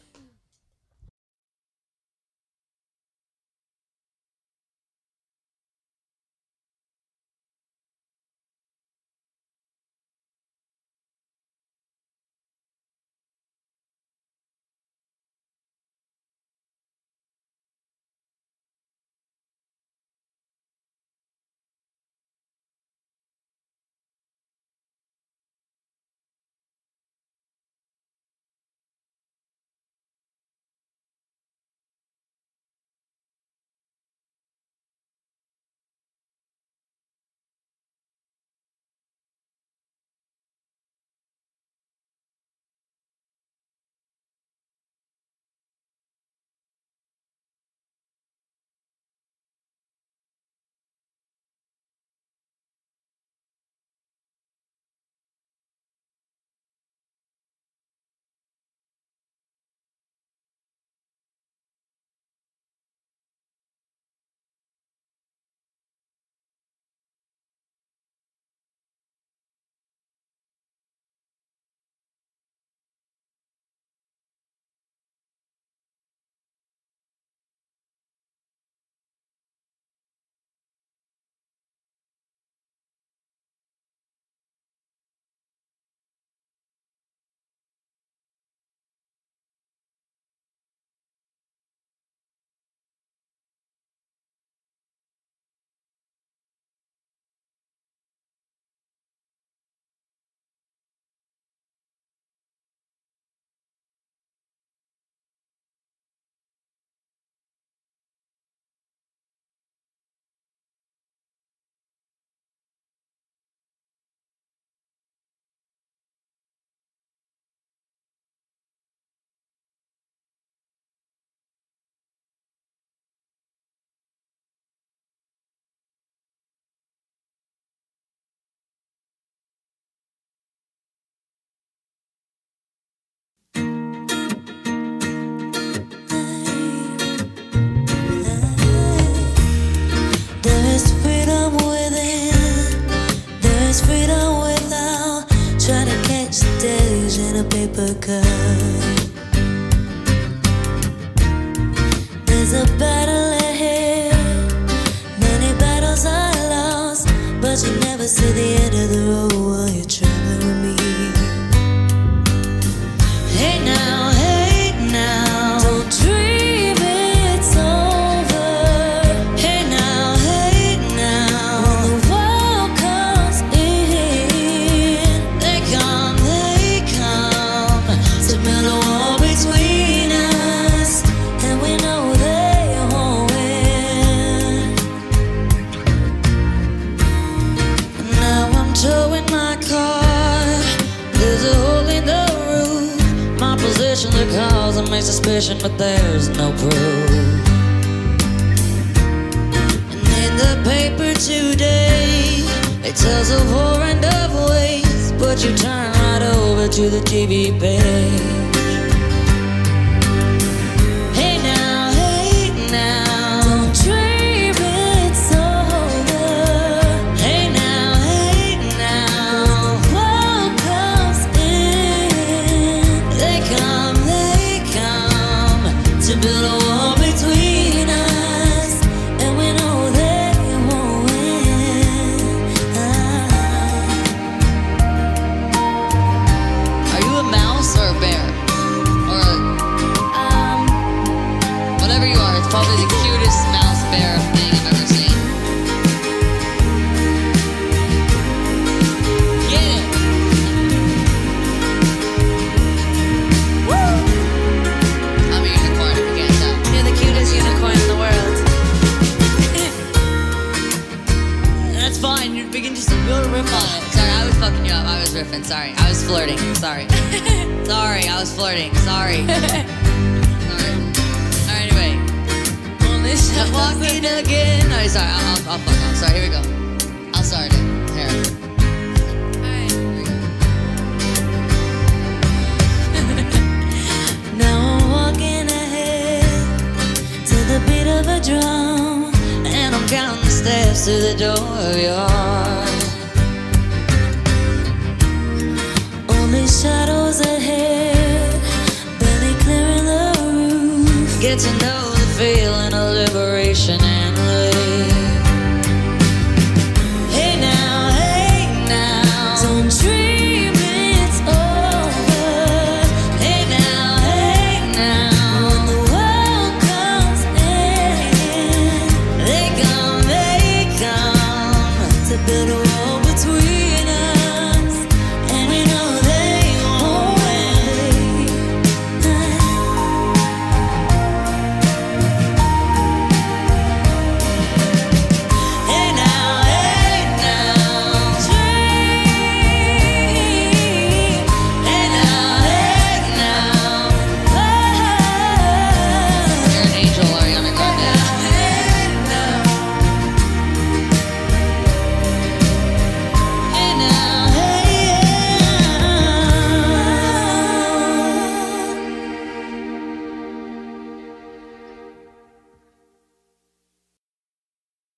A 147.40 147.44
paper 147.44 147.94
cut. 148.02 148.89